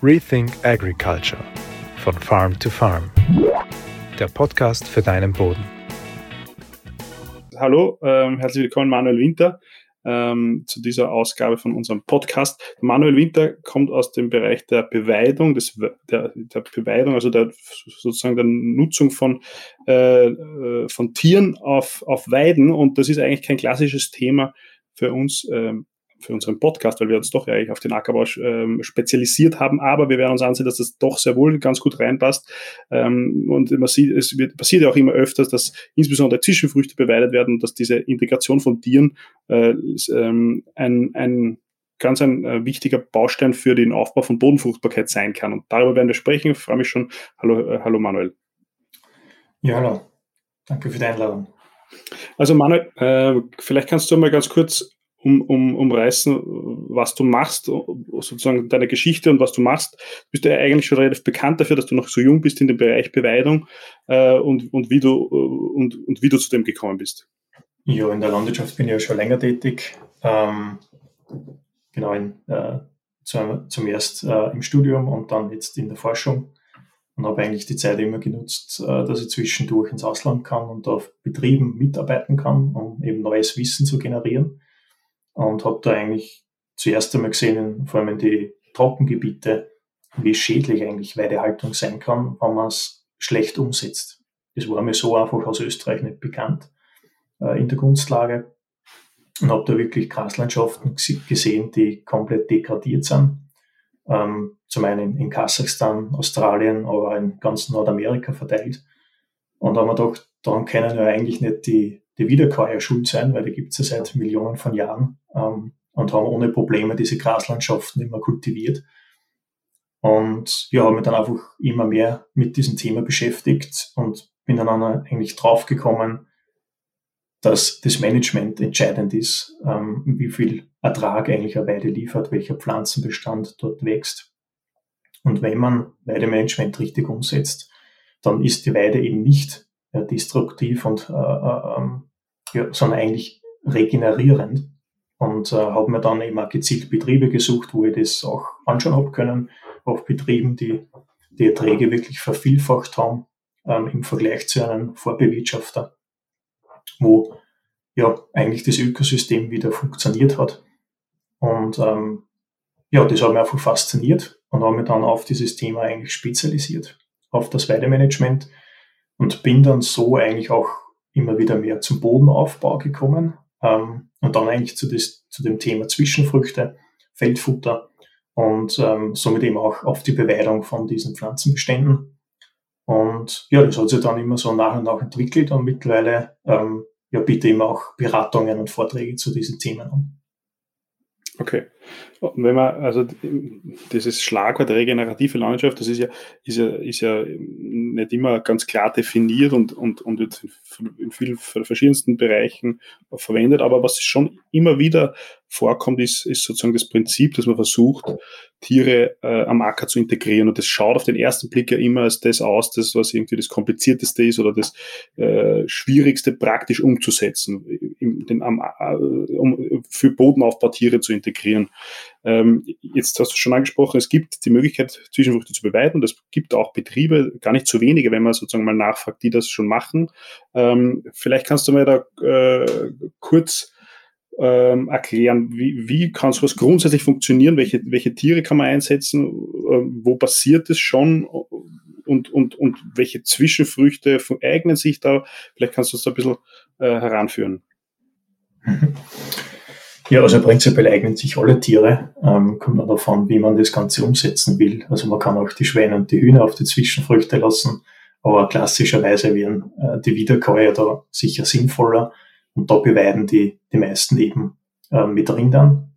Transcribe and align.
Rethink 0.00 0.52
Agriculture 0.62 1.42
von 1.96 2.14
Farm 2.14 2.56
to 2.60 2.70
Farm. 2.70 3.10
Der 4.16 4.28
Podcast 4.28 4.86
für 4.86 5.02
deinen 5.02 5.32
Boden. 5.32 5.64
Hallo, 7.56 7.98
ähm, 8.04 8.38
herzlich 8.38 8.62
willkommen 8.62 8.90
Manuel 8.90 9.18
Winter 9.18 9.58
ähm, 10.04 10.62
zu 10.68 10.80
dieser 10.80 11.10
Ausgabe 11.10 11.58
von 11.58 11.74
unserem 11.74 12.04
Podcast. 12.04 12.76
Manuel 12.80 13.16
Winter 13.16 13.54
kommt 13.64 13.90
aus 13.90 14.12
dem 14.12 14.30
Bereich 14.30 14.64
der 14.66 14.84
Beweidung, 14.84 15.56
des, 15.56 15.76
der, 16.08 16.32
der 16.36 16.60
Beweidung, 16.60 17.14
also 17.14 17.28
der, 17.28 17.50
sozusagen 17.98 18.36
der 18.36 18.44
Nutzung 18.44 19.10
von, 19.10 19.42
äh, 19.88 20.26
äh, 20.26 20.88
von 20.88 21.12
Tieren 21.12 21.56
auf, 21.56 22.04
auf 22.06 22.30
Weiden 22.30 22.70
und 22.70 22.98
das 22.98 23.08
ist 23.08 23.18
eigentlich 23.18 23.42
kein 23.42 23.56
klassisches 23.56 24.12
Thema 24.12 24.54
für 24.94 25.12
uns 25.12 25.44
ähm, 25.52 25.86
für 26.20 26.32
unseren 26.32 26.58
Podcast, 26.58 27.00
weil 27.00 27.08
wir 27.08 27.16
uns 27.16 27.30
doch 27.30 27.46
ja 27.46 27.54
eigentlich 27.54 27.70
auf 27.70 27.80
den 27.80 27.92
Ackerbau 27.92 28.24
ähm, 28.42 28.82
spezialisiert 28.82 29.60
haben, 29.60 29.80
aber 29.80 30.08
wir 30.08 30.18
werden 30.18 30.32
uns 30.32 30.42
ansehen, 30.42 30.66
dass 30.66 30.78
das 30.78 30.98
doch 30.98 31.18
sehr 31.18 31.36
wohl 31.36 31.58
ganz 31.58 31.80
gut 31.80 31.98
reinpasst. 32.00 32.50
Ähm, 32.90 33.46
und 33.48 33.70
man 33.70 33.86
sieht, 33.86 34.16
es 34.16 34.36
wird, 34.36 34.56
passiert 34.56 34.82
ja 34.82 34.90
auch 34.90 34.96
immer 34.96 35.12
öfters, 35.12 35.48
dass 35.48 35.72
insbesondere 35.94 36.40
Zwischenfrüchte 36.40 36.96
beweidet 36.96 37.32
werden 37.32 37.54
und 37.54 37.62
dass 37.62 37.74
diese 37.74 37.96
Integration 37.96 38.60
von 38.60 38.80
Tieren 38.80 39.16
äh, 39.48 39.74
ähm, 40.12 40.64
ein, 40.74 41.10
ein 41.14 41.58
ganz 41.98 42.22
ein 42.22 42.44
äh, 42.44 42.64
wichtiger 42.64 42.98
Baustein 42.98 43.54
für 43.54 43.74
den 43.74 43.92
Aufbau 43.92 44.22
von 44.22 44.38
Bodenfruchtbarkeit 44.38 45.08
sein 45.08 45.32
kann. 45.32 45.52
Und 45.52 45.64
darüber 45.68 45.96
werden 45.96 46.08
wir 46.08 46.14
sprechen. 46.14 46.52
Ich 46.52 46.58
freue 46.58 46.76
mich 46.76 46.88
schon. 46.88 47.10
Hallo, 47.38 47.72
äh, 47.72 47.80
hallo 47.82 47.98
Manuel. 47.98 48.34
Ja, 49.62 49.76
hallo. 49.76 50.02
Danke 50.66 50.90
für 50.90 50.98
die 50.98 51.04
Einladung. 51.04 51.48
Also 52.36 52.54
Manuel, 52.54 52.92
äh, 52.96 53.40
vielleicht 53.58 53.88
kannst 53.88 54.10
du 54.10 54.16
mal 54.16 54.30
ganz 54.30 54.48
kurz 54.48 54.97
um, 55.28 55.42
um, 55.42 55.76
umreißen, 55.76 56.40
was 56.88 57.14
du 57.14 57.24
machst, 57.24 57.66
sozusagen 57.66 58.68
deine 58.68 58.88
Geschichte 58.88 59.30
und 59.30 59.40
was 59.40 59.52
du 59.52 59.60
machst. 59.60 59.94
Du 59.94 60.30
bist 60.32 60.44
ja 60.44 60.56
eigentlich 60.56 60.86
schon 60.86 60.98
relativ 60.98 61.24
bekannt 61.24 61.60
dafür, 61.60 61.76
dass 61.76 61.86
du 61.86 61.94
noch 61.94 62.08
so 62.08 62.20
jung 62.20 62.40
bist 62.40 62.60
in 62.60 62.68
dem 62.68 62.76
Bereich 62.76 63.12
Beweidung 63.12 63.66
äh, 64.06 64.38
und, 64.38 64.72
und, 64.72 64.90
wie 64.90 65.00
du, 65.00 65.28
äh, 65.30 65.78
und, 65.78 65.96
und 66.06 66.22
wie 66.22 66.28
du 66.28 66.38
zu 66.38 66.50
dem 66.50 66.64
gekommen 66.64 66.98
bist. 66.98 67.28
Ja, 67.84 68.12
in 68.12 68.20
der 68.20 68.30
Landwirtschaft 68.30 68.76
bin 68.76 68.86
ich 68.86 68.92
ja 68.92 69.00
schon 69.00 69.16
länger 69.16 69.38
tätig. 69.38 69.96
Ähm, 70.22 70.78
genau, 71.92 72.12
in, 72.12 72.34
äh, 72.46 72.78
zum, 73.24 73.68
zum 73.68 73.86
erst 73.86 74.24
äh, 74.24 74.50
im 74.50 74.62
Studium 74.62 75.08
und 75.08 75.30
dann 75.30 75.50
jetzt 75.50 75.76
in 75.78 75.88
der 75.88 75.96
Forschung 75.96 76.54
und 77.16 77.26
habe 77.26 77.42
eigentlich 77.42 77.66
die 77.66 77.76
Zeit 77.76 77.98
immer 77.98 78.18
genutzt, 78.18 78.80
äh, 78.80 79.04
dass 79.04 79.20
ich 79.20 79.28
zwischendurch 79.28 79.92
ins 79.92 80.04
Ausland 80.04 80.44
kann 80.44 80.68
und 80.68 80.88
auf 80.88 81.12
Betrieben 81.22 81.76
mitarbeiten 81.76 82.36
kann, 82.36 82.74
um 82.74 83.02
eben 83.02 83.20
neues 83.20 83.56
Wissen 83.56 83.86
zu 83.86 83.98
generieren 83.98 84.60
und 85.38 85.64
habe 85.64 85.78
da 85.82 85.92
eigentlich 85.92 86.44
zuerst 86.74 87.14
einmal 87.14 87.30
gesehen, 87.30 87.86
vor 87.86 88.00
allem 88.00 88.08
in 88.08 88.18
die 88.18 88.54
Trockengebiete, 88.74 89.70
wie 90.16 90.34
schädlich 90.34 90.82
eigentlich 90.82 91.16
Weidehaltung 91.16 91.74
sein 91.74 92.00
kann, 92.00 92.36
wenn 92.40 92.54
man 92.54 92.66
es 92.66 93.06
schlecht 93.18 93.56
umsetzt. 93.56 94.20
Das 94.56 94.68
war 94.68 94.82
mir 94.82 94.94
so 94.94 95.14
einfach 95.14 95.46
aus 95.46 95.60
Österreich 95.60 96.02
nicht 96.02 96.18
bekannt 96.18 96.72
äh, 97.40 97.56
in 97.56 97.68
der 97.68 97.78
Grundlage 97.78 98.56
und 99.40 99.52
habe 99.52 99.62
da 99.64 99.78
wirklich 99.78 100.10
Graslandschaften 100.10 100.96
gesehen, 101.28 101.70
die 101.70 102.02
komplett 102.02 102.50
degradiert 102.50 103.04
sind. 103.04 103.38
Ähm, 104.08 104.58
zum 104.66 104.84
einen 104.86 105.18
in 105.18 105.30
Kasachstan, 105.30 106.16
Australien, 106.16 106.84
aber 106.84 107.16
in 107.16 107.38
ganz 107.38 107.68
Nordamerika 107.68 108.32
verteilt. 108.32 108.84
Und 109.58 109.74
da 109.74 109.82
haben 109.82 109.88
wir 109.88 109.94
gedacht, 109.94 110.28
daran 110.42 110.64
können 110.64 110.96
ja 110.96 111.04
eigentlich 111.04 111.40
nicht 111.40 111.66
die, 111.68 112.02
die 112.18 112.26
Wiederkäuer 112.26 112.80
schuld 112.80 113.06
sein, 113.06 113.34
weil 113.34 113.44
die 113.44 113.52
gibt 113.52 113.70
es 113.70 113.78
ja 113.78 113.84
seit 113.98 114.16
Millionen 114.16 114.56
von 114.56 114.74
Jahren 114.74 115.17
ähm, 115.34 115.72
und 115.92 116.12
haben 116.12 116.26
ohne 116.26 116.48
Probleme 116.48 116.96
diese 116.96 117.18
Graslandschaften 117.18 118.02
immer 118.02 118.20
kultiviert. 118.20 118.82
Und 120.00 120.68
ja, 120.70 120.84
habe 120.84 120.94
mich 120.94 121.04
dann 121.04 121.14
einfach 121.14 121.58
immer 121.58 121.84
mehr 121.84 122.26
mit 122.34 122.56
diesem 122.56 122.76
Thema 122.76 123.02
beschäftigt 123.02 123.92
und 123.96 124.32
bin 124.44 124.56
dann 124.56 124.68
eigentlich 124.68 125.34
draufgekommen, 125.36 126.26
dass 127.40 127.80
das 127.80 128.00
Management 128.00 128.60
entscheidend 128.60 129.14
ist, 129.14 129.56
ähm, 129.64 130.02
wie 130.06 130.28
viel 130.28 130.70
Ertrag 130.82 131.28
eigentlich 131.28 131.56
eine 131.56 131.66
Weide 131.66 131.88
liefert, 131.88 132.32
welcher 132.32 132.56
Pflanzenbestand 132.56 133.56
dort 133.60 133.84
wächst. 133.84 134.32
Und 135.22 135.42
wenn 135.42 135.58
man 135.58 135.92
Weidemanagement 136.04 136.78
richtig 136.80 137.08
umsetzt, 137.08 137.70
dann 138.22 138.42
ist 138.42 138.66
die 138.66 138.74
Weide 138.74 139.00
eben 139.00 139.22
nicht 139.22 139.68
äh, 139.92 140.04
destruktiv 140.04 140.84
und 140.84 141.10
äh, 141.10 141.12
äh, 141.12 141.76
ähm, 141.76 142.10
ja, 142.52 142.72
sondern 142.72 143.00
eigentlich 143.00 143.42
regenerierend 143.64 144.70
und 145.18 145.52
äh, 145.52 145.56
habe 145.56 145.90
mir 145.90 146.00
dann 146.00 146.38
auch 146.38 146.48
gezielt 146.48 146.90
Betriebe 146.90 147.28
gesucht, 147.28 147.74
wo 147.74 147.84
ich 147.84 147.94
das 147.94 148.24
auch 148.24 148.46
anschauen 148.66 148.94
habe 148.94 149.10
können, 149.10 149.50
auf 149.84 150.04
Betrieben, 150.04 150.56
die 150.56 150.86
die 151.30 151.46
Erträge 151.46 151.90
wirklich 151.90 152.20
vervielfacht 152.20 152.96
haben 152.96 153.26
ähm, 153.64 153.88
im 153.88 154.02
Vergleich 154.02 154.48
zu 154.48 154.68
einem 154.68 154.94
Vorbewirtschafter, 154.96 155.96
wo 156.98 157.34
ja 157.94 158.20
eigentlich 158.32 158.64
das 158.64 158.78
Ökosystem 158.78 159.50
wieder 159.50 159.72
funktioniert 159.72 160.38
hat. 160.38 160.64
Und 161.38 161.78
ähm, 161.78 162.24
ja, 162.90 163.04
das 163.04 163.22
hat 163.22 163.30
mich 163.30 163.38
einfach 163.38 163.58
fasziniert 163.58 164.40
und 164.50 164.62
habe 164.62 164.76
mich 164.76 164.86
dann 164.86 165.04
auf 165.04 165.24
dieses 165.24 165.56
Thema 165.56 165.82
eigentlich 165.82 166.12
spezialisiert, 166.12 166.98
auf 167.30 167.50
das 167.50 167.68
Weidemanagement 167.68 168.48
und 169.16 169.42
bin 169.42 169.62
dann 169.62 169.82
so 169.82 170.16
eigentlich 170.16 170.50
auch 170.50 170.68
immer 171.12 171.38
wieder 171.38 171.56
mehr 171.56 171.80
zum 171.80 172.00
Bodenaufbau 172.00 172.78
gekommen, 172.78 173.36
ähm, 173.62 174.07
und 174.20 174.36
dann 174.36 174.48
eigentlich 174.48 174.76
zu, 174.76 174.88
des, 174.88 175.26
zu 175.28 175.42
dem 175.42 175.58
Thema 175.58 175.88
Zwischenfrüchte, 175.88 176.76
Feldfutter 177.14 177.90
und 178.34 178.78
ähm, 178.78 179.14
somit 179.14 179.42
eben 179.42 179.56
auch 179.56 179.84
auf 179.84 180.02
die 180.02 180.12
Beweidung 180.12 180.62
von 180.62 180.86
diesen 180.86 181.16
Pflanzenbeständen. 181.16 182.18
Und 182.84 183.46
ja, 183.50 183.62
das 183.62 183.76
hat 183.76 183.88
sich 183.88 184.00
dann 184.00 184.18
immer 184.18 184.38
so 184.38 184.54
nach 184.54 184.78
und 184.78 184.84
nach 184.84 185.00
entwickelt 185.02 185.50
und 185.50 185.64
mittlerweile 185.64 186.36
ähm, 186.44 186.84
ja, 187.10 187.20
biete 187.20 187.48
eben 187.48 187.62
auch 187.62 187.96
Beratungen 187.96 188.58
und 188.58 188.70
Vorträge 188.70 189.16
zu 189.16 189.32
diesen 189.32 189.58
Themen 189.58 189.90
an. 189.90 190.20
Okay. 191.38 191.66
Wenn 192.20 192.54
man, 192.54 192.82
also 192.82 193.06
dieses 193.92 194.22
Schlagwort 194.22 194.70
regenerative 194.70 195.38
Landschaft, 195.38 195.80
das 195.80 195.88
ist 195.88 195.98
ja, 195.98 196.08
ist 196.44 196.58
ja, 196.58 196.68
ist 196.68 197.00
ja 197.00 197.24
nicht 197.24 198.12
immer 198.12 198.40
ganz 198.40 198.66
klar 198.66 198.92
definiert 198.92 199.52
und, 199.52 199.72
und, 199.72 200.02
und 200.02 200.18
wird 200.18 200.44
in 200.98 201.10
vielen 201.10 201.38
verschiedensten 201.38 202.16
Bereichen 202.16 202.80
verwendet, 203.14 203.62
aber 203.62 203.82
was 203.82 204.00
schon 204.00 204.40
immer 204.50 204.78
wieder 204.78 205.14
vorkommt, 205.48 206.00
ist, 206.00 206.26
ist 206.26 206.44
sozusagen 206.44 206.74
das 206.74 206.88
Prinzip, 206.88 207.34
dass 207.34 207.46
man 207.46 207.56
versucht, 207.56 208.04
Tiere 208.60 209.16
äh, 209.22 209.44
am 209.44 209.62
Acker 209.62 209.86
zu 209.86 209.98
integrieren. 209.98 210.48
Und 210.48 210.58
das 210.58 210.66
schaut 210.66 210.96
auf 210.96 211.04
den 211.04 211.16
ersten 211.16 211.48
Blick 211.48 211.70
ja 211.70 211.78
immer 211.78 212.02
als 212.02 212.20
das 212.20 212.40
aus, 212.40 212.70
das, 212.72 212.94
was 212.94 213.14
irgendwie 213.14 213.36
das 213.36 213.48
Komplizierteste 213.48 214.24
ist 214.24 214.38
oder 214.38 214.52
das 214.52 214.74
äh, 215.16 215.62
Schwierigste 215.66 216.32
praktisch 216.32 216.80
umzusetzen, 216.80 217.64
im, 217.98 218.26
den, 218.26 218.42
am, 218.42 218.60
äh, 218.60 218.94
um 218.94 219.84
für 219.88 220.10
Bodenaufbautiere 220.10 221.00
zu 221.00 221.12
integrieren. 221.12 221.70
Ähm, 222.24 222.64
jetzt 222.82 223.18
hast 223.18 223.32
du 223.32 223.36
schon 223.36 223.52
angesprochen, 223.52 223.98
es 223.98 224.08
gibt 224.08 224.44
die 224.44 224.50
Möglichkeit, 224.50 225.00
Zwischenfrüchte 225.12 225.52
zu 225.52 225.62
beweiden 225.62 226.02
es 226.02 226.16
gibt 226.30 226.54
auch 226.54 226.72
Betriebe, 226.72 227.32
gar 227.40 227.52
nicht 227.52 227.66
zu 227.66 227.80
wenige, 227.80 228.10
wenn 228.10 228.22
man 228.22 228.32
sozusagen 228.32 228.64
mal 228.64 228.74
nachfragt, 228.74 229.22
die 229.22 229.30
das 229.30 229.48
schon 229.48 229.66
machen. 229.66 230.08
Ähm, 230.54 231.04
vielleicht 231.12 231.46
kannst 231.46 231.68
du 231.68 231.72
mir 231.72 231.84
da 231.84 232.04
äh, 232.24 232.90
kurz 233.20 233.72
ähm, 234.38 234.88
erklären, 234.88 235.50
wie, 235.52 235.88
wie 235.88 236.12
kann 236.12 236.32
sowas 236.32 236.56
grundsätzlich 236.56 237.02
funktionieren, 237.02 237.56
welche, 237.56 237.80
welche 237.84 238.14
Tiere 238.14 238.42
kann 238.42 238.56
man 238.56 238.68
einsetzen, 238.68 239.26
äh, 239.26 239.82
wo 240.04 240.16
passiert 240.16 240.70
es 240.70 240.78
schon 240.78 241.24
und, 242.06 242.30
und, 242.30 242.54
und 242.54 242.78
welche 242.94 243.22
Zwischenfrüchte 243.22 244.18
eignen 244.42 244.76
sich 244.76 245.00
da? 245.00 245.24
Vielleicht 245.56 245.74
kannst 245.74 245.92
du 245.92 245.96
uns 245.96 246.04
da 246.04 246.10
ein 246.10 246.14
bisschen 246.14 246.36
äh, 246.78 246.86
heranführen. 246.86 247.62
Ja, 250.10 250.22
also 250.22 250.40
prinzipiell 250.40 250.86
eignen 250.86 251.16
sich 251.16 251.36
alle 251.36 251.60
Tiere, 251.60 252.14
ähm, 252.22 252.58
kommt 252.58 252.76
man 252.76 252.88
davon, 252.88 253.28
wie 253.28 253.38
man 253.38 253.58
das 253.58 253.72
Ganze 253.72 254.04
umsetzen 254.04 254.58
will. 254.58 254.86
Also 254.88 255.06
man 255.06 255.18
kann 255.18 255.36
auch 255.36 255.52
die 255.52 255.66
Schweine 255.66 255.96
und 255.96 256.10
die 256.10 256.20
Hühner 256.20 256.44
auf 256.44 256.54
die 256.54 256.64
Zwischenfrüchte 256.64 257.36
lassen, 257.36 257.82
aber 258.22 258.48
klassischerweise 258.48 259.34
wären 259.34 259.70
äh, 259.76 260.00
die 260.00 260.14
Wiederkäuer 260.14 260.72
da 260.72 261.04
sicher 261.10 261.44
sinnvoller 261.44 262.12
und 262.54 262.70
da 262.70 262.78
beweiden 262.78 263.26
die, 263.26 263.60
die 263.70 263.76
meisten 263.76 264.16
eben 264.16 264.56
äh, 264.90 265.06
mit 265.06 265.30
Rindern. 265.30 265.92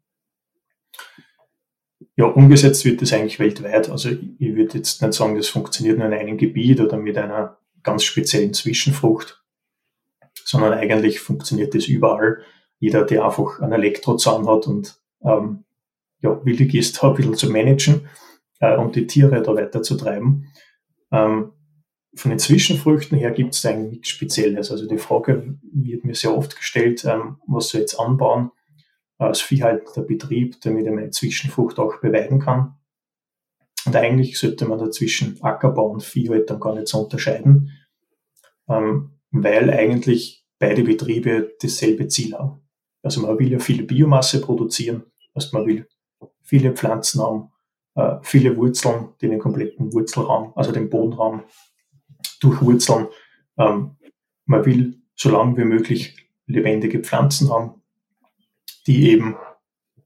Ja, 2.17 2.25
umgesetzt 2.25 2.83
wird 2.83 3.01
das 3.01 3.13
eigentlich 3.13 3.39
weltweit. 3.39 3.89
Also 3.89 4.09
ich, 4.09 4.19
ich 4.39 4.55
würde 4.55 4.77
jetzt 4.77 5.01
nicht 5.01 5.13
sagen, 5.13 5.37
das 5.37 5.47
funktioniert 5.47 5.97
nur 5.97 6.07
in 6.07 6.13
einem 6.13 6.37
Gebiet 6.37 6.81
oder 6.81 6.97
mit 6.97 7.17
einer 7.17 7.57
ganz 7.81 8.03
speziellen 8.03 8.53
Zwischenfrucht, 8.53 9.41
sondern 10.43 10.73
eigentlich 10.73 11.21
funktioniert 11.21 11.73
das 11.73 11.87
überall 11.87 12.39
jeder, 12.81 13.05
der 13.05 13.23
einfach 13.23 13.61
einen 13.61 13.73
Elektrozaun 13.73 14.49
hat 14.49 14.67
und 14.67 14.99
ähm, 15.23 15.63
ja, 16.19 16.43
willig 16.43 16.73
ist, 16.73 17.01
ein 17.03 17.13
bisschen 17.13 17.35
zu 17.35 17.49
managen 17.49 18.09
äh, 18.59 18.75
und 18.75 18.95
die 18.95 19.07
Tiere 19.07 19.41
da 19.41 19.55
weiter 19.55 19.83
zu 19.83 19.95
treiben. 19.95 20.47
Ähm, 21.11 21.51
von 22.15 22.31
den 22.31 22.39
Zwischenfrüchten 22.39 23.17
her 23.17 23.31
gibt 23.31 23.53
es 23.53 23.65
eigentlich 23.65 23.91
nichts 23.91 24.09
Spezielles. 24.09 24.71
Also 24.71 24.87
die 24.87 24.97
Frage 24.97 25.57
wird 25.71 26.03
mir 26.03 26.15
sehr 26.15 26.35
oft 26.35 26.57
gestellt, 26.57 27.05
ähm, 27.05 27.37
was 27.47 27.69
soll 27.69 27.81
ich 27.81 27.83
jetzt 27.83 27.99
anbauen 27.99 28.51
als 29.19 29.41
Viehhalter 29.41 30.01
Betrieb, 30.01 30.59
damit 30.61 30.87
er 30.87 30.91
meine 30.91 31.11
Zwischenfrucht 31.11 31.77
auch 31.77 32.01
beweiden 32.01 32.39
kann. 32.39 32.73
Und 33.85 33.95
eigentlich 33.95 34.39
sollte 34.39 34.65
man 34.65 34.79
dazwischen 34.79 35.37
Ackerbau 35.41 35.91
und 35.91 36.03
Viehhaltung 36.03 36.59
gar 36.59 36.73
nicht 36.73 36.87
so 36.87 37.03
unterscheiden, 37.03 37.71
ähm, 38.67 39.19
weil 39.29 39.69
eigentlich 39.69 40.47
beide 40.57 40.83
Betriebe 40.83 41.55
dasselbe 41.61 42.07
Ziel 42.07 42.33
haben. 42.33 42.61
Also 43.03 43.21
man 43.21 43.37
will 43.39 43.51
ja 43.51 43.59
viele 43.59 43.83
Biomasse 43.83 44.41
produzieren, 44.41 45.03
also 45.33 45.49
man 45.57 45.65
will 45.65 45.87
viele 46.41 46.73
Pflanzen 46.73 47.21
haben, 47.21 47.51
äh, 47.95 48.17
viele 48.21 48.55
Wurzeln, 48.57 49.09
die 49.21 49.27
den 49.27 49.39
kompletten 49.39 49.93
Wurzelraum, 49.93 50.53
also 50.55 50.71
den 50.71 50.89
Bodenraum 50.89 51.43
durchwurzeln. 52.39 53.07
Ähm, 53.57 53.97
man 54.45 54.65
will 54.65 55.01
so 55.15 55.29
lange 55.29 55.57
wie 55.57 55.65
möglich 55.65 56.15
lebendige 56.45 56.99
Pflanzen 56.99 57.49
haben, 57.49 57.81
die 58.87 59.09
eben 59.11 59.35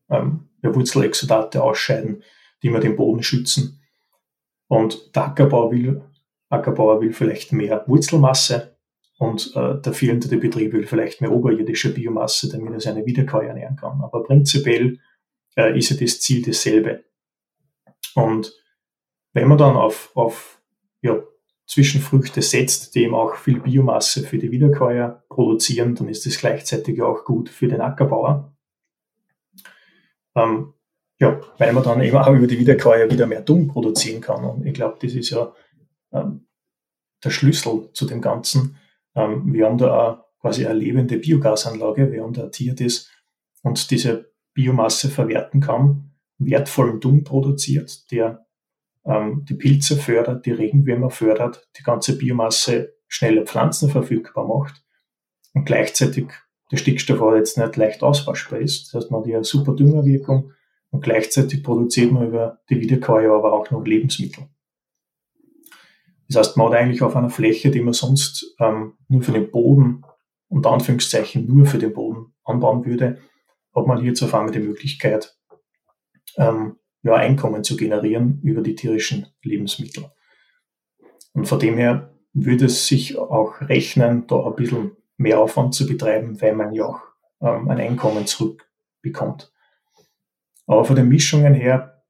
ähm, 0.09 0.49
Wurzelexudate 0.61 1.61
ausscheiden, 1.63 2.23
die 2.63 2.69
man 2.69 2.81
den 2.81 2.95
Boden 2.95 3.23
schützen. 3.23 3.81
Und 4.67 5.15
der 5.15 5.25
Ackerbauer 5.25 5.71
will, 5.71 6.03
Ackerbauer 6.49 7.01
will 7.01 7.13
vielleicht 7.13 7.51
mehr 7.51 7.83
Wurzelmasse 7.87 8.74
und 9.17 9.55
äh, 9.55 9.79
der 9.81 9.93
fehlende 9.93 10.27
Betrieb 10.37 10.73
will 10.73 10.85
vielleicht 10.85 11.21
mehr 11.21 11.31
oberirdische 11.31 11.93
Biomasse, 11.93 12.49
damit 12.49 12.73
er 12.73 12.79
seine 12.79 13.05
Wiederkäuer 13.05 13.49
ernähren 13.49 13.77
kann. 13.77 14.01
Aber 14.01 14.23
prinzipiell 14.23 14.99
äh, 15.55 15.77
ist 15.77 15.89
ja 15.89 15.97
das 15.97 16.19
Ziel 16.19 16.41
dasselbe. 16.41 17.05
Und 18.13 18.53
wenn 19.33 19.47
man 19.47 19.57
dann 19.57 19.75
auf, 19.75 20.11
auf 20.15 20.61
ja, 21.01 21.23
Zwischenfrüchte 21.67 22.41
setzt, 22.41 22.95
die 22.95 23.03
eben 23.03 23.15
auch 23.15 23.35
viel 23.35 23.59
Biomasse 23.59 24.23
für 24.23 24.37
die 24.37 24.51
Wiederkäuer 24.51 25.23
produzieren, 25.29 25.95
dann 25.95 26.09
ist 26.09 26.25
das 26.25 26.37
gleichzeitig 26.37 27.01
auch 27.01 27.25
gut 27.25 27.49
für 27.49 27.67
den 27.67 27.81
Ackerbauer. 27.81 28.53
Ähm, 30.35 30.73
ja, 31.19 31.39
weil 31.57 31.71
man 31.71 31.83
dann 31.83 32.01
eben 32.01 32.17
auch 32.17 32.33
über 32.33 32.47
die 32.47 32.59
Wiederkäuer 32.59 33.09
wieder 33.09 33.25
mehr 33.25 33.41
Dung 33.41 33.67
produzieren 33.69 34.19
kann. 34.21 34.43
Und 34.43 34.65
ich 34.65 34.73
glaube, 34.73 34.97
das 35.01 35.13
ist 35.13 35.29
ja 35.29 35.53
ähm, 36.11 36.47
der 37.23 37.29
Schlüssel 37.29 37.89
zu 37.93 38.05
dem 38.05 38.21
Ganzen. 38.21 38.77
Ähm, 39.15 39.53
wir 39.53 39.65
haben 39.65 39.77
da 39.77 39.97
auch 39.97 40.25
quasi 40.39 40.65
eine 40.65 40.77
lebende 40.77 41.17
Biogasanlage, 41.17 42.11
wir 42.11 42.23
haben 42.23 42.33
da 42.33 42.43
ein 42.43 42.51
Tier, 42.51 42.75
das 42.75 43.09
und 43.63 43.89
diese 43.89 44.31
Biomasse 44.53 45.09
verwerten 45.09 45.59
kann, 45.59 46.11
wertvollen 46.37 46.99
Dung 46.99 47.23
produziert, 47.23 48.11
der 48.11 48.45
ähm, 49.05 49.45
die 49.47 49.55
Pilze 49.55 49.97
fördert, 49.97 50.45
die 50.45 50.51
Regenwürmer 50.51 51.09
fördert, 51.09 51.67
die 51.77 51.83
ganze 51.83 52.17
Biomasse 52.17 52.93
schneller 53.07 53.43
Pflanzen 53.43 53.89
verfügbar 53.89 54.47
macht 54.47 54.83
und 55.53 55.65
gleichzeitig 55.65 56.27
der 56.71 56.77
Stickstoff 56.77 57.21
auch 57.21 57.35
jetzt 57.35 57.57
nicht 57.57 57.75
leicht 57.75 58.03
auswaschbar 58.03 58.59
ist. 58.59 58.93
Das 58.93 59.03
heißt, 59.03 59.11
man 59.11 59.21
hat 59.21 59.27
ja 59.27 59.37
eine 59.37 59.43
super 59.43 59.75
Düngerwirkung 59.75 60.51
und 60.89 61.03
gleichzeitig 61.03 61.63
produziert 61.63 62.11
man 62.11 62.27
über 62.27 62.59
die 62.69 62.79
Wiederkäuer 62.79 63.35
aber 63.35 63.53
auch 63.53 63.69
noch 63.71 63.85
Lebensmittel. 63.85 64.47
Das 66.27 66.37
heißt, 66.37 66.57
man 66.57 66.67
hat 66.67 66.79
eigentlich 66.79 67.01
auf 67.01 67.15
einer 67.15 67.29
Fläche, 67.29 67.71
die 67.71 67.81
man 67.81 67.93
sonst 67.93 68.55
ähm, 68.59 68.93
nur 69.07 69.21
für 69.21 69.31
den 69.31 69.51
Boden, 69.51 70.03
unter 70.47 70.71
Anführungszeichen 70.71 71.45
nur 71.47 71.65
für 71.65 71.77
den 71.77 71.93
Boden 71.93 72.33
anbauen 72.43 72.85
würde, 72.85 73.19
hat 73.75 73.87
man 73.87 74.03
jetzt 74.03 74.21
auf 74.23 74.33
einmal 74.33 74.51
die 74.51 74.59
Möglichkeit, 74.59 75.37
ähm, 76.37 76.77
ja, 77.03 77.15
Einkommen 77.15 77.63
zu 77.63 77.77
generieren 77.77 78.39
über 78.43 78.61
die 78.61 78.75
tierischen 78.75 79.27
Lebensmittel. 79.43 80.11
Und 81.33 81.47
von 81.47 81.59
dem 81.59 81.77
her 81.77 82.15
würde 82.33 82.65
es 82.65 82.87
sich 82.87 83.17
auch 83.17 83.61
rechnen, 83.61 84.25
da 84.27 84.43
ein 84.45 84.55
bisschen 84.55 84.97
mehr 85.17 85.39
Aufwand 85.39 85.75
zu 85.75 85.85
betreiben, 85.85 86.41
weil 86.41 86.55
man 86.55 86.73
ja 86.73 86.85
auch 86.85 87.01
ähm, 87.41 87.69
ein 87.69 87.79
Einkommen 87.79 88.25
zurückbekommt. 88.25 89.53
Aber 90.65 90.83
von 90.85 90.95
den 90.95 91.07
Mischungen 91.07 91.53
her 91.53 92.03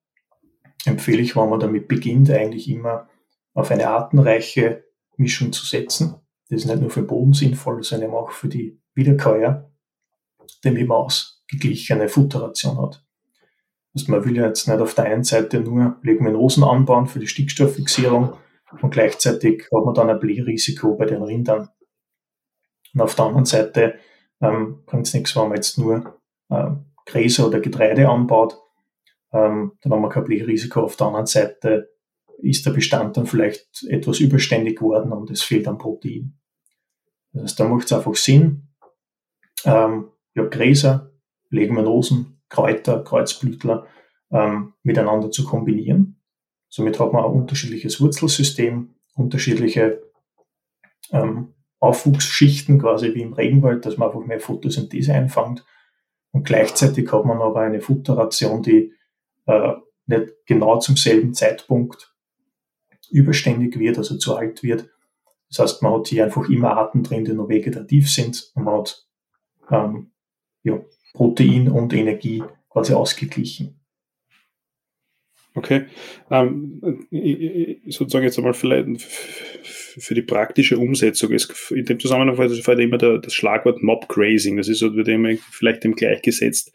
empfehle 0.86 1.22
ich, 1.22 1.36
wenn 1.36 1.50
man 1.50 1.60
damit 1.60 1.88
beginnt, 1.88 2.30
eigentlich 2.30 2.70
immer 2.70 3.10
auf 3.56 3.72
eine 3.72 3.88
artenreiche 3.88 4.84
Mischung 5.18 5.52
zu 5.52 5.66
setzen. 5.66 6.16
Das 6.50 6.62
ist 6.62 6.66
nicht 6.68 6.82
nur 6.82 6.92
für 6.92 7.02
den 7.02 7.08
Boden 7.08 7.34
sinnvoll, 7.34 7.82
sondern 7.82 8.12
auch 8.12 8.32
für 8.32 8.48
die 8.48 8.80
Wiederkäuer, 8.94 9.72
damit 10.62 10.88
man 10.88 10.98
ausgeglichene 10.98 12.08
Futterration 12.08 12.80
hat. 12.80 13.04
Also 13.96 14.12
man 14.12 14.26
will 14.26 14.36
ja 14.36 14.46
jetzt 14.46 14.68
nicht 14.68 14.80
auf 14.80 14.94
der 14.94 15.06
einen 15.06 15.24
Seite 15.24 15.62
nur 15.62 15.98
Leguminosen 16.04 16.64
anbauen 16.64 17.08
für 17.08 17.20
die 17.20 17.28
Stickstofffixierung 17.28 18.34
und 18.82 18.92
gleichzeitig 18.92 19.64
hat 19.74 19.86
man 19.86 19.96
dann 19.96 20.10
ein 20.10 20.20
Blährisiko 20.20 20.96
bei 20.96 21.06
den 21.06 21.24
Rindern. 21.24 21.70
Und 22.94 23.02
auf 23.02 23.16
der 23.16 23.26
anderen 23.26 23.46
Seite 23.46 23.96
ähm, 24.42 24.84
bringt 24.86 25.08
es 25.08 25.14
nichts, 25.14 25.36
wenn 25.36 25.44
man 25.44 25.56
jetzt 25.56 25.78
nur 25.78 26.20
äh, 26.50 26.72
Gräser 27.06 27.48
oder 27.48 27.62
Getreide 27.62 28.10
anbaut, 28.10 28.58
ähm, 29.32 29.74
dann 29.82 29.94
haben 29.94 30.02
wir 30.02 30.10
kein 30.10 30.26
Blährisiko. 30.26 30.82
Auf 30.82 30.98
der 30.98 31.08
anderen 31.08 31.26
Seite 31.26 31.95
ist 32.40 32.66
der 32.66 32.72
Bestand 32.72 33.18
dann 33.18 33.26
vielleicht 33.26 33.84
etwas 33.90 34.20
überständig 34.20 34.78
geworden 34.78 35.12
und 35.12 35.30
es 35.32 35.44
fehlt 35.44 35.68
an 35.68 35.78
Protein. 35.78 36.38
Das 37.32 37.44
heißt, 37.44 37.60
da 37.60 37.68
macht 37.68 37.86
es 37.86 37.94
einfach 37.94 38.16
Sinn, 38.16 38.70
ähm, 39.66 40.10
ja, 40.34 40.46
Gräser, 40.46 41.12
Leguminosen, 41.50 42.42
Kräuter, 42.50 43.04
Kreuzblütler 43.04 43.88
ähm, 44.32 44.74
miteinander 44.84 45.32
zu 45.32 45.46
kombinieren. 45.46 46.22
Somit 46.70 47.00
hat 47.00 47.14
man 47.14 47.24
ein 47.24 47.32
unterschiedliches 47.32 48.02
Wurzelsystem, 48.02 48.96
unterschiedliche 49.16 50.02
ähm, 51.12 51.54
Aufwuchsschichten, 51.80 52.80
quasi 52.80 53.14
wie 53.16 53.22
im 53.22 53.34
Regenwald, 53.34 53.86
dass 53.86 53.98
man 53.98 54.10
einfach 54.10 54.26
mehr 54.26 54.40
Photosynthese 54.40 55.14
einfängt 55.14 55.66
und 56.36 56.44
gleichzeitig 56.44 57.10
hat 57.14 57.24
man 57.24 57.42
aber 57.42 57.62
eine 57.62 57.80
Futterration, 57.80 58.62
die 58.62 58.94
äh, 59.46 59.74
nicht 60.06 60.34
genau 60.46 60.80
zum 60.80 60.98
selben 60.98 61.34
Zeitpunkt 61.34 62.14
überständig 63.12 63.78
wird, 63.80 63.98
also 63.98 64.18
zu 64.18 64.36
alt 64.36 64.64
wird. 64.64 64.90
Das 65.50 65.60
heißt, 65.60 65.84
man 65.84 65.94
hat 65.94 66.08
hier 66.08 66.26
einfach 66.26 66.50
immer 66.50 66.76
Arten 66.78 67.04
drin, 67.04 67.26
die 67.26 67.34
noch 67.34 67.50
vegetativ 67.50 68.12
sind 68.12 68.52
und 68.56 68.64
man 68.64 68.80
hat 68.80 69.06
ähm, 69.72 70.12
ja, 70.64 70.82
Protein 71.14 71.70
und 71.70 71.94
Energie 71.94 72.44
quasi 72.70 72.94
ausgeglichen. 72.94 73.80
Okay. 75.56 75.86
Ähm, 76.30 77.08
sozusagen 77.88 78.26
jetzt 78.26 78.38
einmal 78.38 78.54
vielleicht 78.54 79.02
für 79.02 80.14
die 80.14 80.22
praktische 80.22 80.78
Umsetzung 80.78 81.32
ist 81.32 81.72
in 81.72 81.86
dem 81.86 82.00
Zusammenhang 82.00 82.36
fällt 82.36 82.80
immer 82.80 82.98
der, 82.98 83.20
das 83.20 83.34
Schlagwort 83.34 83.82
Mob 83.82 84.10
Grazing. 84.10 84.58
Das 84.58 84.68
ist 84.68 84.80
so, 84.80 84.94
wird 84.96 85.08
immer 85.08 85.34
vielleicht 85.52 85.86
dem 85.86 85.96
gleichgesetzt. 85.96 86.74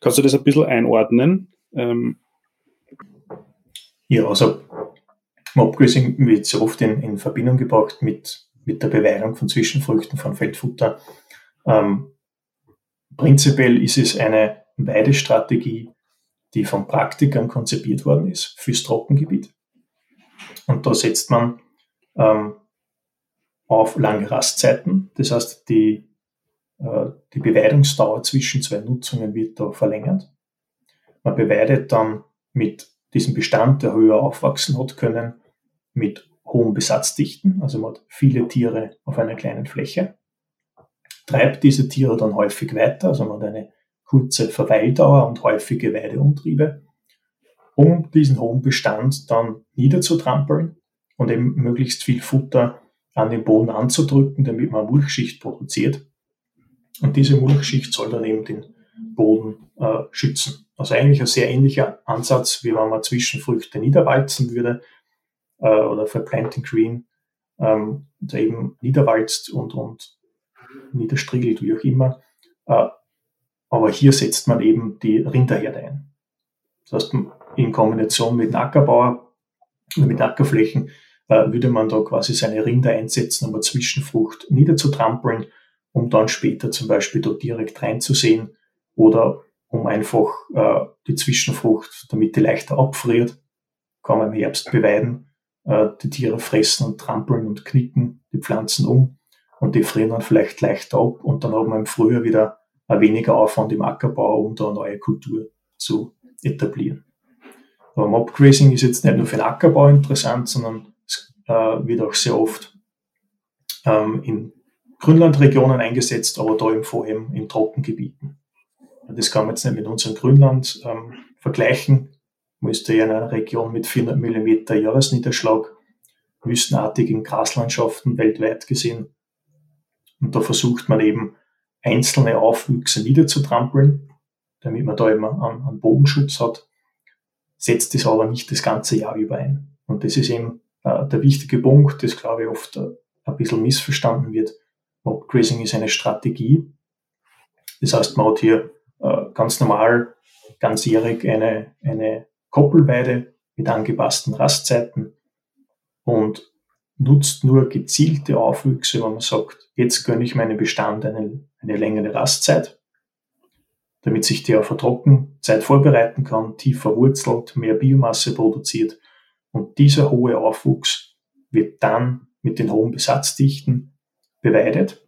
Kannst 0.00 0.18
du 0.18 0.22
das 0.22 0.34
ein 0.34 0.44
bisschen 0.44 0.66
einordnen? 0.66 1.52
Ähm. 1.74 2.18
Ja, 4.06 4.26
also 4.28 4.62
Mob 5.54 5.76
Grazing 5.76 6.16
wird 6.26 6.46
so 6.46 6.62
oft 6.62 6.80
in, 6.80 7.02
in 7.02 7.18
Verbindung 7.18 7.56
gebracht 7.56 7.98
mit, 8.00 8.48
mit 8.64 8.82
der 8.82 8.88
Beweidung 8.88 9.34
von 9.34 9.48
Zwischenfrüchten, 9.48 10.18
von 10.18 10.34
Feldfutter. 10.34 10.98
Ähm, 11.66 12.12
prinzipiell 13.16 13.82
ist 13.82 13.98
es 13.98 14.16
eine 14.16 14.62
Weidestrategie, 14.76 15.90
die 16.54 16.64
von 16.64 16.86
Praktikern 16.86 17.48
konzipiert 17.48 18.04
worden 18.04 18.28
ist 18.28 18.58
fürs 18.58 18.82
Trockengebiet. 18.82 19.52
Und 20.66 20.86
da 20.86 20.94
setzt 20.94 21.30
man 21.30 21.60
ähm, 22.16 22.54
auf 23.66 23.96
lange 23.96 24.30
Rastzeiten. 24.30 25.10
Das 25.14 25.30
heißt, 25.30 25.68
die, 25.68 26.10
äh, 26.78 27.10
die 27.32 27.40
Beweidungsdauer 27.40 28.22
zwischen 28.22 28.62
zwei 28.62 28.80
Nutzungen 28.80 29.34
wird 29.34 29.60
da 29.60 29.72
verlängert. 29.72 30.30
Man 31.22 31.36
beweidet 31.36 31.92
dann 31.92 32.24
mit 32.52 32.90
diesem 33.14 33.34
Bestand, 33.34 33.82
der 33.82 33.92
höher 33.92 34.20
aufwachsen 34.20 34.78
hat 34.78 34.96
können, 34.96 35.41
mit 35.94 36.28
hohen 36.44 36.74
Besatzdichten, 36.74 37.62
also 37.62 37.78
man 37.78 37.94
hat 37.94 38.04
viele 38.08 38.48
Tiere 38.48 38.96
auf 39.04 39.18
einer 39.18 39.34
kleinen 39.34 39.66
Fläche, 39.66 40.18
treibt 41.26 41.62
diese 41.62 41.88
Tiere 41.88 42.16
dann 42.16 42.34
häufig 42.34 42.74
weiter, 42.74 43.08
also 43.08 43.24
man 43.24 43.40
hat 43.40 43.48
eine 43.48 43.72
kurze 44.04 44.48
Verweildauer 44.48 45.26
und 45.28 45.42
häufige 45.42 45.94
Weideumtriebe, 45.94 46.82
um 47.74 48.10
diesen 48.10 48.38
hohen 48.38 48.60
Bestand 48.60 49.30
dann 49.30 49.64
niederzutrampeln 49.74 50.76
und 51.16 51.30
eben 51.30 51.54
möglichst 51.54 52.04
viel 52.04 52.20
Futter 52.20 52.82
an 53.14 53.30
den 53.30 53.44
Boden 53.44 53.70
anzudrücken, 53.70 54.44
damit 54.44 54.70
man 54.70 54.86
Mulchschicht 54.86 55.40
produziert. 55.40 56.06
Und 57.00 57.16
diese 57.16 57.36
Mulchschicht 57.36 57.92
soll 57.92 58.10
dann 58.10 58.24
eben 58.24 58.44
den 58.44 58.64
Boden 59.14 59.70
äh, 59.76 60.04
schützen. 60.10 60.66
Also 60.76 60.94
eigentlich 60.94 61.20
ein 61.20 61.26
sehr 61.26 61.50
ähnlicher 61.50 62.00
Ansatz, 62.04 62.64
wie 62.64 62.74
wenn 62.74 62.88
man 62.88 63.02
Zwischenfrüchte 63.02 63.78
niederwalzen 63.78 64.50
würde 64.50 64.82
äh, 65.62 65.80
oder 65.80 66.06
für 66.06 66.20
Planting 66.20 66.62
Green 66.62 67.06
ähm, 67.58 68.08
da 68.20 68.38
eben 68.38 68.76
niederwalzt 68.80 69.50
und, 69.50 69.74
und 69.74 70.18
niederstriegelt, 70.92 71.62
wie 71.62 71.74
auch 71.74 71.84
immer. 71.84 72.20
Äh, 72.66 72.88
aber 73.70 73.90
hier 73.90 74.12
setzt 74.12 74.48
man 74.48 74.60
eben 74.60 74.98
die 74.98 75.18
Rinderherde 75.18 75.78
ein. 75.78 76.12
Das 76.82 77.04
heißt, 77.04 77.14
in 77.56 77.72
Kombination 77.72 78.36
mit 78.36 78.54
Ackerbauer, 78.54 79.32
mit 79.96 80.20
Ackerflächen, 80.20 80.90
äh, 81.28 81.50
würde 81.52 81.70
man 81.70 81.88
da 81.88 82.00
quasi 82.02 82.34
seine 82.34 82.66
Rinder 82.66 82.90
einsetzen, 82.90 83.48
um 83.48 83.54
eine 83.54 83.62
Zwischenfrucht 83.62 84.50
niederzutrampeln, 84.50 85.46
um 85.92 86.10
dann 86.10 86.28
später 86.28 86.70
zum 86.70 86.88
Beispiel 86.88 87.20
dort 87.20 87.42
direkt 87.42 87.80
reinzusehen 87.80 88.56
oder 88.94 89.42
um 89.68 89.86
einfach 89.86 90.28
äh, 90.54 90.86
die 91.06 91.14
Zwischenfrucht, 91.14 92.06
damit 92.10 92.36
die 92.36 92.40
leichter 92.40 92.78
abfriert, 92.78 93.40
kann 94.02 94.18
man 94.18 94.28
im 94.28 94.34
Herbst 94.34 94.70
beweiden. 94.70 95.31
Äh, 95.64 95.88
die 96.02 96.10
Tiere 96.10 96.38
fressen 96.38 96.86
und 96.86 96.98
trampeln 96.98 97.46
und 97.46 97.64
knicken 97.64 98.24
die 98.32 98.38
Pflanzen 98.38 98.86
um 98.86 99.18
und 99.60 99.74
die 99.74 99.84
frieren 99.84 100.10
dann 100.10 100.22
vielleicht 100.22 100.60
leicht 100.60 100.94
ab 100.94 101.22
und 101.22 101.44
dann 101.44 101.52
haben 101.52 101.70
wir 101.70 101.78
im 101.78 101.86
Frühjahr 101.86 102.24
wieder 102.24 102.58
weniger 102.88 103.36
Aufwand 103.36 103.72
im 103.72 103.82
Ackerbau, 103.82 104.40
um 104.40 104.54
da 104.54 104.66
eine 104.66 104.74
neue 104.74 104.98
Kultur 104.98 105.48
zu 105.78 106.14
etablieren. 106.42 107.04
Aber 107.94 108.08
Mobgrazing 108.08 108.72
ist 108.72 108.82
jetzt 108.82 109.04
nicht 109.04 109.16
nur 109.16 109.26
für 109.26 109.36
den 109.36 109.44
Ackerbau 109.44 109.88
interessant, 109.88 110.48
sondern 110.48 110.92
äh, 111.46 111.52
wird 111.52 112.00
auch 112.00 112.14
sehr 112.14 112.38
oft 112.38 112.76
ähm, 113.84 114.22
in 114.24 114.52
Grünlandregionen 114.98 115.80
eingesetzt, 115.80 116.38
aber 116.38 116.56
da 116.56 116.70
im 116.70 116.84
vor 116.84 117.04
allem 117.04 117.32
in 117.34 117.48
Trockengebieten. 117.48 118.38
Das 119.08 119.30
kann 119.30 119.46
man 119.46 119.54
jetzt 119.54 119.64
nicht 119.64 119.74
mit 119.74 119.86
unserem 119.86 120.14
Grünland 120.14 120.80
ähm, 120.84 121.14
vergleichen. 121.38 122.11
Ja 122.62 123.04
in 123.04 123.10
einer 123.10 123.32
Region 123.32 123.72
mit 123.72 123.86
400 123.86 124.18
mm 124.18 124.74
Jahresniederschlag, 124.82 125.72
wüstenartigen 126.42 127.22
Graslandschaften 127.24 128.16
weltweit 128.18 128.66
gesehen. 128.66 129.14
Und 130.20 130.34
da 130.34 130.40
versucht 130.40 130.88
man 130.88 131.00
eben 131.00 131.36
einzelne 131.82 132.38
Aufwüchse 132.38 133.02
niederzutrampeln, 133.02 134.12
damit 134.60 134.84
man 134.84 134.96
da 134.96 135.10
immer 135.10 135.42
einen, 135.42 135.80
Bodenschutz 135.80 136.38
hat, 136.40 136.68
setzt 137.56 137.94
es 137.94 138.06
aber 138.06 138.26
nicht 138.26 138.50
das 138.50 138.62
ganze 138.62 138.96
Jahr 138.96 139.16
über 139.16 139.36
ein. 139.36 139.76
Und 139.86 140.04
das 140.04 140.16
ist 140.16 140.30
eben 140.30 140.60
äh, 140.84 141.06
der 141.06 141.22
wichtige 141.22 141.58
Punkt, 141.58 142.02
das 142.02 142.16
glaube 142.16 142.42
ich 142.42 142.48
oft 142.48 142.76
äh, 142.76 142.90
ein 143.24 143.36
bisschen 143.36 143.62
missverstanden 143.62 144.32
wird. 144.32 144.52
Mobgrazing 145.02 145.60
ist 145.60 145.74
eine 145.74 145.88
Strategie. 145.88 146.72
Das 147.80 147.92
heißt, 147.92 148.16
man 148.16 148.26
hat 148.26 148.38
hier 148.38 148.70
äh, 149.00 149.32
ganz 149.34 149.58
normal, 149.58 150.14
ganzjährig 150.60 151.28
eine, 151.28 151.74
eine 151.82 152.26
Koppelweide 152.52 153.34
mit 153.56 153.68
angepassten 153.68 154.34
Rastzeiten 154.34 155.14
und 156.04 156.52
nutzt 156.98 157.42
nur 157.42 157.68
gezielte 157.68 158.38
Aufwüchse, 158.38 159.02
wenn 159.02 159.12
man 159.12 159.20
sagt, 159.20 159.58
jetzt 159.74 160.04
gönne 160.04 160.22
ich 160.22 160.36
meinem 160.36 160.56
Bestand 160.56 161.04
eine, 161.04 161.40
eine 161.58 161.76
längere 161.76 162.14
Rastzeit, 162.14 162.80
damit 164.02 164.24
sich 164.24 164.42
der 164.44 164.60
auf 164.60 164.70
eine 164.70 164.78
Trockenzeit 164.78 165.64
vorbereiten 165.64 166.24
kann, 166.24 166.56
tiefer 166.56 166.94
wurzelt, 166.94 167.56
mehr 167.56 167.74
Biomasse 167.74 168.34
produziert 168.34 168.98
und 169.50 169.78
dieser 169.78 170.10
hohe 170.10 170.38
Aufwuchs 170.38 171.16
wird 171.50 171.82
dann 171.82 172.28
mit 172.42 172.58
den 172.58 172.70
hohen 172.70 172.90
Besatzdichten 172.90 173.98
beweidet. 174.40 175.06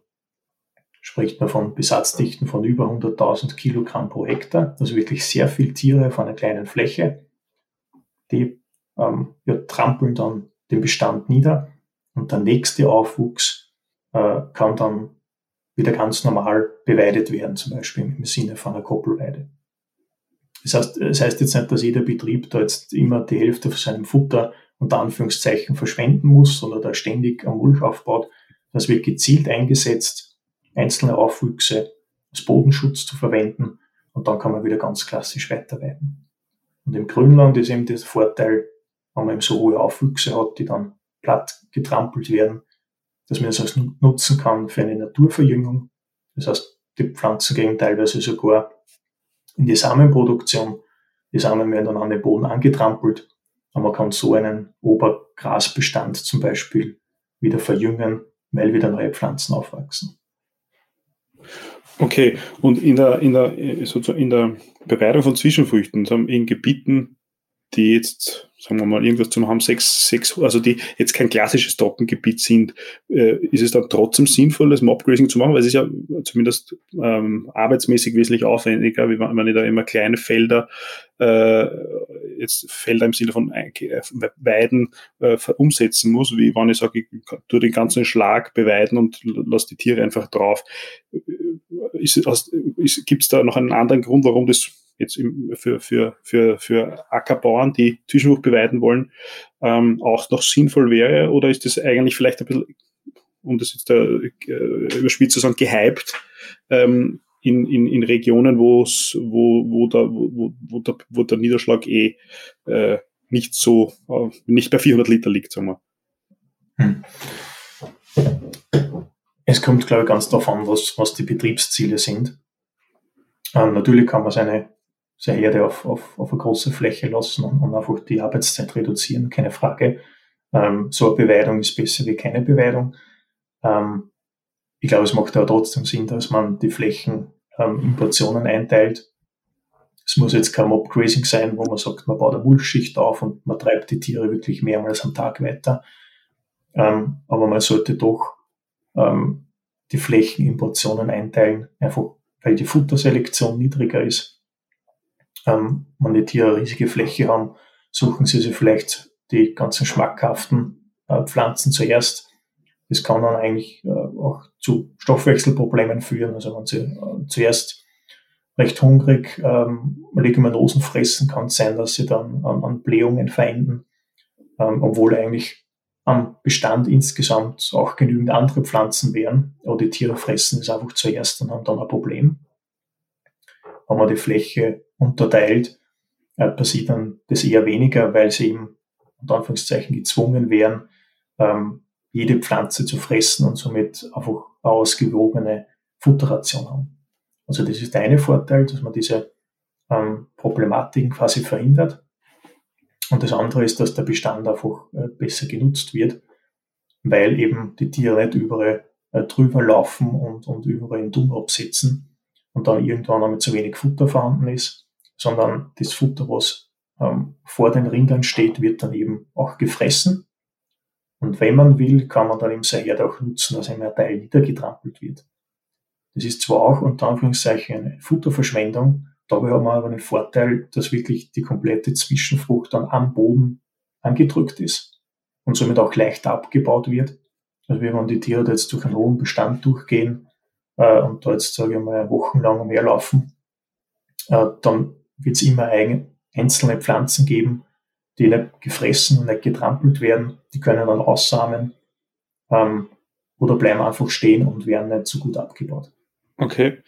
Spricht 1.01 1.39
man 1.39 1.49
von 1.49 1.75
Besatzdichten 1.75 2.47
von 2.47 2.63
über 2.63 2.85
100.000 2.85 3.55
Kilogramm 3.55 4.09
pro 4.09 4.25
Hektar, 4.25 4.75
also 4.79 4.95
wirklich 4.95 5.23
sehr 5.25 5.47
viel 5.47 5.73
Tiere 5.73 6.07
auf 6.07 6.19
einer 6.19 6.33
kleinen 6.33 6.65
Fläche. 6.65 7.24
Die 8.31 8.61
ähm, 8.97 9.35
ja, 9.45 9.57
trampeln 9.67 10.15
dann 10.15 10.49
den 10.71 10.81
Bestand 10.81 11.29
nieder 11.29 11.71
und 12.13 12.31
der 12.31 12.39
nächste 12.39 12.89
Aufwuchs 12.89 13.73
äh, 14.13 14.41
kann 14.53 14.75
dann 14.75 15.09
wieder 15.75 15.91
ganz 15.91 16.23
normal 16.23 16.69
beweidet 16.85 17.31
werden, 17.31 17.55
zum 17.55 17.75
Beispiel 17.75 18.03
im 18.17 18.25
Sinne 18.25 18.55
von 18.55 18.73
einer 18.73 18.83
Koppelweide. 18.83 19.49
Das 20.63 20.73
heißt, 20.73 21.01
das 21.01 21.21
heißt 21.21 21.41
jetzt 21.41 21.53
nicht, 21.53 21.71
dass 21.71 21.83
jeder 21.83 22.01
Betrieb 22.01 22.49
da 22.49 22.61
jetzt 22.61 22.93
immer 22.93 23.21
die 23.21 23.37
Hälfte 23.37 23.69
von 23.69 23.77
seinem 23.77 24.05
Futter 24.05 24.53
unter 24.79 24.99
Anführungszeichen 24.99 25.75
verschwenden 25.75 26.27
muss, 26.27 26.59
sondern 26.59 26.81
da 26.81 26.93
ständig 26.93 27.45
am 27.45 27.57
Mulch 27.57 27.81
aufbaut. 27.81 28.29
Das 28.71 28.89
wird 28.89 29.05
gezielt 29.05 29.47
eingesetzt, 29.47 30.37
einzelne 30.73 31.17
Aufwüchse 31.17 31.91
als 32.31 32.43
Bodenschutz 32.43 33.05
zu 33.05 33.15
verwenden 33.15 33.79
und 34.11 34.27
dann 34.27 34.39
kann 34.39 34.51
man 34.51 34.63
wieder 34.63 34.77
ganz 34.77 35.05
klassisch 35.05 35.49
weiterweiden. 35.51 36.24
Und 36.85 36.95
im 36.95 37.07
Grünland 37.07 37.57
ist 37.57 37.69
eben 37.69 37.85
der 37.85 37.97
Vorteil, 37.97 38.67
wenn 39.13 39.25
man 39.25 39.33
eben 39.33 39.41
so 39.41 39.59
hohe 39.59 39.79
Aufwüchse 39.79 40.35
hat, 40.35 40.59
die 40.59 40.65
dann 40.65 40.95
platt 41.21 41.61
getrampelt 41.71 42.29
werden, 42.29 42.61
dass 43.27 43.39
man 43.39 43.49
das 43.49 43.75
nutzen 43.99 44.37
kann 44.37 44.69
für 44.69 44.81
eine 44.81 44.95
Naturverjüngung. 44.95 45.89
Das 46.35 46.47
heißt, 46.47 46.79
die 46.97 47.09
Pflanzen 47.09 47.55
gehen 47.55 47.77
teilweise 47.77 48.21
sogar 48.21 48.71
in 49.55 49.65
die 49.65 49.75
Samenproduktion. 49.75 50.81
Die 51.31 51.39
Samen 51.39 51.71
werden 51.71 51.85
dann 51.85 51.97
an 51.97 52.09
den 52.09 52.21
Boden 52.21 52.45
angetrampelt 52.45 53.27
und 53.73 53.83
man 53.83 53.91
kann 53.91 54.11
so 54.11 54.35
einen 54.35 54.73
Obergrasbestand 54.81 56.17
zum 56.17 56.39
Beispiel 56.39 57.01
wieder 57.41 57.59
verjüngen, 57.59 58.21
weil 58.51 58.73
wieder 58.73 58.89
neue 58.89 59.11
Pflanzen 59.11 59.53
aufwachsen. 59.53 60.17
Okay, 61.97 62.37
und 62.61 62.81
in 62.81 62.97
der, 62.97 63.19
in 63.19 63.33
der, 63.33 63.53
sozusagen 63.85 64.19
in 64.19 64.29
der 64.29 64.57
Bereitung 64.85 65.23
von 65.23 65.35
Zwischenfrüchten, 65.35 66.05
in 66.27 66.45
Gebieten, 66.45 67.17
die 67.73 67.93
jetzt, 67.93 68.49
sagen 68.67 68.79
wir 68.79 68.87
mal, 68.87 69.05
irgendwas 69.05 69.29
zum 69.29 69.47
haben, 69.47 69.59
sechs, 69.59 70.09
sechs, 70.09 70.39
also 70.39 70.59
die 70.59 70.77
jetzt 70.97 71.13
kein 71.13 71.29
klassisches 71.29 71.77
Trockengebiet 71.77 72.39
sind, 72.39 72.73
äh, 73.09 73.35
ist 73.47 73.61
es 73.61 73.71
dann 73.71 73.87
trotzdem 73.89 74.25
sinnvoll, 74.25 74.71
das 74.71 74.81
Mobgrazing 74.81 75.29
zu 75.29 75.37
machen, 75.37 75.53
weil 75.53 75.59
es 75.59 75.67
ist 75.67 75.73
ja 75.73 75.87
zumindest 76.23 76.75
ähm, 77.01 77.51
arbeitsmäßig 77.53 78.15
wesentlich 78.15 78.43
aufwendiger, 78.43 79.07
wie 79.09 79.19
wenn 79.19 79.47
ich 79.47 79.53
da 79.53 79.63
immer 79.63 79.83
kleine 79.83 80.17
Felder, 80.17 80.67
äh, 81.19 81.67
jetzt 82.39 82.71
Felder 82.71 83.05
im 83.05 83.13
Sinne 83.13 83.33
von 83.33 83.51
äh, 83.51 83.71
Weiden 84.37 84.89
äh, 85.19 85.37
umsetzen 85.57 86.11
muss, 86.11 86.35
wie 86.35 86.55
wenn 86.55 86.69
ich 86.69 86.77
sage, 86.77 86.99
ich 86.99 87.07
tue 87.47 87.59
den 87.59 87.71
ganzen 87.71 88.03
Schlag 88.03 88.55
beweiden 88.55 88.97
und 88.97 89.21
lasse 89.23 89.67
die 89.69 89.77
Tiere 89.77 90.01
einfach 90.01 90.27
drauf. 90.27 90.63
Ist, 91.93 92.19
Gibt 93.05 93.23
es 93.23 93.29
da 93.29 93.43
noch 93.43 93.57
einen 93.57 93.71
anderen 93.71 94.01
Grund, 94.01 94.25
warum 94.25 94.47
das 94.47 94.71
jetzt 94.97 95.17
im, 95.17 95.51
für, 95.55 95.79
für, 95.79 96.15
für, 96.23 96.57
für 96.57 97.11
Ackerbauern, 97.11 97.73
die 97.73 97.99
Zwischenhoch 98.07 98.41
beweiden 98.55 98.81
wollen, 98.81 99.11
ähm, 99.61 100.01
auch 100.01 100.29
noch 100.29 100.41
sinnvoll 100.41 100.89
wäre? 100.89 101.31
Oder 101.31 101.49
ist 101.49 101.65
das 101.65 101.77
eigentlich 101.77 102.15
vielleicht 102.15 102.39
ein 102.41 102.47
bisschen, 102.47 102.65
um 103.43 103.57
das 103.57 103.73
jetzt 103.73 103.89
da, 103.89 103.95
äh, 103.95 104.97
überspitzt 104.97 105.33
zu 105.33 105.39
sagen, 105.39 105.55
gehypt, 105.55 106.13
ähm, 106.69 107.21
in, 107.41 107.67
in, 107.67 107.87
in 107.87 108.03
Regionen, 108.03 108.57
wo's, 108.57 109.15
wo, 109.19 109.63
wo, 109.69 109.87
da, 109.87 109.99
wo, 109.99 110.53
wo, 110.67 110.79
der, 110.79 110.95
wo 111.09 111.23
der 111.23 111.37
Niederschlag 111.37 111.85
eh 111.87 112.17
äh, 112.65 112.97
nicht 113.29 113.53
so, 113.53 113.93
äh, 114.09 114.29
nicht 114.47 114.71
bei 114.71 114.79
400 114.79 115.07
Liter 115.07 115.29
liegt, 115.29 115.51
sagen 115.51 115.67
wir. 115.67 115.81
Hm. 116.77 117.03
Es 119.45 119.61
kommt, 119.61 119.85
glaube 119.85 120.03
ich, 120.03 120.09
ganz 120.09 120.27
darauf 120.27 120.49
an, 120.49 120.65
was, 120.67 120.95
was 120.97 121.13
die 121.13 121.23
Betriebsziele 121.23 121.99
sind. 121.99 122.39
Ähm, 123.53 123.73
natürlich 123.73 124.07
kann 124.07 124.23
man 124.23 124.31
seine 124.31 124.74
seine 125.17 125.39
Herde 125.39 125.65
auf, 125.65 125.85
auf, 125.85 126.17
auf 126.19 126.31
eine 126.31 126.41
große 126.41 126.71
Fläche 126.71 127.07
lassen 127.07 127.43
und, 127.43 127.61
und 127.61 127.75
einfach 127.75 127.99
die 128.01 128.21
Arbeitszeit 128.21 128.75
reduzieren, 128.75 129.29
keine 129.29 129.51
Frage. 129.51 130.01
Ähm, 130.53 130.91
so 130.91 131.07
eine 131.07 131.25
Beweidung 131.25 131.59
ist 131.59 131.75
besser 131.75 132.05
wie 132.05 132.15
keine 132.15 132.41
Beweidung. 132.41 132.95
Ähm, 133.63 134.11
ich 134.79 134.89
glaube, 134.89 135.05
es 135.05 135.13
macht 135.13 135.35
aber 135.35 135.47
trotzdem 135.47 135.85
Sinn, 135.85 136.07
dass 136.07 136.29
man 136.29 136.59
die 136.59 136.69
Flächen 136.69 137.31
ähm, 137.57 137.79
in 137.79 137.95
Portionen 137.95 138.45
einteilt. 138.45 139.11
Es 140.05 140.17
muss 140.17 140.33
jetzt 140.33 140.53
kein 140.53 140.67
Mob-Grazing 140.67 141.25
sein, 141.25 141.57
wo 141.57 141.63
man 141.63 141.77
sagt, 141.77 142.07
man 142.07 142.17
baut 142.17 142.35
eine 142.35 142.43
Mulchschicht 142.43 142.97
auf 142.97 143.21
und 143.21 143.45
man 143.47 143.57
treibt 143.57 143.89
die 143.89 143.99
Tiere 143.99 144.29
wirklich 144.29 144.61
mehrmals 144.61 145.03
am 145.03 145.13
Tag 145.13 145.41
weiter. 145.41 145.83
Ähm, 146.73 147.21
aber 147.27 147.47
man 147.47 147.61
sollte 147.61 147.95
doch 147.95 148.35
ähm, 148.95 149.47
die 149.91 149.97
Flächen 149.97 150.45
in 150.45 150.57
Portionen 150.57 151.09
einteilen, 151.09 151.69
einfach 151.79 152.03
weil 152.43 152.55
die 152.55 152.65
Futterselektion 152.65 153.57
niedriger 153.57 154.03
ist 154.03 154.34
ähm, 155.45 155.87
wenn 155.99 156.13
die 156.13 156.25
Tiere 156.25 156.49
eine 156.49 156.61
riesige 156.61 156.87
Fläche 156.87 157.27
haben, 157.27 157.55
suchen 157.91 158.25
sie 158.25 158.41
sich 158.41 158.55
vielleicht 158.55 159.09
die 159.31 159.53
ganzen 159.53 159.85
schmackhaften 159.85 160.93
äh, 161.07 161.23
Pflanzen 161.23 161.71
zuerst. 161.71 162.29
Das 162.89 163.03
kann 163.03 163.21
dann 163.21 163.35
eigentlich 163.35 163.83
äh, 163.83 163.89
auch 163.89 164.43
zu 164.59 164.93
Stoffwechselproblemen 164.97 166.01
führen. 166.01 166.35
Also 166.35 166.55
wenn 166.55 166.65
sie 166.65 166.79
äh, 166.79 167.27
zuerst 167.27 167.83
recht 168.57 168.81
hungrig 168.81 169.41
ähm, 169.43 170.05
Leguminosen 170.15 170.81
fressen, 170.81 171.27
kann 171.27 171.47
es 171.47 171.55
sein, 171.55 171.77
dass 171.77 171.95
sie 171.95 172.05
dann 172.05 172.45
an, 172.45 172.63
an 172.63 172.83
Blähungen 172.83 173.27
verenden, 173.27 173.85
ähm, 174.59 174.81
obwohl 174.83 175.15
eigentlich 175.15 175.65
am 176.05 176.37
Bestand 176.43 176.87
insgesamt 176.87 177.71
auch 177.73 177.95
genügend 177.95 178.29
andere 178.29 178.63
Pflanzen 178.63 179.13
wären. 179.13 179.59
Aber 179.65 179.77
die 179.77 179.89
Tiere 179.89 180.15
fressen 180.15 180.59
es 180.59 180.69
einfach 180.69 180.93
zuerst 180.93 181.41
und 181.41 181.51
haben 181.51 181.65
dann 181.65 181.79
ein 181.79 181.87
Problem. 181.87 182.44
Wenn 183.87 183.97
man 183.97 184.07
die 184.07 184.15
Fläche 184.15 184.85
unterteilt, 184.97 185.79
äh, 186.37 186.49
passiert 186.49 186.89
dann 186.89 187.19
das 187.27 187.43
eher 187.43 187.65
weniger, 187.65 188.13
weil 188.13 188.31
sie 188.31 188.49
eben 188.49 188.77
unter 189.17 189.37
Anführungszeichen 189.37 189.95
gezwungen 189.95 190.49
wären, 190.49 190.89
ähm, 191.37 191.85
jede 192.11 192.39
Pflanze 192.39 192.85
zu 192.85 192.97
fressen 192.97 193.47
und 193.47 193.57
somit 193.57 194.09
einfach 194.13 194.45
ausgewogene 194.61 195.67
Futterration 195.99 196.69
haben. 196.69 197.05
Also 197.47 197.65
das 197.65 197.81
ist 197.81 197.93
der 197.93 198.01
eine 198.01 198.17
Vorteil, 198.17 198.65
dass 198.65 198.81
man 198.81 198.93
diese 198.93 199.33
ähm, 199.89 200.27
Problematiken 200.35 201.11
quasi 201.11 201.41
verhindert. 201.41 202.03
Und 203.11 203.21
das 203.21 203.33
andere 203.33 203.63
ist, 203.63 203.79
dass 203.79 203.93
der 203.93 204.03
Bestand 204.03 204.47
einfach 204.47 204.91
äh, 204.93 205.07
besser 205.07 205.47
genutzt 205.47 205.93
wird, 205.93 206.21
weil 207.03 207.39
eben 207.39 207.75
die 207.75 207.91
Tiere 207.91 208.25
nicht 208.25 208.35
überall 208.35 208.85
äh, 209.11 209.23
drüber 209.23 209.61
laufen 209.61 210.09
und, 210.09 210.47
und 210.47 210.65
überall 210.65 211.01
in 211.01 211.11
Dumm 211.11 211.31
absetzen 211.31 212.14
und 212.55 212.67
dann 212.67 212.83
irgendwann 212.83 213.23
einmal 213.23 213.39
zu 213.39 213.53
wenig 213.53 213.75
Futter 213.75 214.07
vorhanden 214.07 214.47
ist 214.47 214.85
sondern 215.17 215.71
das 215.77 215.93
Futter, 215.93 216.27
was 216.27 216.71
ähm, 216.99 217.35
vor 217.45 217.71
den 217.71 217.87
Rindern 217.87 218.23
steht, 218.23 218.61
wird 218.61 218.83
dann 218.83 218.93
eben 218.93 219.27
auch 219.33 219.57
gefressen. 219.57 220.27
Und 221.19 221.39
wenn 221.39 221.55
man 221.55 221.79
will, 221.79 222.07
kann 222.07 222.27
man 222.27 222.39
dann 222.39 222.51
eben 222.51 222.63
sein 222.63 222.83
Herd 222.83 223.01
auch 223.01 223.19
nutzen, 223.21 223.55
dass 223.55 223.69
einmal 223.69 223.89
ein 223.89 223.95
Teil 223.95 224.17
niedergetrampelt 224.17 225.01
wird. 225.01 225.25
Das 226.13 226.23
ist 226.23 226.41
zwar 226.41 226.61
auch 226.61 226.81
unter 226.81 227.09
Anführungszeichen 227.09 227.75
eine 227.75 227.99
Futterverschwendung, 227.99 229.07
dabei 229.27 229.49
haben 229.49 229.63
wir 229.63 229.73
aber 229.73 229.89
den 229.89 229.99
Vorteil, 229.99 230.69
dass 230.71 230.91
wirklich 230.91 231.31
die 231.31 231.41
komplette 231.41 231.93
Zwischenfrucht 231.93 232.73
dann 232.73 232.85
am 232.85 233.13
Boden 233.13 233.61
angedrückt 234.01 234.59
ist 234.59 235.01
und 235.45 235.57
somit 235.57 235.79
auch 235.79 235.95
leicht 235.95 236.27
abgebaut 236.27 236.89
wird. 236.89 237.17
Also 237.67 237.81
wenn 237.81 238.07
die 238.07 238.19
Tiere 238.19 238.47
jetzt 238.47 238.71
durch 238.71 238.85
einen 238.85 238.95
hohen 238.95 239.17
Bestand 239.17 239.65
durchgehen 239.65 240.24
äh, 240.77 241.01
und 241.01 241.25
da 241.25 241.31
jetzt, 241.31 241.53
sage 241.55 241.73
ich 241.73 241.79
mal, 241.79 242.09
wochenlang 242.09 242.59
umherlaufen, 242.59 243.33
äh, 244.29 244.45
dann 244.61 244.95
wird 245.17 245.35
es 245.35 245.43
immer 245.43 245.63
eigen, 245.63 246.17
einzelne 246.33 246.79
Pflanzen 246.81 247.25
geben, 247.25 247.63
die 248.17 248.27
nicht 248.27 248.61
gefressen 248.61 249.19
und 249.19 249.27
nicht 249.27 249.41
getrampelt 249.41 250.01
werden. 250.01 250.39
Die 250.53 250.59
können 250.59 250.87
dann 250.87 251.01
aussamen 251.01 251.73
ähm, 252.49 252.89
oder 253.39 253.55
bleiben 253.55 253.81
einfach 253.81 254.09
stehen 254.09 254.45
und 254.45 254.65
werden 254.65 254.89
nicht 254.89 255.07
so 255.07 255.19
gut 255.19 255.37
abgebaut. 255.37 255.91
Okay. 256.37 256.79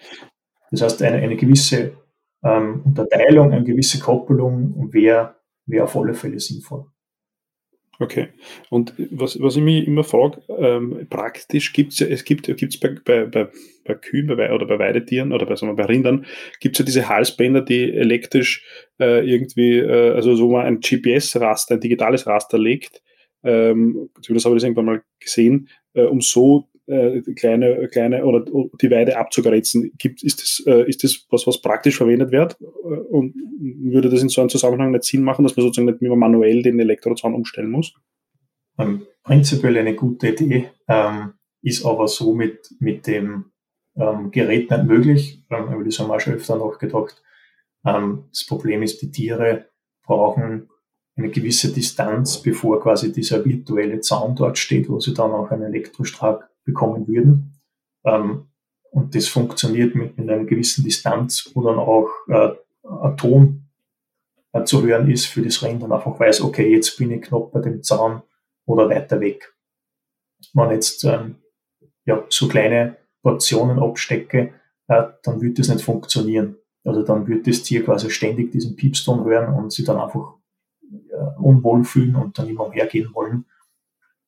Das 0.71 0.81
heißt, 0.81 1.01
eine, 1.03 1.17
eine 1.17 1.37
gewisse 1.37 1.93
ähm, 2.43 2.81
Unterteilung, 2.85 3.51
eine 3.51 3.63
gewisse 3.63 3.99
Koppelung 3.99 4.91
wäre 4.93 5.35
wär 5.65 5.83
auf 5.83 5.95
alle 5.95 6.13
Fälle 6.13 6.39
sinnvoll. 6.39 6.85
Okay. 7.99 8.27
Und 8.69 8.93
was, 8.97 9.41
was 9.41 9.55
ich 9.55 9.63
mich 9.63 9.87
immer 9.87 10.03
frage, 10.03 10.41
ähm, 10.49 11.07
praktisch 11.09 11.73
gibt's 11.73 11.99
ja, 11.99 12.07
es 12.07 12.23
gibt 12.23 12.45
gibt's 12.45 12.79
bei, 12.79 12.95
bei, 13.03 13.25
bei, 13.25 13.47
bei 13.85 13.93
Kühen 13.95 14.27
bei, 14.27 14.53
oder 14.53 14.67
bei 14.67 14.77
Weidetieren 14.77 15.33
oder 15.33 15.47
bei, 15.47 15.55
sagen 15.55 15.71
wir, 15.71 15.83
bei 15.83 15.91
Rindern, 15.91 16.25
gibt 16.59 16.75
es 16.75 16.79
ja 16.79 16.85
diese 16.85 17.09
Halsbänder, 17.09 17.61
die 17.61 17.91
elektrisch 17.93 18.63
äh, 18.99 19.27
irgendwie, 19.27 19.79
äh, 19.79 20.11
also 20.11 20.35
so 20.35 20.51
man 20.51 20.65
ein 20.65 20.79
GPS-Raster, 20.79 21.75
ein 21.75 21.81
digitales 21.81 22.27
Raster 22.27 22.59
legt, 22.59 23.01
ähm, 23.43 24.09
zumindest 24.21 24.45
habe 24.45 24.55
ich 24.55 24.61
das 24.61 24.63
irgendwann 24.63 24.85
mal 24.85 25.03
gesehen, 25.19 25.69
äh, 25.93 26.03
um 26.03 26.21
so 26.21 26.69
äh, 26.87 27.21
kleine, 27.33 27.87
kleine 27.89 28.25
oder 28.25 28.45
die 28.81 28.91
Weide 28.91 29.17
abzugrenzen. 29.17 29.91
Gibt, 29.97 30.23
ist, 30.23 30.41
das, 30.41 30.63
äh, 30.65 30.87
ist 30.87 31.03
das 31.03 31.25
was, 31.29 31.45
was 31.45 31.61
praktisch 31.61 31.97
verwendet 31.97 32.31
wird? 32.31 32.57
Äh, 32.61 32.65
und 32.65 33.35
würde 33.59 34.09
das 34.09 34.21
in 34.21 34.29
so 34.29 34.41
einem 34.41 34.49
Zusammenhang 34.49 34.91
nicht 34.91 35.03
Sinn 35.03 35.23
machen, 35.23 35.43
dass 35.43 35.55
man 35.55 35.65
sozusagen 35.65 35.87
nicht 35.87 36.01
mehr 36.01 36.15
manuell 36.15 36.61
den 36.61 36.79
Elektrozaun 36.79 37.33
umstellen 37.33 37.69
muss? 37.69 37.93
Ähm, 38.77 39.05
prinzipiell 39.23 39.77
eine 39.77 39.95
gute 39.95 40.29
Idee, 40.29 40.69
ähm, 40.87 41.33
ist 41.61 41.85
aber 41.85 42.07
so 42.07 42.33
mit, 42.33 42.69
mit 42.79 43.07
dem 43.07 43.51
ähm, 43.95 44.31
Gerät 44.31 44.69
nicht 44.71 44.83
möglich. 44.85 45.43
Ähm, 45.49 45.73
über 45.73 45.83
das 45.83 45.99
haben 45.99 46.09
wir 46.09 46.19
schon 46.19 46.33
öfter 46.33 46.57
nachgedacht. 46.57 47.21
Ähm, 47.85 48.25
das 48.31 48.45
Problem 48.45 48.83
ist, 48.83 49.01
die 49.01 49.11
Tiere 49.11 49.65
brauchen 50.05 50.69
eine 51.17 51.29
gewisse 51.31 51.73
Distanz, 51.73 52.41
bevor 52.41 52.79
quasi 52.79 53.11
dieser 53.11 53.43
virtuelle 53.43 54.01
Zaun 54.01 54.35
dort 54.35 54.57
steht, 54.57 54.87
wo 54.87 54.99
sie 54.99 55.13
dann 55.13 55.31
auch 55.31 55.49
einen 55.49 55.63
Elektrostrahl 55.63 56.47
bekommen 56.67 57.07
würden. 57.07 57.59
Ähm, 58.05 58.49
und 58.91 59.15
das 59.15 59.27
funktioniert 59.27 59.95
mit, 59.95 60.17
mit 60.17 60.29
einer 60.29 60.43
gewissen 60.43 60.83
Distanz, 60.83 61.49
wo 61.53 61.63
dann 61.63 61.79
auch 61.79 62.09
äh, 62.27 62.51
ein 62.83 63.17
Ton 63.17 63.69
äh, 64.53 64.63
zu 64.63 64.83
hören 64.83 65.09
ist 65.09 65.25
für 65.25 65.41
das 65.41 65.63
Rind 65.63 65.81
und 65.81 65.91
einfach 65.91 66.19
weiß, 66.19 66.41
okay, 66.41 66.71
jetzt 66.71 66.97
bin 66.97 67.11
ich 67.11 67.23
knapp 67.23 67.51
bei 67.51 67.61
dem 67.61 67.81
Zaun 67.81 68.21
oder 68.65 68.89
weiter 68.89 69.19
weg. 69.19 69.55
Wenn 70.53 70.71
jetzt 70.71 71.03
ähm, 71.03 71.37
ja, 72.05 72.23
so 72.29 72.47
kleine 72.47 72.97
Portionen 73.23 73.79
abstecke, 73.79 74.53
äh, 74.87 75.03
dann 75.23 75.41
wird 75.41 75.59
das 75.59 75.69
nicht 75.69 75.83
funktionieren. 75.83 76.57
Also 76.83 77.03
dann 77.03 77.27
wird 77.27 77.47
das 77.47 77.63
Tier 77.63 77.83
quasi 77.83 78.09
ständig 78.09 78.51
diesen 78.51 78.75
Piepston 78.75 79.25
hören 79.25 79.53
und 79.53 79.73
sich 79.73 79.85
dann 79.85 79.97
einfach 79.97 80.35
äh, 80.91 81.39
unwohl 81.39 81.83
fühlen 81.83 82.15
und 82.15 82.37
dann 82.37 82.47
immer 82.47 82.67
umhergehen 82.67 83.13
wollen. 83.13 83.45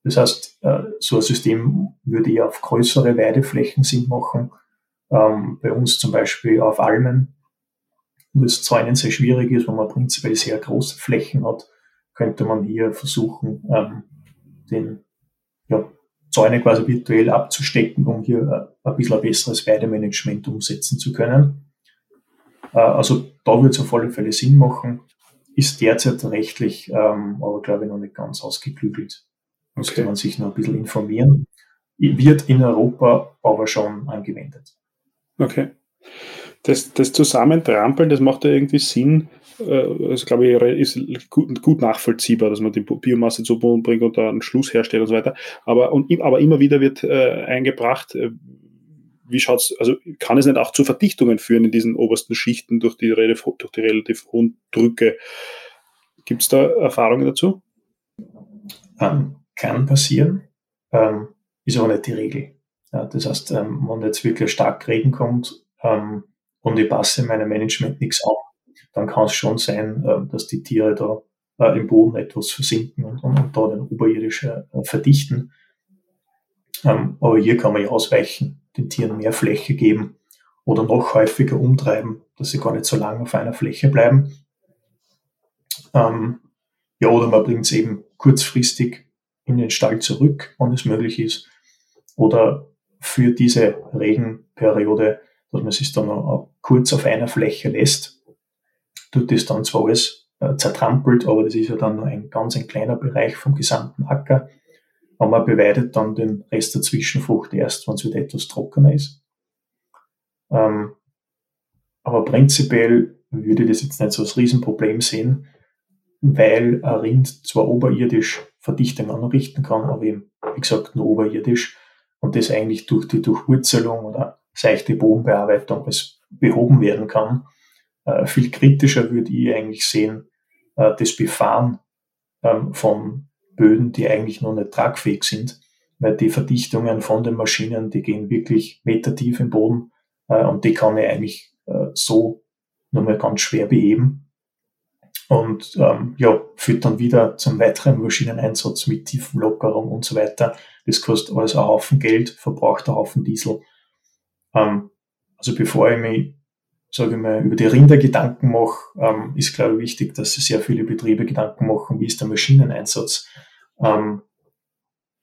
Das 0.03 0.18
heißt, 0.18 0.60
äh, 0.62 0.84
so 1.00 1.17
ein 1.17 1.21
System 1.21 1.89
würde 2.04 2.32
ja 2.32 2.45
auf 2.45 2.62
größere 2.62 3.17
Weideflächen 3.17 3.84
Sinn 3.84 4.08
machen. 4.08 4.52
Ähm, 5.12 5.60
bei 5.62 5.71
uns 5.71 6.00
zum 6.00 6.12
Beispiel 6.12 6.62
auf 6.62 6.80
Almen, 6.80 7.36
wo 8.34 8.43
es 8.43 8.71
einen 8.71 8.95
sehr 8.95 9.12
schwierig 9.12 9.52
ist, 9.52 9.67
wo 9.67 9.71
man 9.71 9.88
prinzipiell 9.88 10.36
sehr 10.36 10.58
große 10.58 10.97
Flächen 10.97 11.45
hat, 11.45 11.67
könnte 12.13 12.45
man 12.45 12.63
hier 12.63 12.93
versuchen, 12.93 13.63
ähm, 13.74 14.04
den 14.69 15.04
ja, 15.67 15.89
Zäune 16.30 16.62
quasi 16.62 16.86
virtuell 16.88 17.30
abzustecken, 17.30 18.06
um 18.06 18.24
hier 18.24 18.71
äh, 18.84 18.89
ein 18.89 18.95
bisschen 18.95 19.15
ein 19.15 19.21
besseres 19.21 19.65
Weidemanagement 19.65 20.47
umsetzen 20.47 21.00
zu 21.00 21.12
können. 21.12 21.71
Äh, 22.74 22.80
also 22.80 23.26
da 23.43 23.56
würde 23.56 23.69
es 23.69 23.80
auf 23.80 23.93
alle 23.93 24.12
Fälle 24.12 24.32
Sinn 24.32 24.56
machen, 24.56 25.02
ist 25.56 25.82
derzeit 25.82 26.24
rechtlich 26.26 26.89
ähm, 26.89 27.38
aber 27.41 27.62
glaube 27.62 27.86
ich 27.86 27.89
noch 27.89 27.97
nicht 27.97 28.15
ganz 28.15 28.41
ausgeklügelt. 28.41 29.29
Müsste 29.80 30.02
okay. 30.02 30.06
man 30.06 30.15
sich 30.15 30.39
noch 30.39 30.48
ein 30.48 30.54
bisschen 30.54 30.76
informieren. 30.76 31.48
Wird 31.98 32.48
in 32.48 32.63
Europa 32.63 33.38
aber 33.44 33.68
schon 33.68 34.08
angewendet. 34.08 34.76
Okay. 35.38 35.70
Das, 36.63 36.94
das 36.94 37.13
Zusammentrampeln, 37.13 38.10
das 38.10 38.20
macht 38.20 38.46
ja 38.46 38.52
irgendwie 38.52 38.80
Sinn. 38.80 39.28
Äh, 39.60 40.10
das 40.10 40.26
glaube 40.26 40.48
ich 40.48 40.98
ist 40.98 41.30
gut, 41.30 41.62
gut, 41.62 41.82
nachvollziehbar, 41.82 42.50
dass 42.50 42.60
man 42.60 42.72
die 42.72 42.82
Biomasse 42.82 43.44
zu 43.44 43.60
Boden 43.60 43.84
bringt 43.84 44.02
und 44.02 44.18
da 44.18 44.30
einen 44.30 44.42
Schluss 44.42 44.74
herstellt 44.74 45.02
und 45.02 45.08
so 45.08 45.15
weiter. 45.15 45.36
Aber, 45.65 45.92
und, 45.92 46.10
aber 46.22 46.39
immer 46.39 46.60
wieder 46.60 46.80
wird 46.80 47.04
äh, 47.04 47.44
eingebracht, 47.46 48.15
äh, 48.15 48.32
wie 49.30 49.39
schaut's, 49.39 49.74
also 49.80 49.96
kann 50.18 50.38
es 50.38 50.46
nicht 50.46 50.58
auch 50.58 50.72
zu 50.72 50.84
Verdichtungen 50.84 51.38
führen 51.38 51.65
in 51.65 51.72
diesen 51.72 51.96
obersten 51.96 52.36
Schichten 52.36 52.80
durch 52.80 52.98
die, 52.98 53.10
durch 53.10 53.72
die 53.72 53.82
relativ 53.82 54.26
hohen 54.32 54.58
Drücke? 54.72 55.18
Gibt 56.26 56.42
es 56.42 56.48
da 56.48 56.63
Erfahrungen 56.63 57.26
dazu? 57.26 57.62
Ähm, 59.00 59.36
kann 59.60 59.86
passieren, 59.86 60.43
ähm, 60.91 61.30
ist 61.65 61.78
aber 61.78 61.89
nicht 61.89 62.08
die 62.08 62.13
Regel. 62.13 62.56
Ja, 62.91 63.06
das 63.06 63.26
heißt, 63.26 63.52
ähm, 63.52 63.88
wenn 63.88 64.02
jetzt 64.02 64.24
wirklich 64.24 64.52
stark 64.52 64.88
Regen 64.88 65.12
kommt 65.12 65.63
ähm, 65.84 66.24
und 66.62 66.80
ich 66.80 66.89
passe 66.89 67.24
meinem 67.26 67.50
Management 67.50 68.02
nichts 68.02 68.24
an, 68.24 68.36
dann 68.93 69.08
kann 69.08 69.26
es 69.26 69.34
schon 69.34 69.58
sein, 69.58 70.04
äh, 70.04 70.32
dass 70.32 70.48
die 70.48 70.63
Tiere 70.63 70.95
da 70.95 71.22
äh, 71.63 71.78
im 71.78 71.88
Boden 71.88 72.17
etwas 72.17 72.52
versinken 72.52 73.04
und, 73.04 73.24
und, 73.24 73.39
und 73.39 73.56
da 73.56 73.67
den 73.67 73.82
oberirdisch 73.82 74.43
äh, 74.43 74.63
verdichten. 74.84 75.52
Ähm, 76.84 77.17
aber 77.19 77.38
hier 77.38 77.58
kann 77.58 77.74
man 77.74 77.82
ja 77.82 77.89
ausweichen, 77.89 78.62
den 78.78 78.89
Tieren 78.89 79.17
mehr 79.17 79.34
Fläche 79.34 79.76
geben 79.76 80.15
oder 80.63 80.84
noch 80.84 81.13
häufiger 81.13 81.60
umtreiben, 81.60 82.22
dass 82.38 82.52
sie 82.52 82.60
gar 82.60 82.74
nicht 82.74 82.86
so 82.86 82.95
lange 82.95 83.22
auf 83.22 83.36
einer 83.36 83.54
Fläche 83.54 83.89
bleiben. 83.89 84.34
Ähm, 85.93 86.39
ja, 87.00 87.10
oder 87.10 87.28
man 87.28 87.43
bringt 87.43 87.65
es 87.65 87.72
eben 87.74 88.04
kurzfristig 88.17 89.09
in 89.50 89.58
den 89.58 89.70
Stall 89.70 90.00
zurück, 90.00 90.56
wenn 90.60 90.72
es 90.72 90.86
möglich 90.86 91.20
ist. 91.20 91.50
Oder 92.16 92.68
für 93.00 93.32
diese 93.32 93.76
Regenperiode, 93.94 95.22
dass 95.52 95.64
man 95.64 95.72
sich 95.72 95.92
dann 95.92 96.08
noch 96.08 96.54
kurz 96.62 96.94
auf 96.94 97.06
einer 97.06 97.28
Fläche 97.28 97.70
lässt, 97.70 98.24
tut 99.12 99.32
das 99.32 99.46
dann 99.46 99.64
zwar 99.64 99.86
alles 99.86 100.30
äh, 100.40 100.56
zertrampelt, 100.56 101.28
aber 101.28 101.44
das 101.44 101.56
ist 101.56 101.70
ja 101.70 101.76
dann 101.76 101.96
nur 101.96 102.06
ein 102.06 102.30
ganz 102.30 102.56
ein 102.56 102.68
kleiner 102.68 102.96
Bereich 102.96 103.36
vom 103.36 103.56
gesamten 103.56 104.04
Acker. 104.04 104.50
Und 105.18 105.32
man 105.32 105.46
beweidet 105.46 105.96
dann 105.96 106.16
den 106.16 106.46
Rest 106.52 106.76
der 106.76 106.82
Zwischenfrucht 106.82 107.54
erst, 107.54 107.88
wenn 107.88 107.96
es 107.96 108.06
wieder 108.06 108.20
etwas 108.20 108.48
trockener 108.48 108.94
ist. 108.94 109.22
Ähm, 110.52 110.96
aber 112.04 112.24
prinzipiell 112.24 113.20
würde 113.30 113.64
ich 113.64 113.70
das 113.70 113.82
jetzt 113.82 114.00
nicht 114.00 114.14
so 114.14 114.24
als 114.24 114.38
Riesenproblem 114.38 115.02
sehen, 115.02 115.48
weil 116.22 116.84
ein 116.84 116.96
Rind 116.96 117.46
zwar 117.46 117.68
oberirdisch 117.68 118.42
Verdichtung 118.60 119.10
anrichten 119.10 119.63
kann, 119.63 119.84
aber 119.84 120.04
eben, 120.04 120.32
wie 120.56 120.62
gesagt, 120.62 120.95
nur 120.95 121.06
oberirdisch. 121.06 121.78
Und 122.19 122.36
das 122.36 122.52
eigentlich 122.52 122.86
durch 122.86 123.08
die 123.08 123.22
Durchwurzelung 123.22 124.06
oder 124.06 124.41
seichte 124.54 124.95
Bodenbearbeitung 124.95 125.86
als 125.86 126.19
behoben 126.30 126.82
werden 126.82 127.08
kann. 127.08 127.45
Äh, 128.06 128.26
viel 128.26 128.52
kritischer 128.52 129.10
würde 129.12 129.32
ich 129.32 129.56
eigentlich 129.56 129.88
sehen, 129.88 130.30
äh, 130.76 130.91
das 130.98 131.15
Befahren 131.15 131.80
ähm, 132.43 132.74
von 132.74 133.30
Böden, 133.54 133.91
die 133.91 134.10
eigentlich 134.10 134.41
noch 134.41 134.54
nicht 134.54 134.72
tragfähig 134.72 135.24
sind, 135.24 135.60
weil 136.00 136.17
die 136.17 136.30
Verdichtungen 136.30 137.02
von 137.02 137.24
den 137.24 137.36
Maschinen, 137.36 137.89
die 137.89 138.02
gehen 138.02 138.30
wirklich 138.30 138.82
metertief 138.84 139.39
im 139.39 139.50
Boden 139.50 139.91
äh, 140.28 140.43
und 140.43 140.65
die 140.65 140.74
kann 140.74 140.98
ich 140.98 141.08
eigentlich 141.08 141.54
äh, 141.65 141.88
so 141.93 142.43
nur 142.91 143.04
mal 143.04 143.17
ganz 143.17 143.41
schwer 143.41 143.65
beheben 143.65 144.29
und 145.30 145.78
ähm, 145.78 146.15
ja, 146.18 146.42
führt 146.56 146.86
dann 146.86 146.98
wieder 146.98 147.38
zum 147.38 147.60
weiteren 147.60 148.02
Maschineneinsatz 148.02 148.88
mit 148.88 149.06
Tiefenlockerung 149.06 149.92
und 149.92 150.04
so 150.04 150.15
weiter. 150.15 150.58
Das 150.88 151.02
kostet 151.02 151.38
alles 151.38 151.56
ein 151.56 151.63
Haufen 151.63 152.00
Geld, 152.00 152.32
verbraucht 152.32 152.89
ein 152.89 152.96
Haufen 152.96 153.24
Diesel. 153.24 153.62
Ähm, 154.56 154.89
also 155.38 155.54
bevor 155.54 155.92
ich 155.92 156.00
mich, 156.00 156.34
sage 156.92 157.12
ich 157.12 157.22
mal, 157.22 157.46
über 157.46 157.56
die 157.56 157.68
Rinder 157.68 157.98
Gedanken 157.98 158.52
mache, 158.52 158.80
ähm, 158.98 159.34
ist 159.36 159.54
glaube 159.54 159.76
ich 159.76 159.82
wichtig, 159.82 160.15
dass 160.15 160.34
sich 160.34 160.48
sehr 160.48 160.62
viele 160.62 160.84
Betriebe 160.84 161.28
Gedanken 161.28 161.68
machen, 161.68 162.00
wie 162.00 162.08
ist 162.08 162.20
der 162.20 162.28
Maschineneinsatz. 162.28 163.30
Ähm, 163.84 164.24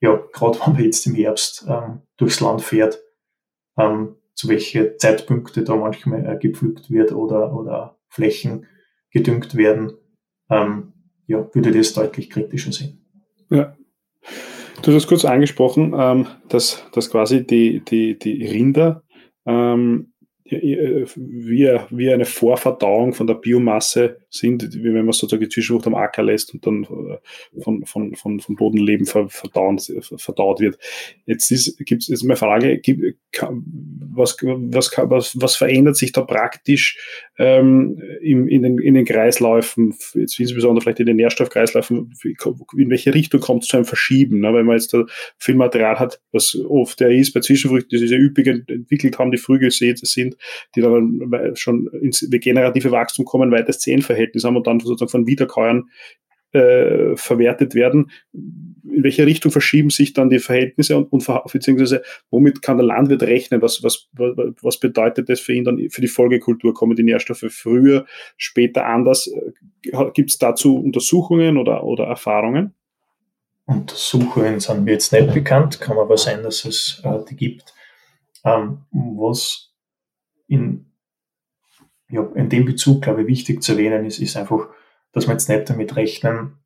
ja, 0.01 0.23
gerade 0.33 0.61
wenn 0.64 0.73
man 0.75 0.85
jetzt 0.85 1.05
im 1.07 1.16
Herbst 1.16 1.66
ähm, 1.69 2.03
durchs 2.16 2.38
Land 2.38 2.62
fährt, 2.62 3.03
ähm, 3.77 4.14
zu 4.35 4.47
welche 4.47 4.97
Zeitpunkte 4.99 5.64
da 5.64 5.75
manchmal 5.75 6.25
äh, 6.25 6.38
gepflückt 6.38 6.92
wird 6.92 7.11
oder, 7.11 7.53
oder 7.53 7.99
Flächen 8.09 8.69
gedüngt 9.11 9.57
werden. 9.57 9.92
ähm, 10.51 10.92
ja, 11.27 11.49
würde 11.55 11.73
das 11.73 11.92
deutlich 11.92 12.31
kritischer 12.31 12.73
sehen. 12.73 13.05
Ja. 13.51 13.77
Du 14.83 14.92
hast 14.92 15.07
kurz 15.07 15.25
angesprochen, 15.25 15.95
ähm, 15.97 16.27
dass, 16.49 16.85
dass 16.92 17.11
quasi 17.11 17.45
die, 17.45 17.81
die, 17.81 18.19
die 18.19 18.47
Rinder 18.47 19.03
ähm, 19.45 20.12
wie, 20.48 21.78
wie 21.90 22.11
eine 22.11 22.24
Vorverdauung 22.24 23.12
von 23.14 23.26
der 23.26 23.35
Biomasse 23.35 24.18
sind, 24.30 24.74
wie 24.74 24.94
wenn 24.94 25.04
man 25.04 25.12
sozusagen 25.12 25.50
Zwischenfrucht 25.50 25.87
am 25.87 25.94
Acker 25.94 26.22
lässt 26.22 26.54
und 26.54 26.66
dann 26.66 26.85
äh, 26.85 27.61
von, 27.62 27.85
von, 27.85 28.14
von, 28.14 28.40
vom 28.40 28.56
Bodenleben 28.56 29.06
verdauen, 29.06 29.78
verdaut 29.78 30.61
wird. 30.61 30.78
Jetzt 31.24 31.50
ist, 31.50 31.78
gibt's, 31.78 32.09
ist 32.09 32.22
meine 32.22 32.37
Frage, 32.37 32.78
gibt, 32.78 33.16
was, 33.40 34.37
was, 34.42 34.90
was, 34.96 35.40
was 35.40 35.56
verändert 35.56 35.96
sich 35.96 36.12
da 36.12 36.22
praktisch 36.22 36.98
ähm, 37.38 38.00
in, 38.20 38.48
in, 38.48 38.62
den, 38.62 38.78
in 38.78 38.94
den 38.94 39.04
Kreisläufen, 39.04 39.94
jetzt 40.14 40.38
insbesondere 40.38 40.82
vielleicht 40.82 41.00
in 41.00 41.06
den 41.06 41.16
Nährstoffkreisläufen, 41.16 42.12
in 42.76 42.90
welche 42.90 43.14
Richtung 43.14 43.40
kommt 43.40 43.64
es 43.64 43.68
zu 43.68 43.76
einem 43.76 43.87
Verschieben? 43.87 44.40
Ne? 44.40 44.54
Wenn 44.54 44.66
man 44.66 44.76
jetzt 44.76 44.94
da 44.94 45.04
viel 45.38 45.54
Material 45.54 45.98
hat, 45.98 46.20
was 46.32 46.56
oft 46.68 47.00
der 47.00 47.11
ist 47.11 47.32
bei 47.32 47.40
Zwischenfrüchten, 47.40 47.90
die 47.90 47.98
sich 47.98 48.11
ja 48.11 48.18
üppig 48.18 48.46
entwickelt 48.46 49.18
haben, 49.18 49.30
die 49.30 49.38
früh 49.38 49.59
gesät 49.59 49.98
sind, 49.98 50.36
die 50.75 50.81
dann 50.81 51.55
schon 51.55 51.88
ins 52.01 52.29
regenerative 52.33 52.90
Wachstum 52.90 53.25
kommen, 53.25 53.51
weites 53.51 53.81
Zehenverhältnis 53.81 54.44
haben 54.44 54.57
und 54.57 54.66
dann 54.66 54.81
sozusagen 54.81 55.11
von 55.11 55.27
Wiederkäuern 55.27 55.90
äh, 56.53 57.16
verwertet 57.16 57.75
werden. 57.75 58.11
In 58.33 59.03
welche 59.03 59.27
Richtung 59.27 59.51
verschieben 59.53 59.90
sich 59.90 60.12
dann 60.12 60.31
die 60.31 60.38
Verhältnisse 60.38 60.96
und, 60.96 61.12
und 61.12 61.53
beziehungsweise 61.53 62.03
womit 62.31 62.62
kann 62.62 62.79
der 62.79 62.87
Landwirt 62.87 63.22
rechnen? 63.25 63.61
Was, 63.61 63.83
was, 63.83 64.09
was 64.12 64.81
bedeutet 64.81 65.29
das 65.29 65.40
für 65.40 65.53
ihn 65.53 65.64
dann 65.64 65.90
für 65.90 66.01
die 66.01 66.09
Folgekultur? 66.09 66.72
Kommen 66.72 66.96
die 66.96 67.03
Nährstoffe 67.03 67.44
früher, 67.51 68.07
später 68.37 68.87
anders? 68.87 69.31
Gibt 70.14 70.31
es 70.31 70.38
dazu 70.38 70.79
Untersuchungen 70.79 71.59
oder, 71.59 71.85
oder 71.85 72.05
Erfahrungen? 72.05 72.75
Untersuchungen 73.66 74.61
sind 74.61 74.85
mir 74.85 74.92
jetzt 74.92 75.12
nicht 75.12 75.35
bekannt, 75.35 75.81
kann 75.81 75.99
aber 75.99 76.16
sein, 76.16 76.42
dass 76.44 76.64
es 76.64 77.03
äh, 77.05 77.18
die 77.29 77.37
gibt. 77.37 77.75
Ähm, 78.44 78.79
was 78.92 79.65
in, 80.46 80.92
ja, 82.09 82.22
in 82.35 82.48
dem 82.48 82.64
Bezug, 82.64 83.02
glaube 83.02 83.22
ich, 83.22 83.28
wichtig 83.28 83.62
zu 83.62 83.72
erwähnen 83.72 84.04
ist, 84.04 84.18
ist 84.18 84.37
einfach, 84.37 84.68
dass 85.12 85.26
man 85.26 85.37
jetzt 85.37 85.48
nicht 85.48 85.68
damit 85.68 85.96
rechnen 85.96 86.59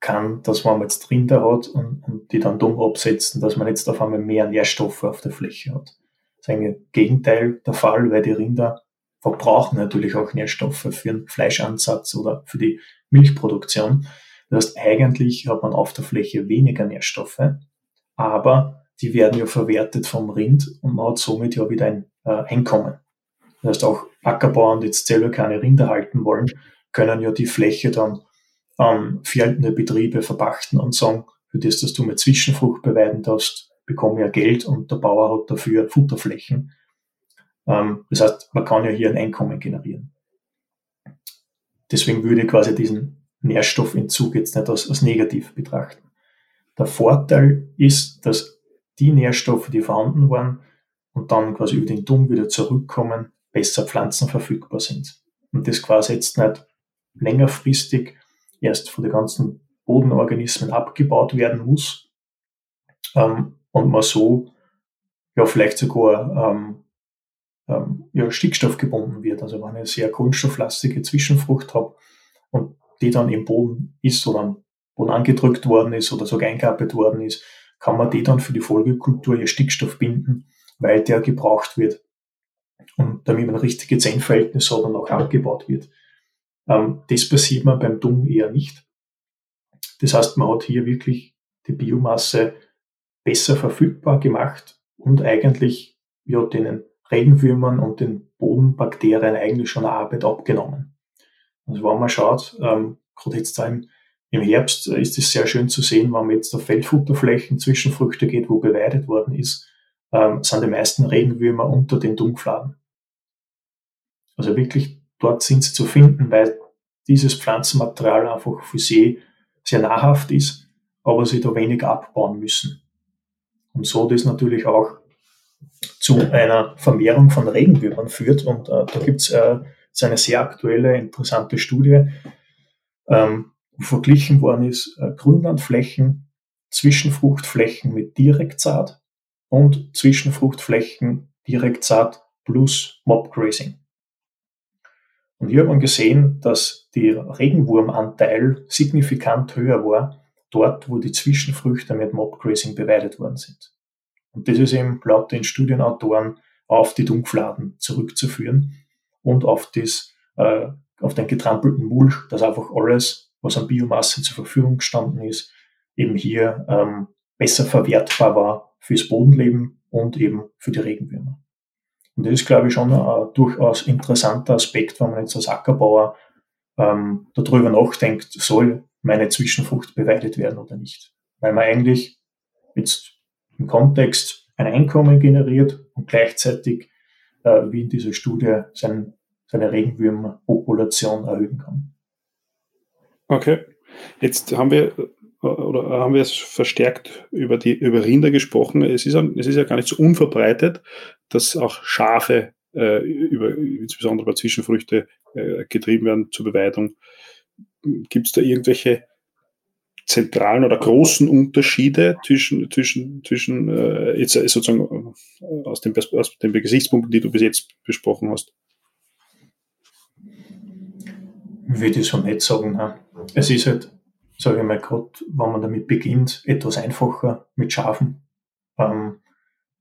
kann, 0.00 0.42
dass 0.42 0.64
man 0.64 0.80
jetzt 0.80 1.10
Rinder 1.10 1.40
hat 1.48 1.68
und, 1.68 2.02
und 2.02 2.32
die 2.32 2.40
dann 2.40 2.58
dumm 2.58 2.80
absetzen, 2.80 3.40
dass 3.40 3.56
man 3.56 3.68
jetzt 3.68 3.88
auf 3.88 4.02
einmal 4.02 4.18
mehr 4.18 4.48
Nährstoffe 4.48 5.04
auf 5.04 5.20
der 5.20 5.30
Fläche 5.30 5.74
hat. 5.74 5.96
Das 6.36 6.48
ist 6.48 6.50
eigentlich 6.50 6.76
Gegenteil 6.90 7.62
der 7.64 7.72
Fall, 7.72 8.10
weil 8.10 8.22
die 8.22 8.32
Rinder 8.32 8.82
verbrauchen 9.20 9.78
natürlich 9.78 10.16
auch 10.16 10.34
Nährstoffe 10.34 10.88
für 10.90 11.12
den 11.12 11.28
Fleischansatz 11.28 12.16
oder 12.16 12.42
für 12.46 12.58
die 12.58 12.80
Milchproduktion. 13.10 14.08
Das 14.50 14.66
heißt, 14.66 14.78
eigentlich 14.78 15.46
hat 15.48 15.62
man 15.62 15.72
auf 15.72 15.92
der 15.92 16.04
Fläche 16.04 16.48
weniger 16.48 16.84
Nährstoffe, 16.84 17.40
aber 18.16 18.82
die 19.00 19.14
werden 19.14 19.38
ja 19.38 19.46
verwertet 19.46 20.06
vom 20.06 20.30
Rind 20.30 20.68
und 20.82 20.94
man 20.94 21.10
hat 21.10 21.18
somit 21.18 21.54
ja 21.54 21.70
wieder 21.70 21.86
ein 21.86 22.10
äh, 22.24 22.30
Einkommen. 22.30 22.98
Das 23.62 23.76
heißt, 23.76 23.84
auch 23.84 24.06
Ackerbauern, 24.22 24.80
die 24.80 24.86
jetzt 24.86 25.06
selber 25.06 25.30
keine 25.30 25.62
Rinder 25.62 25.88
halten 25.88 26.24
wollen, 26.24 26.46
können 26.92 27.20
ja 27.20 27.30
die 27.30 27.46
Fläche 27.46 27.90
dann 27.90 28.20
an 28.76 29.20
verhaltene 29.22 29.72
Betriebe 29.72 30.22
verpachten 30.22 30.78
und 30.78 30.94
sagen, 30.94 31.24
für 31.48 31.58
das, 31.58 31.80
dass 31.80 31.92
du 31.92 32.04
mit 32.04 32.18
Zwischenfrucht 32.18 32.82
beweiden 32.82 33.22
darfst, 33.22 33.70
bekomme 33.86 34.20
ich 34.20 34.26
ja 34.26 34.30
Geld 34.30 34.64
und 34.64 34.90
der 34.90 34.96
Bauer 34.96 35.38
hat 35.38 35.50
dafür 35.50 35.88
Futterflächen. 35.88 36.72
Ähm, 37.66 38.04
das 38.10 38.20
heißt, 38.20 38.50
man 38.54 38.64
kann 38.64 38.84
ja 38.84 38.90
hier 38.90 39.10
ein 39.10 39.16
Einkommen 39.16 39.60
generieren. 39.60 40.12
Deswegen 41.90 42.24
würde 42.24 42.42
ich 42.42 42.48
quasi 42.48 42.74
diesen 42.74 43.26
Nährstoffentzug 43.42 44.34
jetzt 44.34 44.56
nicht 44.56 44.68
als, 44.68 44.88
als 44.88 45.02
negativ 45.02 45.54
betrachten. 45.54 46.08
Der 46.78 46.86
Vorteil 46.86 47.68
ist, 47.76 48.24
dass 48.24 48.60
die 48.98 49.12
Nährstoffe, 49.12 49.68
die 49.68 49.82
vorhanden 49.82 50.30
waren 50.30 50.60
und 51.12 51.32
dann 51.32 51.54
quasi 51.54 51.76
über 51.76 51.86
den 51.86 52.04
Dung 52.04 52.30
wieder 52.30 52.48
zurückkommen, 52.48 53.31
besser 53.52 53.86
pflanzenverfügbar 53.86 54.80
sind. 54.80 55.22
Und 55.52 55.68
das 55.68 55.82
quasi 55.82 56.14
jetzt 56.14 56.38
nicht 56.38 56.66
längerfristig 57.14 58.16
erst 58.60 58.90
von 58.90 59.04
den 59.04 59.12
ganzen 59.12 59.60
Bodenorganismen 59.84 60.70
abgebaut 60.70 61.36
werden 61.36 61.64
muss 61.66 62.10
ähm, 63.14 63.58
und 63.72 63.90
man 63.90 64.02
so 64.02 64.52
ja 65.36 65.44
vielleicht 65.46 65.78
sogar 65.78 66.50
ähm, 66.50 66.84
ähm, 67.68 68.04
ja, 68.12 68.30
Stickstoff 68.30 68.76
gebunden 68.76 69.22
wird. 69.22 69.42
Also 69.42 69.60
wenn 69.60 69.70
ich 69.70 69.76
eine 69.76 69.86
sehr 69.86 70.10
kohlenstofflastige 70.10 71.02
Zwischenfrucht 71.02 71.74
habe 71.74 71.94
und 72.50 72.76
die 73.00 73.10
dann 73.10 73.28
im 73.28 73.44
Boden 73.44 73.98
ist 74.02 74.26
oder 74.26 74.40
am 74.40 74.64
Boden 74.94 75.10
angedrückt 75.10 75.66
worden 75.66 75.92
ist 75.92 76.12
oder 76.12 76.26
sogar 76.26 76.48
eingearbeitet 76.48 76.94
worden 76.94 77.22
ist, 77.22 77.42
kann 77.80 77.96
man 77.96 78.10
die 78.10 78.22
dann 78.22 78.40
für 78.40 78.52
die 78.52 78.60
Folgekultur 78.60 79.38
ihr 79.38 79.48
Stickstoff 79.48 79.98
binden, 79.98 80.48
weil 80.78 81.02
der 81.02 81.20
gebraucht 81.20 81.76
wird 81.78 82.01
und 82.96 83.26
damit 83.28 83.46
man 83.46 83.56
ein 83.56 83.60
richtiges 83.60 84.02
Zehnverhältnis 84.02 84.70
hat 84.70 84.80
und 84.80 84.96
auch 84.96 85.10
abgebaut 85.10 85.68
wird. 85.68 85.88
Ähm, 86.68 87.02
das 87.08 87.28
passiert 87.28 87.64
man 87.64 87.78
beim 87.78 88.00
Dung 88.00 88.26
eher 88.26 88.50
nicht. 88.50 88.86
Das 90.00 90.14
heißt, 90.14 90.36
man 90.36 90.48
hat 90.48 90.64
hier 90.64 90.84
wirklich 90.84 91.36
die 91.66 91.72
Biomasse 91.72 92.54
besser 93.24 93.56
verfügbar 93.56 94.18
gemacht 94.20 94.80
und 94.96 95.22
eigentlich 95.22 95.98
ja, 96.24 96.44
den 96.44 96.82
Regenwürmern 97.10 97.78
und 97.78 98.00
den 98.00 98.30
Bodenbakterien 98.38 99.36
eigentlich 99.36 99.70
schon 99.70 99.84
eine 99.84 99.94
Arbeit 99.94 100.24
abgenommen. 100.24 100.96
Also 101.66 101.84
wenn 101.84 102.00
man 102.00 102.08
schaut, 102.08 102.58
ähm, 102.60 102.98
gerade 103.14 103.36
jetzt 103.36 103.58
da 103.58 103.66
im, 103.66 103.88
im 104.30 104.40
Herbst 104.40 104.88
ist 104.88 105.18
es 105.18 105.30
sehr 105.30 105.46
schön 105.46 105.68
zu 105.68 105.82
sehen, 105.82 106.12
wenn 106.12 106.26
man 106.26 106.30
jetzt 106.30 106.54
auf 106.54 106.64
Feldfutterflächen, 106.64 107.58
Zwischenfrüchte 107.58 108.26
geht, 108.26 108.48
wo 108.48 108.58
beweidet 108.58 109.06
worden 109.06 109.34
ist, 109.34 109.68
ähm, 110.12 110.42
sind 110.44 110.62
die 110.62 110.68
meisten 110.68 111.06
Regenwürmer 111.06 111.68
unter 111.68 111.98
den 111.98 112.16
Dungfladen. 112.16 112.76
Also 114.36 114.56
wirklich 114.56 115.00
dort 115.18 115.42
sind 115.42 115.64
sie 115.64 115.72
zu 115.72 115.84
finden, 115.84 116.30
weil 116.30 116.58
dieses 117.08 117.34
Pflanzenmaterial 117.34 118.28
einfach 118.28 118.62
für 118.62 118.78
sie 118.78 119.20
sehr 119.64 119.80
nahrhaft 119.80 120.30
ist, 120.30 120.68
aber 121.02 121.26
sie 121.26 121.40
da 121.40 121.54
wenig 121.54 121.84
abbauen 121.84 122.38
müssen. 122.38 122.82
Und 123.72 123.86
so 123.86 124.08
das 124.08 124.24
natürlich 124.24 124.66
auch 124.66 124.98
zu 125.98 126.18
einer 126.30 126.76
Vermehrung 126.76 127.30
von 127.30 127.48
Regenwürmern 127.48 128.08
führt. 128.08 128.44
Und 128.44 128.68
äh, 128.68 128.86
da 128.86 128.98
gibt 129.04 129.20
es 129.20 129.30
äh, 129.30 129.60
eine 130.02 130.16
sehr 130.16 130.40
aktuelle, 130.40 130.96
interessante 130.96 131.58
Studie, 131.58 132.08
ähm, 133.08 133.52
wo 133.72 133.82
verglichen 133.82 134.40
worden 134.40 134.64
ist 134.64 134.98
äh, 134.98 135.12
Grünlandflächen, 135.16 136.28
Zwischenfruchtflächen 136.70 137.94
mit 137.94 138.18
Direktsaat 138.18 139.01
und 139.52 139.94
Zwischenfruchtflächen 139.94 141.28
Direktsaat 141.46 142.24
plus 142.46 143.02
Mobgrazing. 143.04 143.74
Und 145.36 145.48
hier 145.48 145.60
hat 145.60 145.68
man 145.68 145.78
gesehen, 145.78 146.40
dass 146.40 146.88
der 146.94 147.38
Regenwurmanteil 147.38 148.64
signifikant 148.68 149.54
höher 149.54 149.84
war, 149.84 150.24
dort, 150.50 150.88
wo 150.88 150.96
die 150.98 151.12
Zwischenfrüchte 151.12 151.92
mit 151.92 152.14
Mobgrazing 152.14 152.74
beweidet 152.74 153.20
worden 153.20 153.36
sind. 153.36 153.74
Und 154.30 154.48
das 154.48 154.58
ist 154.58 154.72
eben 154.72 155.02
laut 155.04 155.30
den 155.32 155.44
Studienautoren 155.44 156.40
auf 156.66 156.94
die 156.94 157.04
Dungfladen 157.04 157.76
zurückzuführen 157.78 158.72
und 159.20 159.44
auf 159.44 159.70
das, 159.70 160.14
äh, 160.36 160.68
auf 160.98 161.12
den 161.12 161.26
getrampelten 161.26 161.84
Mulch, 161.84 162.14
dass 162.30 162.40
einfach 162.40 162.70
alles, 162.74 163.34
was 163.42 163.58
an 163.58 163.66
Biomasse 163.66 164.22
zur 164.22 164.34
Verfügung 164.34 164.78
gestanden 164.78 165.20
ist, 165.20 165.52
eben 165.94 166.16
hier 166.16 166.64
ähm, 166.70 167.08
besser 167.36 167.66
verwertbar 167.66 168.34
war 168.34 168.71
fürs 168.82 169.08
Bodenleben 169.08 169.80
und 169.90 170.16
eben 170.16 170.42
für 170.58 170.72
die 170.72 170.80
Regenwürmer. 170.80 171.38
Und 172.16 172.26
das 172.26 172.34
ist, 172.34 172.46
glaube 172.46 172.68
ich, 172.68 172.74
schon 172.74 172.92
ein 172.92 173.32
durchaus 173.34 173.86
interessanter 173.86 174.54
Aspekt, 174.54 175.00
wenn 175.00 175.10
man 175.10 175.20
jetzt 175.20 175.36
als 175.36 175.48
Ackerbauer 175.48 176.16
ähm, 176.76 177.28
darüber 177.34 177.70
nachdenkt, 177.70 178.32
soll 178.32 178.84
meine 179.02 179.28
Zwischenfrucht 179.28 179.94
beweidet 179.94 180.36
werden 180.36 180.58
oder 180.58 180.76
nicht. 180.76 181.14
Weil 181.40 181.52
man 181.52 181.64
eigentlich 181.64 182.20
jetzt 182.74 183.12
im 183.58 183.66
Kontext 183.66 184.50
ein 184.56 184.66
Einkommen 184.66 185.20
generiert 185.20 185.86
und 185.94 186.08
gleichzeitig, 186.08 186.90
äh, 187.44 187.62
wie 187.70 187.82
in 187.82 187.88
dieser 187.88 188.12
Studie, 188.12 188.62
sein, 188.74 189.14
seine 189.46 189.72
Regenwürmerpopulation 189.72 191.26
erhöhen 191.26 191.58
kann. 191.58 191.94
Okay. 193.28 193.64
Jetzt 194.20 194.56
haben 194.56 194.70
wir 194.70 194.92
oder 195.42 195.90
haben 195.90 196.14
wir 196.14 196.22
es 196.22 196.32
verstärkt 196.32 197.26
über 197.32 197.58
die 197.58 197.74
über 197.74 198.04
Rinder 198.04 198.30
gesprochen. 198.30 198.82
Es 198.82 199.06
ist, 199.06 199.14
es 199.14 199.46
ist 199.46 199.56
ja 199.56 199.64
gar 199.64 199.76
nicht 199.76 199.88
so 199.88 199.96
unverbreitet, 199.96 200.82
dass 201.28 201.56
auch 201.56 201.82
Schafe 201.82 202.54
äh, 202.74 203.02
über, 203.04 203.56
insbesondere 203.56 204.26
bei 204.26 204.34
Zwischenfrüchte 204.34 205.08
äh, 205.34 205.64
getrieben 205.68 206.06
werden 206.06 206.28
zur 206.30 206.44
Beweidung. 206.44 206.94
Gibt 207.82 208.28
es 208.28 208.32
da 208.32 208.40
irgendwelche 208.40 209.04
zentralen 210.06 210.64
oder 210.64 210.78
großen 210.78 211.28
Unterschiede 211.28 212.16
zwischen, 212.24 212.70
zwischen, 212.70 213.22
zwischen 213.24 213.68
äh, 213.68 214.18
jetzt 214.18 214.36
äh, 214.36 214.48
sozusagen 214.48 215.14
äh, 215.40 215.68
aus 215.68 215.80
den, 215.80 215.94
aus 215.96 216.38
den 216.38 216.52
Gesichtspunkten, 216.52 217.10
die 217.10 217.20
du 217.20 217.30
bis 217.30 217.42
jetzt 217.42 217.68
besprochen 217.84 218.30
hast? 218.30 218.52
Würde 221.66 222.00
ich 222.00 222.06
so 222.06 222.18
nicht 222.18 222.42
sagen. 222.42 222.76
Ne? 222.76 222.98
Es 223.34 223.50
ist 223.50 223.66
halt, 223.66 223.90
sage 224.42 224.58
ich 224.58 224.64
mal, 224.64 224.78
gerade 224.78 225.10
wenn 225.28 225.52
man 225.52 225.62
damit 225.62 225.86
beginnt, 225.86 226.42
etwas 226.46 226.76
einfacher 226.76 227.48
mit 227.54 227.72
Schafen. 227.72 228.26
Ähm, 228.78 229.20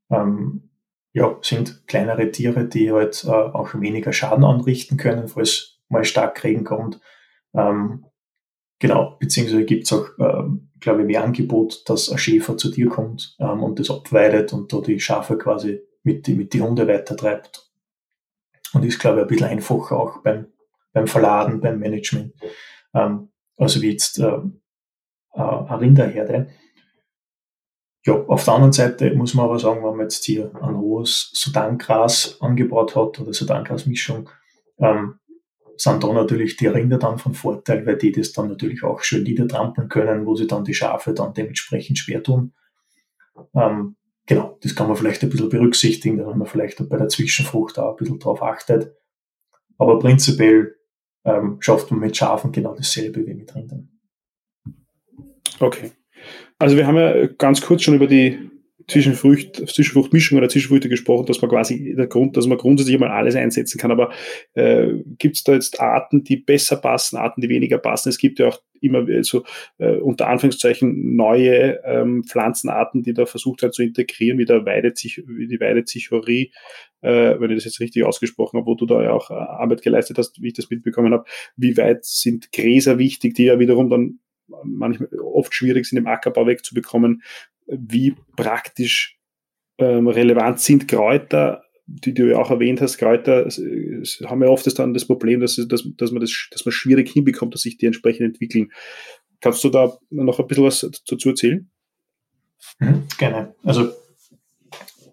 ähm, 0.10 0.70
ja, 1.14 1.38
sind 1.42 1.88
kleinere 1.88 2.32
Tiere, 2.32 2.66
die 2.66 2.92
halt 2.92 3.24
äh, 3.26 3.30
auch 3.30 3.74
weniger 3.74 4.14
Schaden 4.14 4.46
anrichten 4.46 4.98
können, 4.98 5.28
falls 5.28 5.80
mal 5.90 6.06
stark 6.06 6.42
Regen 6.44 6.64
kommt. 6.64 7.02
Ähm, 7.54 8.06
genau, 8.80 9.18
beziehungsweise 9.20 9.66
gibt 9.66 9.86
es 9.86 9.94
auch, 9.94 10.08
ähm, 10.20 10.70
glaube 10.80 11.02
ich, 11.02 11.08
mehr 11.08 11.24
Angebot, 11.24 11.90
dass 11.90 12.10
ein 12.10 12.18
Schäfer 12.18 12.56
zu 12.56 12.72
dir 12.72 12.88
kommt 12.88 13.36
ähm, 13.40 13.64
und 13.64 13.80
das 13.80 13.90
abweidet 13.90 14.54
und 14.54 14.72
da 14.72 14.80
die 14.80 15.00
Schafe 15.00 15.38
quasi 15.38 15.82
mit 16.04 16.28
die, 16.28 16.36
mit 16.36 16.54
die 16.54 16.62
Hunde 16.62 16.88
weitertreibt. 16.88 17.70
Und 18.74 18.86
ist, 18.86 19.00
glaube 19.00 19.18
ich, 19.18 19.24
ein 19.24 19.28
bisschen 19.28 19.48
einfacher 19.48 19.98
auch 19.98 20.24
beim, 20.24 20.48
beim 20.94 21.08
Verladen, 21.08 21.60
beim 21.60 21.80
Management. 21.80 22.34
Ähm, 22.94 23.31
also 23.62 23.82
wie 23.82 23.92
jetzt 23.92 24.20
äh, 24.20 24.26
äh, 24.26 25.40
eine 25.40 25.80
Rinderherde. 25.80 26.50
Ja, 28.04 28.16
auf 28.16 28.44
der 28.44 28.56
anderen 28.56 28.74
Seite 28.74 29.14
muss 29.14 29.36
man 29.36 29.46
aber 29.46 29.60
sagen, 29.60 29.84
wenn 29.84 29.92
man 29.92 30.02
jetzt 30.02 30.26
hier 30.26 30.52
ein 30.62 30.76
hohes 30.76 31.30
Sudangras 31.34 32.38
angebaut 32.42 32.96
hat 32.96 33.20
oder 33.20 33.32
Sudangras-Mischung, 33.32 34.30
ähm, 34.80 35.20
sind 35.78 36.04
da 36.04 36.12
natürlich 36.12 36.58
die 36.58 36.68
Rinder 36.68 36.98
dann 36.98 37.20
von 37.20 37.36
Vorteil, 37.36 37.86
weil 37.86 37.98
die 37.98 38.12
das 38.12 38.34
dann 38.34 38.50
natürlich 38.50 38.84
auch 38.84 39.02
schön 39.02 39.24
niedertrampeln 39.24 39.88
können, 39.90 40.26
wo 40.26 40.36
sie 40.36 40.48
dann 40.48 40.64
die 40.64 40.74
Schafe 40.74 41.14
dann 41.14 41.34
dementsprechend 41.34 42.00
schwer 42.00 42.24
tun. 42.24 42.54
Ähm, 43.54 43.96
genau, 44.26 44.58
das 44.62 44.76
kann 44.76 44.88
man 44.88 44.98
vielleicht 44.98 45.22
ein 45.22 45.30
bisschen 45.30 45.50
berücksichtigen, 45.50 46.18
dass 46.18 46.36
man 46.36 46.48
vielleicht 46.48 46.90
bei 46.90 46.98
der 46.98 47.10
Zwischenfrucht 47.10 47.78
auch 47.78 47.92
ein 47.92 47.98
bisschen 47.98 48.20
drauf 48.20 48.42
achtet. 48.42 48.96
Aber 49.78 50.00
prinzipiell 50.00 50.76
ähm, 51.24 51.58
schafft 51.60 51.92
man 51.92 52.00
mit 52.00 52.16
Schafen 52.16 52.52
genau 52.52 52.76
dasselbe 52.76 53.26
wie 53.26 53.34
mit 53.34 53.54
Rindern. 53.56 53.90
Okay. 55.60 55.92
Also 56.60 56.78
wir 56.78 56.86
haben 56.86 56.98
ja 56.98 57.28
ganz 57.28 57.62
kurz 57.62 57.84
schon 57.84 57.96
über 57.96 58.08
die 58.08 58.51
Zwischenfrucht, 58.88 59.68
Zwischenfruchtmischung 59.70 60.38
oder 60.38 60.50
Zwischenfrüchte 60.50 60.90
gesprochen, 60.90 61.26
dass 61.26 61.42
man 61.42 61.50
quasi 61.50 61.94
der 61.96 62.08
Grund, 62.08 62.38
dass 62.38 62.48
man 62.48 62.58
grundsätzlich 62.58 63.00
mal 63.00 63.10
alles 63.10 63.36
einsetzen 63.36 63.78
kann. 63.80 63.92
Aber 63.92 64.12
äh, 64.54 64.94
gibt 65.18 65.38
es 65.38 65.44
da 65.44 65.54
jetzt 65.54 65.80
Arten, 65.80 66.24
die 66.24 66.38
besser 66.38 66.78
passen, 66.78 67.18
Arten, 67.18 67.42
die 67.42 67.50
weniger 67.50 67.78
passen? 67.78 68.10
Es 68.10 68.18
gibt 68.18 68.40
ja 68.40 68.48
auch 68.48 68.62
immer 68.82 69.06
so 69.24 69.44
äh, 69.78 69.98
unter 69.98 70.28
Anführungszeichen 70.28 71.16
neue 71.16 71.80
ähm, 71.86 72.24
Pflanzenarten, 72.24 73.04
die 73.04 73.14
da 73.14 73.26
versucht 73.26 73.62
werden 73.62 73.74
zu 73.74 73.84
integrieren, 73.84 74.40
wie, 74.40 74.46
der 74.46 74.66
Weidezich, 74.66 75.24
wie 75.28 75.48
die 75.48 75.60
Weidezichorie, 75.60 76.52
äh, 77.02 77.40
wenn 77.40 77.52
ich 77.52 77.58
das 77.58 77.66
jetzt 77.66 77.80
richtig 77.80 78.04
ausgesprochen 78.04 78.58
habe, 78.58 78.68
wo 78.68 78.76
du 78.76 78.86
da 78.86 79.04
ja 79.04 79.12
auch 79.12 79.30
äh, 79.30 79.36
Arbeit 79.36 79.84
geleistet 79.84 80.18
hast, 80.18 80.42
wie 80.42 80.48
ich 80.48 80.54
das 80.54 80.70
mitbekommen 80.70 81.14
habe. 81.14 81.26
Wie 81.56 81.78
weit 81.78 82.06
sind 82.06 82.52
Gräser 82.52 82.98
wichtig, 82.98 83.36
die 83.36 83.46
ja 83.46 83.60
wiederum 83.60 83.90
dann 83.90 84.20
manchmal 84.64 85.10
oft 85.20 85.54
schwierig 85.54 85.86
sind, 85.86 85.98
im 85.98 86.08
Ackerbau 86.08 86.48
wegzubekommen. 86.48 87.22
Wie 87.72 88.16
praktisch 88.36 89.18
ähm, 89.78 90.08
relevant 90.08 90.60
sind 90.60 90.88
Kräuter, 90.88 91.64
die 91.86 92.14
du 92.14 92.30
ja 92.30 92.38
auch 92.38 92.52
erwähnt 92.52 92.82
hast, 92.82 92.98
Kräuter 92.98 93.48
haben 94.26 94.44
ja 94.44 94.50
oft 94.50 94.66
das 94.66 94.76
dann 94.76 94.94
das 94.94 95.06
Problem, 95.06 95.40
dass, 95.40 95.56
dass, 95.56 95.84
dass, 95.98 96.12
man 96.12 96.22
das 96.22 96.50
dass 96.52 96.66
man 96.66 96.72
schwierig 96.72 97.10
hinbekommt, 97.12 97.54
dass 97.54 97.62
sich 97.62 97.78
die 97.78 97.86
entsprechend 97.86 98.26
entwickeln. 98.26 98.72
Kannst 99.42 99.64
du 99.64 99.70
da 99.70 99.98
noch 100.10 100.40
ein 100.40 100.48
bisschen 100.48 100.66
was 100.66 100.82
dazu 101.08 101.30
erzählen? 101.30 101.70
Mhm, 102.80 103.08
gerne. 103.18 103.56
Also 103.64 103.92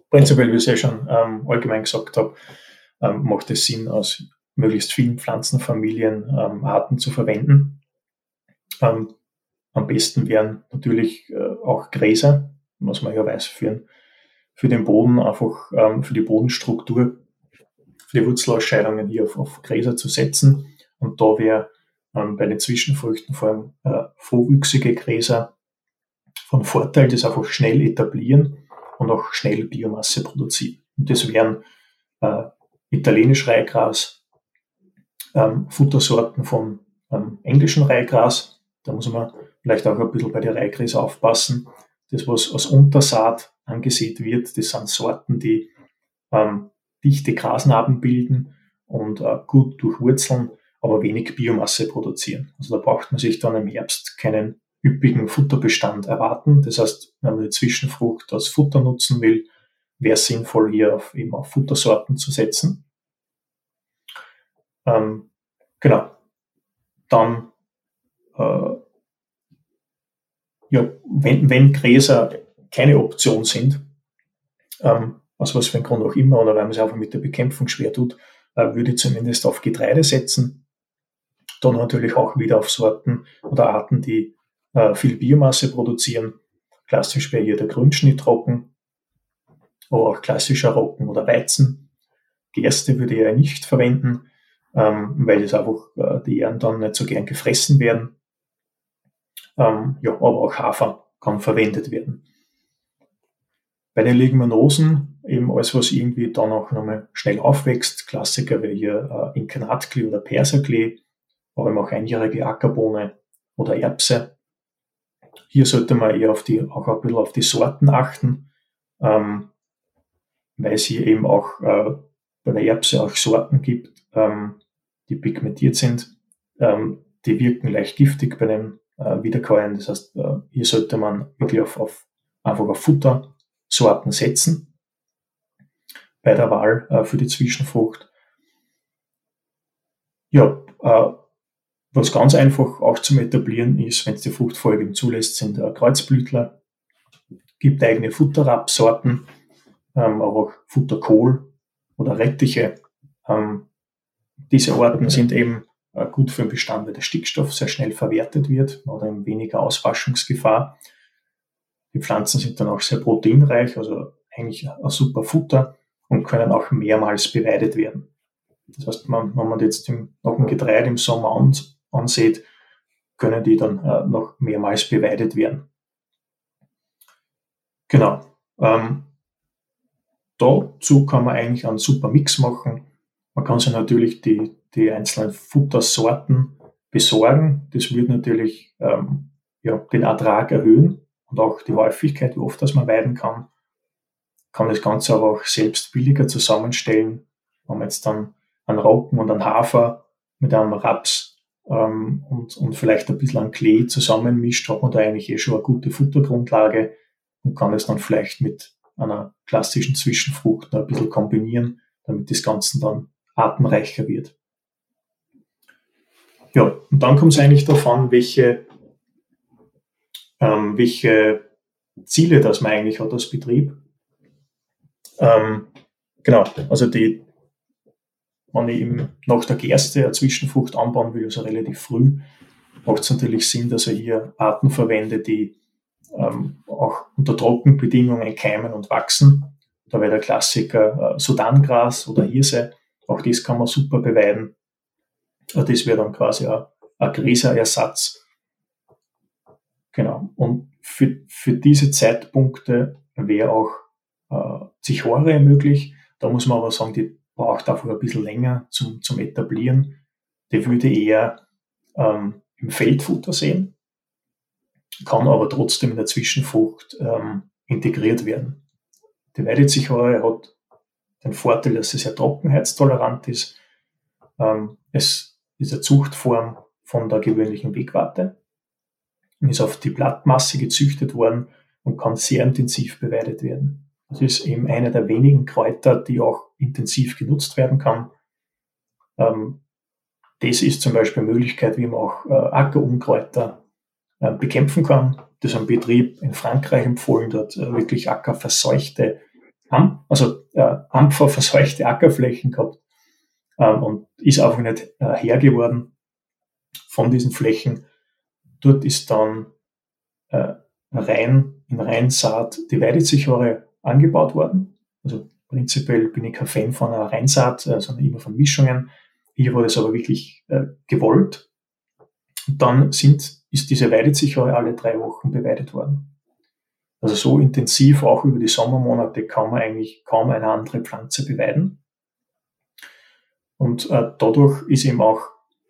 prinzipiell, 0.09 0.51
wie 0.51 0.57
ich 0.57 0.65
ja 0.65 0.77
schon 0.77 1.07
ähm, 1.09 1.49
allgemein 1.49 1.83
gesagt 1.83 2.15
habe, 2.17 2.35
ähm, 3.01 3.23
macht 3.23 3.49
es 3.51 3.65
Sinn, 3.65 3.87
aus 3.87 4.23
möglichst 4.55 4.93
vielen 4.93 5.17
Pflanzenfamilien 5.17 6.29
ähm, 6.29 6.65
Arten 6.65 6.97
zu 6.99 7.11
verwenden. 7.11 7.81
Ähm, 8.81 9.13
am 9.73 9.87
besten 9.87 10.27
wären 10.27 10.63
natürlich 10.71 11.29
äh, 11.29 11.37
auch 11.63 11.91
Gräser, 11.91 12.53
was 12.79 13.01
man 13.01 13.13
ja 13.13 13.25
weiß, 13.25 13.45
für, 13.45 13.85
für 14.53 14.67
den 14.67 14.85
Boden, 14.85 15.19
einfach 15.19 15.71
ähm, 15.73 16.03
für 16.03 16.13
die 16.13 16.21
Bodenstruktur, 16.21 17.17
für 18.07 18.19
die 18.19 18.25
Wurzelausscheidungen 18.25 19.07
hier 19.07 19.23
auf, 19.23 19.37
auf 19.37 19.61
Gräser 19.61 19.95
zu 19.95 20.07
setzen. 20.07 20.67
Und 20.97 21.21
da 21.21 21.37
wäre 21.37 21.69
ähm, 22.15 22.37
bei 22.37 22.45
den 22.45 22.59
Zwischenfrüchten 22.59 23.35
vor 23.35 23.49
allem 23.49 23.73
äh, 23.83 24.09
vorwüchsige 24.17 24.95
Gräser 24.95 25.57
von 26.47 26.63
Vorteil, 26.63 27.07
das 27.07 27.25
einfach 27.25 27.45
schnell 27.45 27.81
etablieren 27.81 28.57
und 28.97 29.11
auch 29.11 29.33
schnell 29.33 29.65
Biomasse 29.65 30.23
produzieren. 30.23 30.81
Und 30.97 31.09
das 31.09 31.31
wären 31.31 31.63
äh, 32.21 32.43
italienisch 32.89 33.47
Reihgras, 33.47 34.25
ähm, 35.35 35.69
Futtersorten 35.69 36.43
vom 36.43 36.79
ähm, 37.11 37.39
englischen 37.43 37.83
Reihgras. 37.83 38.61
Da 38.83 38.93
muss 38.93 39.07
man 39.09 39.31
vielleicht 39.69 39.85
auch 39.85 39.99
ein 39.99 40.11
bisschen 40.11 40.31
bei 40.31 40.39
der 40.39 40.55
Reihgräser 40.55 41.03
aufpassen. 41.03 41.67
Das, 42.09 42.27
was 42.27 42.51
als 42.51 42.65
Untersaat 42.65 43.53
angesehen 43.65 44.17
wird, 44.19 44.57
das 44.57 44.69
sind 44.71 44.89
Sorten, 44.89 45.39
die 45.39 45.69
ähm, 46.31 46.71
dichte 47.03 47.35
Grasnarben 47.35 48.01
bilden 48.01 48.55
und 48.87 49.21
äh, 49.21 49.37
gut 49.45 49.81
durchwurzeln, 49.81 50.49
aber 50.81 51.03
wenig 51.03 51.35
Biomasse 51.35 51.87
produzieren. 51.87 52.51
Also 52.57 52.75
da 52.75 52.83
braucht 52.83 53.11
man 53.11 53.19
sich 53.19 53.37
dann 53.37 53.55
im 53.55 53.67
Herbst 53.67 54.17
keinen 54.17 54.59
üppigen 54.83 55.27
Futterbestand 55.27 56.07
erwarten. 56.07 56.63
Das 56.63 56.79
heißt, 56.79 57.15
wenn 57.21 57.35
man 57.35 57.43
die 57.43 57.49
Zwischenfrucht 57.49 58.33
als 58.33 58.47
Futter 58.47 58.81
nutzen 58.81 59.21
will, 59.21 59.47
wäre 59.99 60.13
es 60.13 60.25
sinnvoll, 60.25 60.71
hier 60.71 60.95
auf, 60.95 61.13
eben 61.13 61.35
auf 61.35 61.51
Futtersorten 61.51 62.17
zu 62.17 62.31
setzen. 62.31 62.85
Ähm, 64.87 65.29
genau. 65.79 66.09
Dann 67.09 67.51
äh, 68.35 68.78
ja, 70.69 70.89
wenn, 71.09 71.49
wenn 71.49 71.73
Gräser 71.73 72.31
keine 72.71 72.97
Option 72.97 73.43
sind, 73.43 73.81
ähm, 74.81 75.15
aus 75.37 75.55
was 75.55 75.67
für 75.67 75.77
einem 75.77 75.85
Grund 75.85 76.03
auch 76.03 76.15
immer, 76.15 76.41
oder 76.41 76.55
weil 76.55 76.63
man 76.63 76.73
sich 76.73 76.81
einfach 76.81 76.95
mit 76.95 77.13
der 77.13 77.19
Bekämpfung 77.19 77.67
schwer 77.67 77.93
tut, 77.93 78.17
äh, 78.55 78.75
würde 78.75 78.91
ich 78.91 78.97
zumindest 78.97 79.45
auf 79.45 79.61
Getreide 79.61 80.03
setzen. 80.03 80.65
Dann 81.61 81.75
natürlich 81.75 82.15
auch 82.15 82.37
wieder 82.37 82.59
auf 82.59 82.69
Sorten 82.69 83.25
oder 83.41 83.69
Arten, 83.69 84.01
die 84.01 84.35
äh, 84.73 84.93
viel 84.95 85.17
Biomasse 85.17 85.71
produzieren. 85.71 86.33
Klassisch 86.87 87.31
wäre 87.31 87.43
hier 87.43 87.57
der 87.57 87.67
Grünschnittrocken, 87.67 88.75
aber 89.89 90.09
auch 90.09 90.21
klassischer 90.21 90.71
Rocken 90.71 91.07
oder 91.07 91.27
Weizen. 91.27 91.89
Gerste 92.53 92.97
würde 92.97 93.15
ich 93.15 93.21
ja 93.21 93.31
nicht 93.31 93.65
verwenden, 93.65 94.29
ähm, 94.73 95.15
weil 95.25 95.43
es 95.43 95.53
einfach 95.53 95.87
äh, 95.95 96.23
die 96.25 96.39
Ähren 96.39 96.59
dann 96.59 96.79
nicht 96.79 96.95
so 96.95 97.05
gern 97.05 97.25
gefressen 97.25 97.79
werden. 97.79 98.15
Ähm, 99.59 99.97
ja, 100.01 100.13
aber 100.13 100.41
auch 100.41 100.55
Hafer 100.55 101.05
kann 101.19 101.41
verwendet 101.41 101.91
werden. 101.91 102.25
Bei 103.93 104.03
den 104.03 104.15
Leguminosen, 104.15 105.19
eben 105.27 105.51
alles, 105.51 105.75
was 105.75 105.91
irgendwie 105.91 106.31
dann 106.31 106.51
auch 106.51 106.71
nochmal 106.71 107.09
schnell 107.11 107.39
aufwächst, 107.39 108.07
Klassiker 108.07 108.63
wie 108.63 108.73
hier 108.73 109.33
äh, 109.35 109.39
Inkarnatklee 109.39 110.05
oder 110.05 110.21
Perserklee, 110.21 110.99
aber 111.55 111.69
eben 111.69 111.77
auch 111.77 111.91
einjährige 111.91 112.45
Ackerbohne 112.45 113.19
oder 113.57 113.75
Erbse. 113.75 114.37
Hier 115.49 115.65
sollte 115.65 115.95
man 115.95 116.19
eher 116.19 116.31
auf 116.31 116.43
die, 116.43 116.61
auch 116.61 116.87
ein 116.87 117.01
bisschen 117.01 117.17
auf 117.17 117.33
die 117.33 117.41
Sorten 117.41 117.89
achten, 117.89 118.51
ähm, 119.01 119.49
weil 120.55 120.73
es 120.73 120.85
hier 120.85 121.05
eben 121.05 121.25
auch 121.25 121.59
äh, 121.59 121.95
bei 122.45 122.51
der 122.53 122.63
Erbse 122.63 123.03
auch 123.03 123.09
Sorten 123.09 123.61
gibt, 123.61 124.05
ähm, 124.13 124.61
die 125.09 125.15
pigmentiert 125.15 125.75
sind. 125.75 126.15
Ähm, 126.59 127.03
die 127.25 127.37
wirken 127.39 127.67
leicht 127.67 127.97
giftig 127.97 128.39
bei 128.39 128.45
den 128.45 128.79
äh, 128.99 129.23
wiederkäuen. 129.23 129.75
Das 129.75 129.89
heißt, 129.89 130.15
äh, 130.15 130.39
hier 130.51 130.65
sollte 130.65 130.97
man 130.97 131.31
wirklich 131.37 131.61
auf, 131.61 131.79
auf 131.79 132.07
einfach 132.43 132.67
auf 132.67 132.81
Futtersorten 132.81 134.11
setzen 134.11 134.73
bei 136.21 136.33
der 136.33 136.49
Wahl 136.51 136.87
äh, 136.89 137.03
für 137.03 137.17
die 137.17 137.27
Zwischenfrucht. 137.27 138.09
Ja, 140.31 140.61
äh, 140.81 141.13
was 141.91 142.11
ganz 142.11 142.35
einfach 142.35 142.81
auch 142.81 142.99
zum 142.99 143.17
Etablieren 143.19 143.79
ist, 143.79 144.05
wenn 144.05 144.13
es 144.13 144.21
die 144.21 144.29
Fruchtfolge 144.29 144.91
zulässt, 144.91 145.37
sind 145.37 145.57
äh, 145.57 145.71
Kreuzblütler. 145.73 146.61
Gibt 147.59 147.83
eigene 147.83 148.11
Futterrapsorten, 148.11 149.27
ähm, 149.95 150.21
aber 150.21 150.35
auch 150.35 150.53
Futterkohl 150.67 151.51
oder 151.97 152.17
Rettiche. 152.17 152.75
Ähm, 153.27 153.67
diese 154.51 154.77
Orten 154.77 155.09
sind 155.09 155.31
eben 155.31 155.65
gut 156.11 156.31
für 156.31 156.43
den 156.43 156.49
Bestand, 156.49 156.85
weil 156.85 156.93
der 156.93 157.01
Stickstoff 157.01 157.53
sehr 157.53 157.67
schnell 157.67 157.91
verwertet 157.91 158.49
wird 158.49 158.83
oder 158.87 159.25
weniger 159.25 159.59
Auswaschungsgefahr. 159.59 160.77
Die 161.93 161.99
Pflanzen 161.99 162.39
sind 162.39 162.59
dann 162.59 162.67
auch 162.67 162.81
sehr 162.81 162.99
proteinreich, 162.99 163.77
also 163.77 164.13
eigentlich 164.31 164.69
ein 164.69 164.89
super 164.89 165.23
Futter 165.23 165.77
und 166.07 166.23
können 166.23 166.51
auch 166.51 166.71
mehrmals 166.71 167.31
beweidet 167.31 167.75
werden. 167.75 168.13
Das 168.67 168.85
heißt, 168.85 169.09
man, 169.09 169.35
wenn 169.35 169.47
man 169.47 169.59
jetzt 169.59 169.89
im, 169.89 170.15
noch 170.21 170.37
ein 170.37 170.47
Getreide 170.47 170.87
im 170.87 170.97
Sommer 170.97 171.35
an, 171.35 171.55
ansieht, 171.91 172.43
können 173.17 173.43
die 173.43 173.57
dann 173.57 173.79
äh, 173.79 174.05
noch 174.05 174.39
mehrmals 174.39 174.87
beweidet 174.87 175.35
werden. 175.35 175.69
Genau. 177.87 178.21
Ähm, 178.59 179.03
dazu 180.37 181.05
kann 181.05 181.25
man 181.25 181.35
eigentlich 181.35 181.67
einen 181.67 181.79
super 181.79 182.07
Mix 182.07 182.37
machen. 182.37 182.85
Man 183.39 183.45
kann 183.45 183.59
sich 183.59 183.71
natürlich 183.71 184.19
die, 184.19 184.51
die 184.75 184.91
einzelnen 184.91 185.31
Futtersorten 185.31 186.59
besorgen. 186.91 187.69
Das 187.71 187.89
würde 187.93 188.11
natürlich 188.11 188.75
ähm, 188.81 189.29
ja, 189.63 189.77
den 189.77 190.03
Ertrag 190.03 190.51
erhöhen 190.51 191.07
und 191.27 191.39
auch 191.39 191.61
die 191.61 191.71
Häufigkeit, 191.71 192.35
wie 192.35 192.41
oft 192.41 192.61
das 192.61 192.73
man 192.73 192.85
weiden 192.85 193.15
kann. 193.15 193.47
Kann 194.51 194.67
das 194.67 194.81
Ganze 194.81 195.13
aber 195.13 195.31
auch 195.31 195.45
selbst 195.45 195.93
billiger 195.93 196.27
zusammenstellen. 196.27 197.29
Wenn 197.65 197.77
man 197.77 197.87
jetzt 197.87 198.05
dann 198.05 198.33
einen 198.65 198.79
Roggen 198.79 199.17
und 199.17 199.31
einen 199.31 199.45
Hafer 199.45 200.03
mit 200.39 200.53
einem 200.53 200.73
Raps 200.73 201.37
ähm, 201.69 202.25
und, 202.29 202.57
und 202.57 202.75
vielleicht 202.75 203.09
ein 203.09 203.19
bisschen 203.19 203.39
an 203.39 203.51
Klee 203.51 203.87
zusammenmischt, 203.87 204.67
hat 204.67 204.81
man 204.81 204.91
da 204.91 204.99
eigentlich 204.99 205.29
eh 205.29 205.37
schon 205.37 205.53
eine 205.53 205.63
gute 205.63 205.91
Futtergrundlage 205.91 206.93
und 207.43 207.55
kann 207.55 207.73
es 207.73 207.85
dann 207.85 207.99
vielleicht 207.99 208.41
mit 208.41 208.75
einer 208.97 209.33
klassischen 209.45 209.95
Zwischenfrucht 209.95 210.75
ein 210.75 210.87
bisschen 210.87 211.09
kombinieren, 211.09 211.79
damit 212.03 212.29
das 212.29 212.43
Ganze 212.43 212.81
dann 212.81 213.07
artenreicher 213.39 214.07
wird. 214.07 214.35
Ja, 216.53 216.63
und 216.63 216.99
dann 216.99 217.15
kommt 217.15 217.33
es 217.33 217.39
eigentlich 217.39 217.65
davon, 217.65 218.11
welche, 218.11 218.65
ähm, 220.39 220.77
welche 220.77 221.49
Ziele 222.03 222.41
das 222.41 222.61
man 222.61 222.71
eigentlich 222.71 222.99
hat 222.99 223.13
als 223.13 223.29
Betrieb. 223.29 223.75
Ähm, 225.19 225.67
genau, 226.23 226.43
also 226.69 226.87
die, 226.87 227.23
wenn 228.53 228.69
ich 228.69 228.81
eben 228.81 229.09
nach 229.27 229.45
der 229.45 229.57
Gerste 229.57 230.03
eine 230.03 230.11
Zwischenfrucht 230.11 230.75
anbauen 230.75 231.13
will, 231.13 231.25
also 231.25 231.41
relativ 231.41 231.79
früh, 231.79 232.19
macht 232.85 233.01
es 233.01 233.09
natürlich 233.11 233.47
Sinn, 233.47 233.69
dass 233.69 233.87
er 233.87 233.93
hier 233.93 234.33
Arten 234.37 234.69
verwendet, 234.69 235.27
die 235.27 235.55
ähm, 236.17 236.63
auch 236.67 237.05
unter 237.17 237.37
Trockenbedingungen 237.37 238.35
keimen 238.35 238.73
und 238.73 238.89
wachsen. 238.89 239.45
Da 239.89 239.99
wäre 239.99 240.11
der 240.11 240.19
Klassiker 240.19 241.15
äh, 241.15 241.19
Sudangras 241.19 242.07
oder 242.07 242.23
Hirse. 242.23 242.73
Auch 243.09 243.21
das 243.21 243.43
kann 243.43 243.57
man 243.57 243.65
super 243.65 243.99
beweiden. 243.99 244.55
Das 245.53 245.85
wäre 245.87 245.97
dann 245.97 246.13
quasi 246.13 246.45
ein, 246.45 246.65
ein 246.99 247.11
Gräserersatz. 247.11 248.23
Genau. 249.91 250.29
Und 250.35 250.71
für, 250.81 251.23
für 251.27 251.53
diese 251.53 251.89
Zeitpunkte 251.89 252.97
wäre 253.15 253.51
auch 253.51 253.71
äh, 254.29 254.65
Zichore 254.81 255.39
möglich. 255.39 255.95
Da 256.19 256.29
muss 256.29 256.45
man 256.45 256.59
aber 256.59 256.71
sagen, 256.71 256.93
die 256.93 257.17
braucht 257.33 257.67
einfach 257.67 257.89
ein 257.89 257.97
bisschen 257.97 258.23
länger 258.23 258.67
zum, 258.69 259.01
zum 259.01 259.17
Etablieren. 259.17 259.95
Die 260.51 260.63
würde 260.63 260.93
eher 260.93 261.47
ähm, 261.95 262.41
im 262.57 262.69
Feldfutter 262.69 263.33
sehen, 263.33 263.75
kann 265.05 265.27
aber 265.27 265.49
trotzdem 265.49 265.91
in 265.91 265.95
der 265.95 266.05
Zwischenfrucht 266.05 266.95
ähm, 266.99 267.49
integriert 267.65 268.25
werden. 268.25 268.67
Die 269.35 269.45
Weidezichore 269.45 270.21
hat 270.21 270.58
den 271.23 271.33
Vorteil, 271.33 271.75
dass 271.75 271.89
sie 271.89 271.97
sehr 271.97 272.15
trockenheitstolerant 272.15 273.27
ist. 273.27 273.57
Ähm, 274.39 274.77
es 274.91 275.39
ist 275.57 275.73
eine 275.73 275.81
Zuchtform 275.81 276.57
von 276.83 277.09
der 277.09 277.19
gewöhnlichen 277.19 277.75
Wegwarte 277.75 278.41
und 279.41 279.49
ist 279.49 279.61
auf 279.61 279.79
die 279.79 279.89
Blattmasse 279.89 280.57
gezüchtet 280.57 281.13
worden 281.13 281.47
und 281.83 281.97
kann 281.97 282.15
sehr 282.15 282.43
intensiv 282.43 282.99
beweidet 282.99 283.43
werden. 283.43 283.89
Das 284.09 284.21
ist 284.21 284.45
eben 284.45 284.67
eine 284.67 284.91
der 284.91 285.07
wenigen 285.07 285.45
Kräuter, 285.45 286.01
die 286.01 286.19
auch 286.19 286.49
intensiv 286.57 287.17
genutzt 287.17 287.57
werden 287.57 287.77
kann. 287.77 288.11
Ähm, 289.17 289.61
das 290.39 290.61
ist 290.61 290.81
zum 290.81 290.93
Beispiel 290.93 291.23
eine 291.23 291.33
Möglichkeit, 291.33 291.77
wie 291.77 291.85
man 291.85 291.99
auch 291.99 292.25
äh, 292.25 292.33
Ackerunkräuter 292.33 293.65
äh, 294.19 294.31
bekämpfen 294.31 294.83
kann. 294.83 295.21
Das 295.41 295.51
ist 295.51 295.57
ein 295.57 295.67
Betrieb 295.67 296.21
in 296.21 296.33
Frankreich 296.33 296.85
empfohlen, 296.85 297.29
dort 297.29 297.55
äh, 297.57 297.71
wirklich 297.73 298.09
ackerverseuchte, 298.09 299.21
also 299.69 300.43
äh, 300.53 300.77
ampferverseuchte 300.89 301.85
Ackerflächen 301.85 302.51
gehabt 302.51 302.79
ähm, 303.57 303.83
und 303.83 304.07
ist 304.17 304.39
einfach 304.39 304.59
nicht 304.59 304.93
äh, 304.99 305.15
her 305.15 305.37
geworden 305.37 305.95
von 306.87 307.11
diesen 307.11 307.31
Flächen. 307.31 307.85
Dort 308.61 308.83
ist 308.83 309.09
dann 309.11 309.47
äh, 310.29 310.53
rein 310.91 311.63
in 311.67 311.79
Reinsaat 311.79 312.59
die 312.71 312.81
Weidezichore 312.81 313.67
angebaut 313.81 314.35
worden. 314.35 314.79
Also 315.03 315.29
prinzipiell 315.47 316.09
bin 316.09 316.25
ich 316.25 316.33
kein 316.33 316.47
Fan 316.47 316.73
von 316.73 316.91
einer 316.93 317.11
Reinsaat, 317.11 317.67
äh, 317.67 317.79
sondern 317.79 318.05
immer 318.05 318.19
von 318.19 318.35
Mischungen. 318.35 318.89
Hier 319.35 319.53
wurde 319.53 319.67
es 319.67 319.77
aber 319.77 319.93
wirklich 319.93 320.43
äh, 320.47 320.65
gewollt. 320.87 321.49
Und 322.47 322.61
dann 322.61 322.91
sind, 322.91 323.43
ist 323.51 323.69
diese 323.69 323.91
Weidezichore 323.91 324.55
alle 324.55 324.73
drei 324.73 324.99
Wochen 324.99 325.31
beweidet 325.31 325.73
worden. 325.73 326.08
Also 327.01 327.15
so 327.15 327.39
intensiv, 327.39 328.03
auch 328.03 328.25
über 328.25 328.39
die 328.39 328.47
Sommermonate, 328.47 329.25
kann 329.25 329.51
man 329.51 329.61
eigentlich 329.61 330.03
kaum 330.05 330.31
eine 330.31 330.47
andere 330.47 330.81
Pflanze 330.81 331.25
beweiden. 331.25 331.81
Und 333.57 333.89
äh, 333.89 334.11
dadurch 334.17 334.67
ist 334.67 334.85
eben 334.85 335.01
auch 335.01 335.21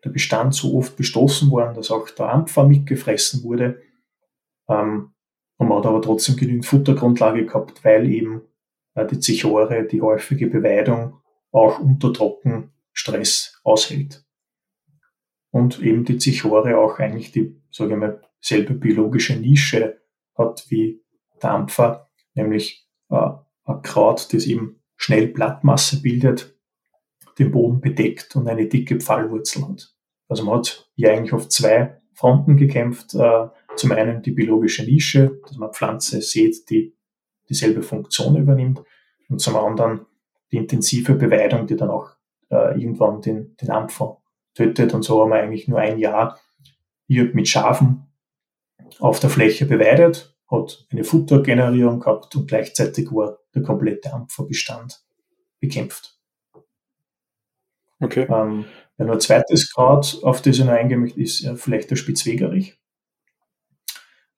der 0.03 0.09
Bestand 0.09 0.53
so 0.53 0.77
oft 0.77 0.95
bestoßen 0.95 1.51
worden, 1.51 1.75
dass 1.75 1.91
auch 1.91 2.09
der 2.09 2.31
Ampfer 2.31 2.67
mitgefressen 2.67 3.43
wurde. 3.43 3.81
Ähm, 4.67 5.13
und 5.57 5.67
man 5.67 5.79
hat 5.79 5.85
aber 5.85 6.01
trotzdem 6.01 6.35
genügend 6.35 6.65
Futtergrundlage 6.65 7.45
gehabt, 7.45 7.83
weil 7.83 8.09
eben 8.09 8.41
äh, 8.95 9.05
die 9.05 9.19
Zichore 9.19 9.85
die 9.85 10.01
häufige 10.01 10.47
Beweidung 10.47 11.19
auch 11.51 11.79
unter 11.79 12.13
Trockenstress 12.13 13.59
aushält. 13.63 14.23
Und 15.51 15.81
eben 15.81 16.05
die 16.05 16.17
Zichore 16.17 16.77
auch 16.77 16.99
eigentlich 16.99 17.31
die, 17.31 17.59
sage 17.71 17.93
ich 17.93 17.99
mal, 17.99 18.21
selbe 18.39 18.73
biologische 18.73 19.35
Nische 19.35 20.01
hat 20.35 20.65
wie 20.69 21.01
Dampfer, 21.39 22.07
nämlich 22.33 22.87
äh, 23.09 23.29
ein 23.65 23.81
Kraut, 23.81 24.33
das 24.33 24.45
eben 24.45 24.81
schnell 24.95 25.27
Blattmasse 25.27 26.01
bildet, 26.01 26.55
den 27.37 27.51
Boden 27.51 27.79
bedeckt 27.79 28.35
und 28.35 28.47
eine 28.47 28.67
dicke 28.67 28.99
Pfallwurzel 28.99 29.67
hat. 29.67 29.95
Also 30.27 30.43
man 30.43 30.59
hat 30.59 30.89
hier 30.95 31.11
eigentlich 31.11 31.33
auf 31.33 31.47
zwei 31.49 32.01
Fronten 32.13 32.57
gekämpft. 32.57 33.15
Äh, 33.15 33.47
zum 33.75 33.91
einen 33.93 34.21
die 34.21 34.31
biologische 34.31 34.83
Nische, 34.83 35.39
dass 35.47 35.57
man 35.57 35.73
Pflanze 35.73 36.21
sieht, 36.21 36.69
die 36.69 36.95
dieselbe 37.47 37.81
Funktion 37.81 38.35
übernimmt. 38.35 38.83
Und 39.29 39.39
zum 39.39 39.55
anderen 39.55 40.05
die 40.51 40.57
intensive 40.57 41.13
Beweidung, 41.13 41.67
die 41.67 41.75
dann 41.75 41.89
auch 41.89 42.11
äh, 42.49 42.79
irgendwann 42.79 43.21
den, 43.21 43.55
den 43.57 43.71
Ampfer 43.71 44.21
tötet. 44.53 44.93
Und 44.93 45.03
so 45.03 45.21
haben 45.21 45.29
wir 45.29 45.37
eigentlich 45.37 45.67
nur 45.67 45.79
ein 45.79 45.99
Jahr 45.99 46.39
hier 47.07 47.33
mit 47.33 47.47
Schafen 47.47 48.07
auf 48.99 49.19
der 49.19 49.29
Fläche 49.29 49.65
beweidet, 49.65 50.35
hat 50.49 50.85
eine 50.91 51.03
Futtergenerierung 51.03 51.99
gehabt 51.99 52.35
und 52.35 52.47
gleichzeitig 52.47 53.11
war 53.11 53.39
der 53.53 53.61
komplette 53.61 54.11
Ampferbestand 54.13 55.01
bekämpft. 55.59 56.17
Okay. 57.99 58.27
Ähm, 58.29 58.65
nur 58.97 59.13
ein 59.13 59.19
zweites 59.19 59.71
Kraut, 59.73 60.19
auf 60.23 60.41
das 60.41 60.57
ich 60.57 60.65
noch 60.65 60.73
eingehen 60.73 61.01
möchte, 61.01 61.21
ist 61.21 61.43
äh, 61.43 61.55
vielleicht 61.55 61.91
der 61.91 61.95
Spitzwegerich. 61.95 62.77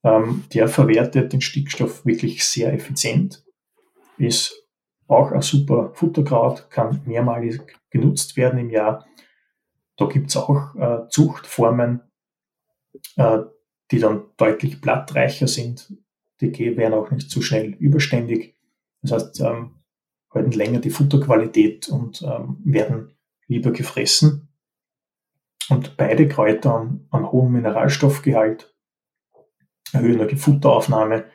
Ähm, 0.04 0.45
der 0.54 0.67
verwertet 0.67 1.32
den 1.34 1.41
Stickstoff 1.41 2.06
wirklich 2.06 2.43
sehr 2.43 2.74
effizient, 2.74 3.43
ist 4.17 4.67
auch 5.08 5.32
ein 5.32 5.41
super 5.41 5.91
Futterkraut, 5.93 6.69
kann 6.69 7.02
mehrmalig 7.06 7.62
genutzt 7.89 8.38
werden 8.38 8.60
im 8.60 8.69
Jahr. 8.69 9.06
Da 9.97 10.06
gibt 10.06 10.30
es 10.30 10.38
auch 10.38 10.74
äh, 10.76 11.08
Zuchtformen, 11.10 12.02
äh, 13.17 13.39
die 13.91 13.99
dann 13.99 14.23
deutlich 14.38 14.82
blattreicher 14.82 15.47
sind. 15.47 15.93
Die 16.39 16.77
werden 16.77 16.93
auch 16.93 17.12
nicht 17.12 17.30
zu 17.30 17.41
schnell 17.41 17.73
überständig. 17.73 18.56
Das 19.01 19.12
heißt, 19.12 19.41
ähm, 19.41 19.82
halten 20.34 20.51
länger 20.51 20.80
die 20.80 20.89
Futterqualität 20.89 21.89
und 21.89 22.21
ähm, 22.21 22.58
werden 22.63 23.15
lieber 23.47 23.71
gefressen. 23.71 24.47
Und 25.69 25.97
beide 25.97 26.27
Kräuter 26.27 26.71
haben 26.71 27.08
einen 27.12 27.32
hohen 27.32 27.51
Mineralstoffgehalt 27.51 28.71
erhöhen 29.93 30.27
die 30.27 30.36
Futteraufnahme. 30.36 31.25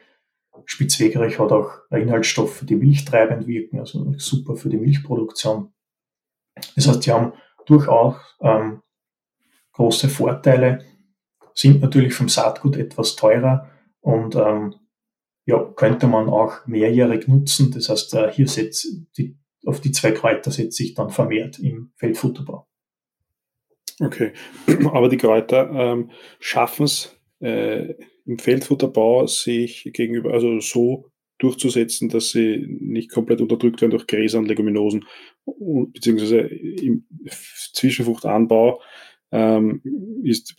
Spitzwegerich 0.64 1.38
hat 1.38 1.52
auch 1.52 1.70
Inhaltsstoffe, 1.90 2.64
die 2.64 2.74
milchtreibend 2.74 3.46
wirken, 3.46 3.78
also 3.78 4.12
super 4.16 4.56
für 4.56 4.68
die 4.68 4.78
Milchproduktion. 4.78 5.72
Das 6.74 6.88
heißt, 6.88 7.06
die 7.06 7.12
haben 7.12 7.34
durchaus 7.66 8.16
ähm, 8.40 8.82
große 9.72 10.08
Vorteile, 10.08 10.84
sind 11.56 11.80
natürlich 11.80 12.14
vom 12.14 12.28
Saatgut 12.28 12.76
etwas 12.76 13.16
teurer 13.16 13.70
und 14.00 14.36
ähm, 14.36 14.74
ja, 15.46 15.64
könnte 15.76 16.06
man 16.06 16.28
auch 16.28 16.66
mehrjährig 16.66 17.28
nutzen. 17.28 17.70
Das 17.72 17.88
heißt, 17.88 18.14
äh, 18.14 18.30
hier 18.32 18.46
setzt 18.46 18.86
die, 19.16 19.36
auf 19.64 19.80
die 19.80 19.92
zwei 19.92 20.12
Kräuter 20.12 20.50
setzt 20.50 20.76
sich 20.76 20.94
dann 20.94 21.10
vermehrt 21.10 21.58
im 21.58 21.92
Feldfutterbau. 21.96 22.68
Okay, 24.00 24.32
aber 24.92 25.08
die 25.08 25.16
Kräuter 25.16 25.70
ähm, 25.70 26.10
schaffen 26.38 26.84
es 26.84 27.16
äh, 27.40 27.94
im 28.26 28.38
Feldfutterbau 28.38 29.26
sich 29.26 29.90
gegenüber, 29.92 30.32
also 30.32 30.60
so 30.60 31.10
durchzusetzen, 31.38 32.08
dass 32.08 32.30
sie 32.30 32.66
nicht 32.80 33.10
komplett 33.10 33.40
unterdrückt 33.40 33.80
werden 33.80 33.90
durch 33.90 34.06
Gräser 34.06 34.38
und 34.38 34.48
Leguminosen, 34.48 35.04
beziehungsweise 35.44 36.38
im 36.40 37.06
Zwischenfruchtanbau 37.72 38.80
ähm, 39.32 39.82
ist, 40.22 40.56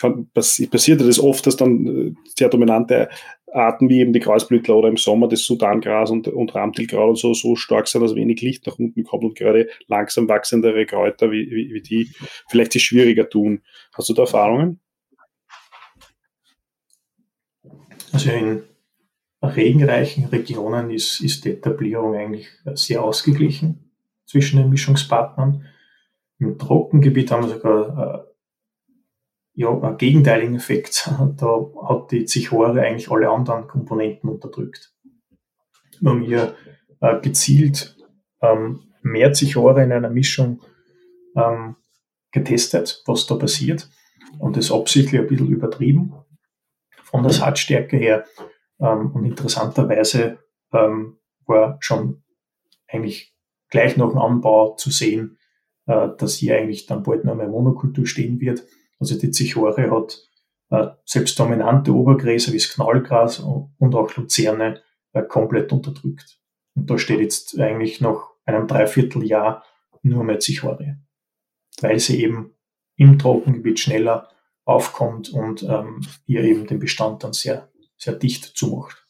kann, 0.00 0.28
passiert 0.32 1.00
das 1.00 1.20
oft, 1.20 1.46
dass 1.46 1.56
dann 1.56 1.86
äh, 1.86 2.14
sehr 2.36 2.48
dominante 2.48 3.08
Arten 3.52 3.88
wie 3.88 4.00
eben 4.00 4.12
die 4.12 4.20
Kreuzblütler 4.20 4.76
oder 4.76 4.88
im 4.88 4.96
Sommer 4.96 5.28
das 5.28 5.44
Sudangras 5.44 6.10
und, 6.10 6.26
und 6.28 6.54
Ramtilkraut 6.54 7.10
und 7.10 7.18
so, 7.18 7.34
so 7.34 7.54
stark 7.54 7.86
sind, 7.86 8.02
dass 8.02 8.14
wenig 8.14 8.40
Licht 8.40 8.66
nach 8.66 8.78
unten 8.78 9.04
kommt 9.04 9.24
und 9.24 9.36
gerade 9.36 9.68
langsam 9.88 10.28
wachsendere 10.28 10.86
Kräuter 10.86 11.30
wie, 11.30 11.50
wie, 11.50 11.74
wie 11.74 11.82
die 11.82 12.10
vielleicht 12.48 12.72
sich 12.72 12.84
schwieriger 12.84 13.28
tun. 13.28 13.60
Hast 13.92 14.08
du 14.08 14.14
da 14.14 14.22
Erfahrungen? 14.22 14.80
Also 18.12 18.30
in 18.30 18.62
regenreichen 19.42 20.26
Regionen 20.26 20.90
ist, 20.90 21.20
ist 21.20 21.44
die 21.44 21.50
Etablierung 21.50 22.14
eigentlich 22.14 22.48
sehr 22.74 23.02
ausgeglichen 23.02 23.90
zwischen 24.24 24.58
den 24.58 24.70
Mischungspartnern. 24.70 25.66
Im 26.42 26.58
Trockengebiet 26.58 27.30
haben 27.30 27.44
wir 27.44 27.54
sogar 27.54 28.26
äh, 28.26 28.32
ja, 29.54 29.70
einen 29.70 29.96
gegenteiligen 29.96 30.56
Effekt. 30.56 31.08
Da 31.36 31.66
hat 31.88 32.10
die 32.10 32.24
Zichore 32.24 32.80
eigentlich 32.82 33.10
alle 33.10 33.30
anderen 33.30 33.68
Komponenten 33.68 34.28
unterdrückt. 34.28 34.92
Wir 36.00 36.10
haben 36.10 36.22
hier 36.22 36.56
äh, 37.00 37.20
gezielt 37.20 37.96
ähm, 38.40 38.80
mehr 39.02 39.32
Zichore 39.32 39.84
in 39.84 39.92
einer 39.92 40.10
Mischung 40.10 40.60
ähm, 41.36 41.76
getestet, 42.32 43.02
was 43.06 43.26
da 43.26 43.36
passiert 43.36 43.88
und 44.40 44.56
das 44.56 44.72
absichtlich 44.72 45.20
ein 45.20 45.28
bisschen 45.28 45.48
übertrieben 45.48 46.12
von 47.04 47.22
der 47.22 47.32
Saatstärke 47.32 47.96
her. 47.96 48.24
Ähm, 48.80 49.12
und 49.12 49.24
interessanterweise 49.26 50.38
ähm, 50.72 51.18
war 51.46 51.76
schon 51.80 52.24
eigentlich 52.88 53.32
gleich 53.70 53.96
nach 53.96 54.08
dem 54.08 54.18
Anbau 54.18 54.74
zu 54.74 54.90
sehen, 54.90 55.38
äh, 55.86 56.08
dass 56.18 56.36
hier 56.36 56.56
eigentlich 56.56 56.86
dann 56.86 57.02
bald 57.02 57.24
noch 57.24 57.34
mehr 57.34 57.48
Monokultur 57.48 58.06
stehen 58.06 58.40
wird. 58.40 58.64
Also 58.98 59.18
die 59.18 59.30
Zichore 59.30 59.90
hat 59.90 60.18
äh, 60.70 60.88
selbst 61.04 61.38
dominante 61.38 61.92
Obergräser 61.92 62.52
wie 62.52 62.58
das 62.58 62.70
Knallgras 62.70 63.40
und 63.40 63.94
auch 63.94 64.16
Luzerne 64.16 64.80
äh, 65.12 65.22
komplett 65.22 65.72
unterdrückt. 65.72 66.40
Und 66.74 66.90
da 66.90 66.98
steht 66.98 67.20
jetzt 67.20 67.58
eigentlich 67.58 68.00
nach 68.00 68.30
einem 68.44 68.66
Dreivierteljahr 68.66 69.64
nur 70.02 70.24
mehr 70.24 70.38
Zichore, 70.38 70.98
weil 71.80 71.98
sie 71.98 72.22
eben 72.22 72.54
im 72.96 73.18
Trockengebiet 73.18 73.80
schneller 73.80 74.28
aufkommt 74.64 75.30
und 75.30 75.62
ähm, 75.64 76.00
hier 76.24 76.42
eben 76.42 76.66
den 76.66 76.78
Bestand 76.78 77.24
dann 77.24 77.32
sehr, 77.32 77.70
sehr 77.96 78.14
dicht 78.14 78.44
zumacht. 78.56 79.06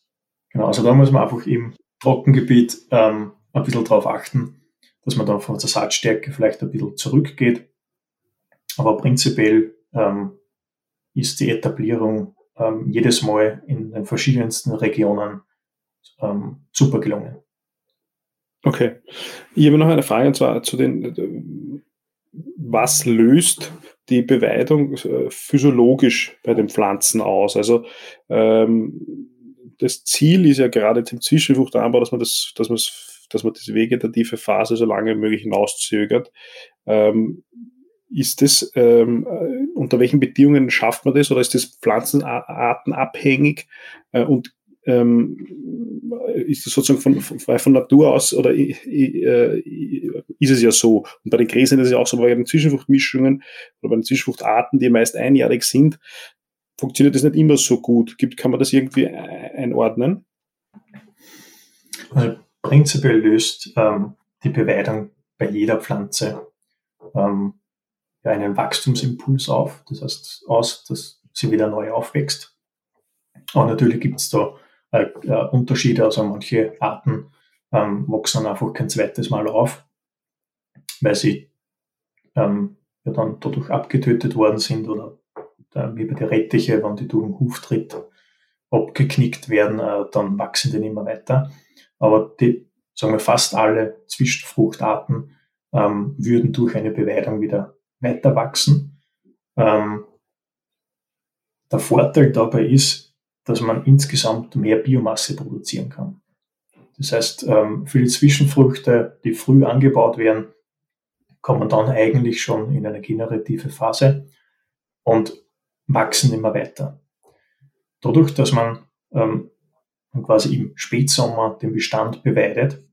Genau, 0.50 0.66
also 0.66 0.82
da 0.82 0.92
muss 0.94 1.10
man 1.10 1.22
einfach 1.22 1.46
im 1.46 1.74
Trockengebiet 2.00 2.78
ähm, 2.90 3.32
ein 3.52 3.62
bisschen 3.62 3.84
drauf 3.84 4.06
achten, 4.06 4.61
dass 5.04 5.16
man 5.16 5.26
dann 5.26 5.40
von 5.40 5.58
der 5.58 5.68
Saatstärke 5.68 6.32
vielleicht 6.32 6.62
ein 6.62 6.70
bisschen 6.70 6.96
zurückgeht. 6.96 7.68
Aber 8.76 8.96
prinzipiell 8.96 9.74
ähm, 9.92 10.32
ist 11.14 11.40
die 11.40 11.50
Etablierung 11.50 12.36
ähm, 12.56 12.90
jedes 12.90 13.22
Mal 13.22 13.62
in 13.66 13.92
den 13.92 14.04
verschiedensten 14.06 14.72
Regionen 14.72 15.42
ähm, 16.20 16.66
super 16.72 17.00
gelungen. 17.00 17.36
Okay. 18.64 18.96
Ich 19.54 19.66
habe 19.66 19.78
noch 19.78 19.88
eine 19.88 20.02
Frage 20.02 20.28
und 20.28 20.36
zwar 20.36 20.62
zu 20.62 20.76
den, 20.76 21.82
was 22.56 23.04
löst 23.04 23.72
die 24.08 24.22
Beweidung 24.22 24.94
äh, 24.94 25.30
physiologisch 25.30 26.36
bei 26.44 26.54
den 26.54 26.68
Pflanzen 26.68 27.20
aus? 27.20 27.56
Also 27.56 27.84
ähm, 28.28 29.28
das 29.78 30.04
Ziel 30.04 30.46
ist 30.46 30.58
ja 30.58 30.68
gerade 30.68 31.02
im 31.10 31.20
Zwischenfruchtanbau, 31.20 31.98
dass 32.00 32.12
man 32.12 32.20
das, 32.20 32.52
dass 32.56 32.68
man 32.68 32.78
dass 33.32 33.44
man 33.44 33.54
diese 33.54 33.74
vegetative 33.74 34.36
Phase 34.36 34.76
so 34.76 34.84
lange 34.84 35.14
wie 35.14 35.20
möglich 35.20 35.42
hinauszögert. 35.42 36.32
Ähm, 36.86 37.44
ist 38.14 38.42
das, 38.42 38.70
ähm, 38.74 39.26
äh, 39.26 39.66
unter 39.74 39.98
welchen 39.98 40.20
Bedingungen 40.20 40.70
schafft 40.70 41.04
man 41.04 41.14
das 41.14 41.30
oder 41.30 41.40
ist 41.40 41.54
das 41.54 41.64
pflanzenartenabhängig 41.64 43.66
äh, 44.12 44.24
und 44.24 44.54
ähm, 44.84 46.02
ist 46.34 46.66
das 46.66 46.74
sozusagen 46.74 47.00
von, 47.00 47.38
von, 47.38 47.58
von 47.58 47.72
Natur 47.72 48.12
aus 48.12 48.34
oder 48.34 48.52
äh, 48.54 49.62
ist 50.38 50.50
es 50.50 50.62
ja 50.62 50.72
so? 50.72 51.04
Und 51.24 51.30
bei 51.30 51.36
den 51.36 51.46
Gräsern 51.46 51.78
ist 51.78 51.86
es 51.86 51.92
ja 51.92 51.98
auch 51.98 52.06
so, 52.06 52.16
bei 52.16 52.34
den 52.34 52.46
Zwischenfruchtmischungen 52.46 53.42
oder 53.80 53.90
bei 53.90 53.96
den 53.96 54.02
Zwischenfruchtarten, 54.02 54.78
die 54.78 54.90
meist 54.90 55.16
einjährig 55.16 55.62
sind, 55.62 55.98
funktioniert 56.78 57.14
das 57.14 57.22
nicht 57.22 57.36
immer 57.36 57.56
so 57.56 57.80
gut. 57.80 58.18
Gibt, 58.18 58.36
kann 58.36 58.50
man 58.50 58.60
das 58.60 58.72
irgendwie 58.72 59.06
einordnen? 59.06 60.24
Prinzipiell 62.62 63.18
löst 63.18 63.72
ähm, 63.76 64.14
die 64.44 64.50
Beweidung 64.50 65.10
bei 65.38 65.48
jeder 65.48 65.80
Pflanze 65.80 66.46
ähm, 67.14 67.54
einen 68.22 68.56
Wachstumsimpuls 68.56 69.48
auf, 69.48 69.84
das 69.88 70.02
heißt 70.02 70.44
aus, 70.48 70.84
dass 70.84 71.20
sie 71.32 71.50
wieder 71.50 71.68
neu 71.68 71.90
aufwächst. 71.92 72.56
Aber 73.52 73.66
natürlich 73.66 74.00
gibt 74.00 74.20
es 74.20 74.30
da 74.30 74.56
äh, 74.92 75.02
äh, 75.24 75.48
Unterschiede, 75.50 76.04
also 76.04 76.22
manche 76.22 76.76
Arten 76.80 77.32
ähm, 77.72 78.06
wachsen 78.08 78.46
einfach 78.46 78.72
kein 78.72 78.88
zweites 78.88 79.30
Mal 79.30 79.48
auf, 79.48 79.84
weil 81.00 81.14
sie 81.14 81.50
ähm, 82.36 82.76
ja 83.04 83.12
dann 83.12 83.40
dadurch 83.40 83.70
abgetötet 83.70 84.36
worden 84.36 84.58
sind 84.58 84.88
oder 84.88 85.18
äh, 85.74 85.88
wie 85.94 86.04
bei 86.04 86.14
den 86.14 86.28
Rettiche, 86.28 86.82
wenn 86.82 86.96
die 86.96 87.08
durch 87.08 87.26
den 87.26 87.38
Huftritt 87.40 87.96
abgeknickt 88.70 89.48
werden, 89.48 89.80
äh, 89.80 90.04
dann 90.12 90.38
wachsen 90.38 90.72
die 90.72 90.78
nicht 90.78 90.94
mehr 90.94 91.04
weiter. 91.04 91.50
Aber 92.02 92.34
die, 92.40 92.68
sagen 92.94 93.12
wir, 93.12 93.20
fast 93.20 93.54
alle 93.54 94.02
Zwischenfruchtarten 94.08 95.36
ähm, 95.72 96.16
würden 96.18 96.52
durch 96.52 96.74
eine 96.74 96.90
Beweidung 96.90 97.40
wieder 97.40 97.76
weiter 98.00 98.34
wachsen. 98.34 99.00
Ähm, 99.56 100.04
der 101.70 101.78
Vorteil 101.78 102.32
dabei 102.32 102.66
ist, 102.66 103.14
dass 103.44 103.60
man 103.60 103.84
insgesamt 103.84 104.56
mehr 104.56 104.78
Biomasse 104.78 105.36
produzieren 105.36 105.90
kann. 105.90 106.20
Das 106.98 107.12
heißt, 107.12 107.44
ähm, 107.44 107.86
die 107.92 108.06
Zwischenfrüchte, 108.06 109.20
die 109.22 109.32
früh 109.32 109.64
angebaut 109.64 110.18
werden, 110.18 110.48
kommt 111.40 111.60
man 111.60 111.68
dann 111.68 111.88
eigentlich 111.88 112.42
schon 112.42 112.74
in 112.74 112.84
eine 112.84 113.00
generative 113.00 113.68
Phase 113.68 114.26
und 115.04 115.40
wachsen 115.86 116.32
immer 116.32 116.52
weiter. 116.52 117.00
Dadurch, 118.00 118.34
dass 118.34 118.50
man 118.50 118.86
ähm, 119.12 119.51
quasi 120.20 120.56
im 120.56 120.72
Spätsommer 120.74 121.58
den 121.60 121.72
Bestand 121.72 122.22
beweidet, 122.22 122.84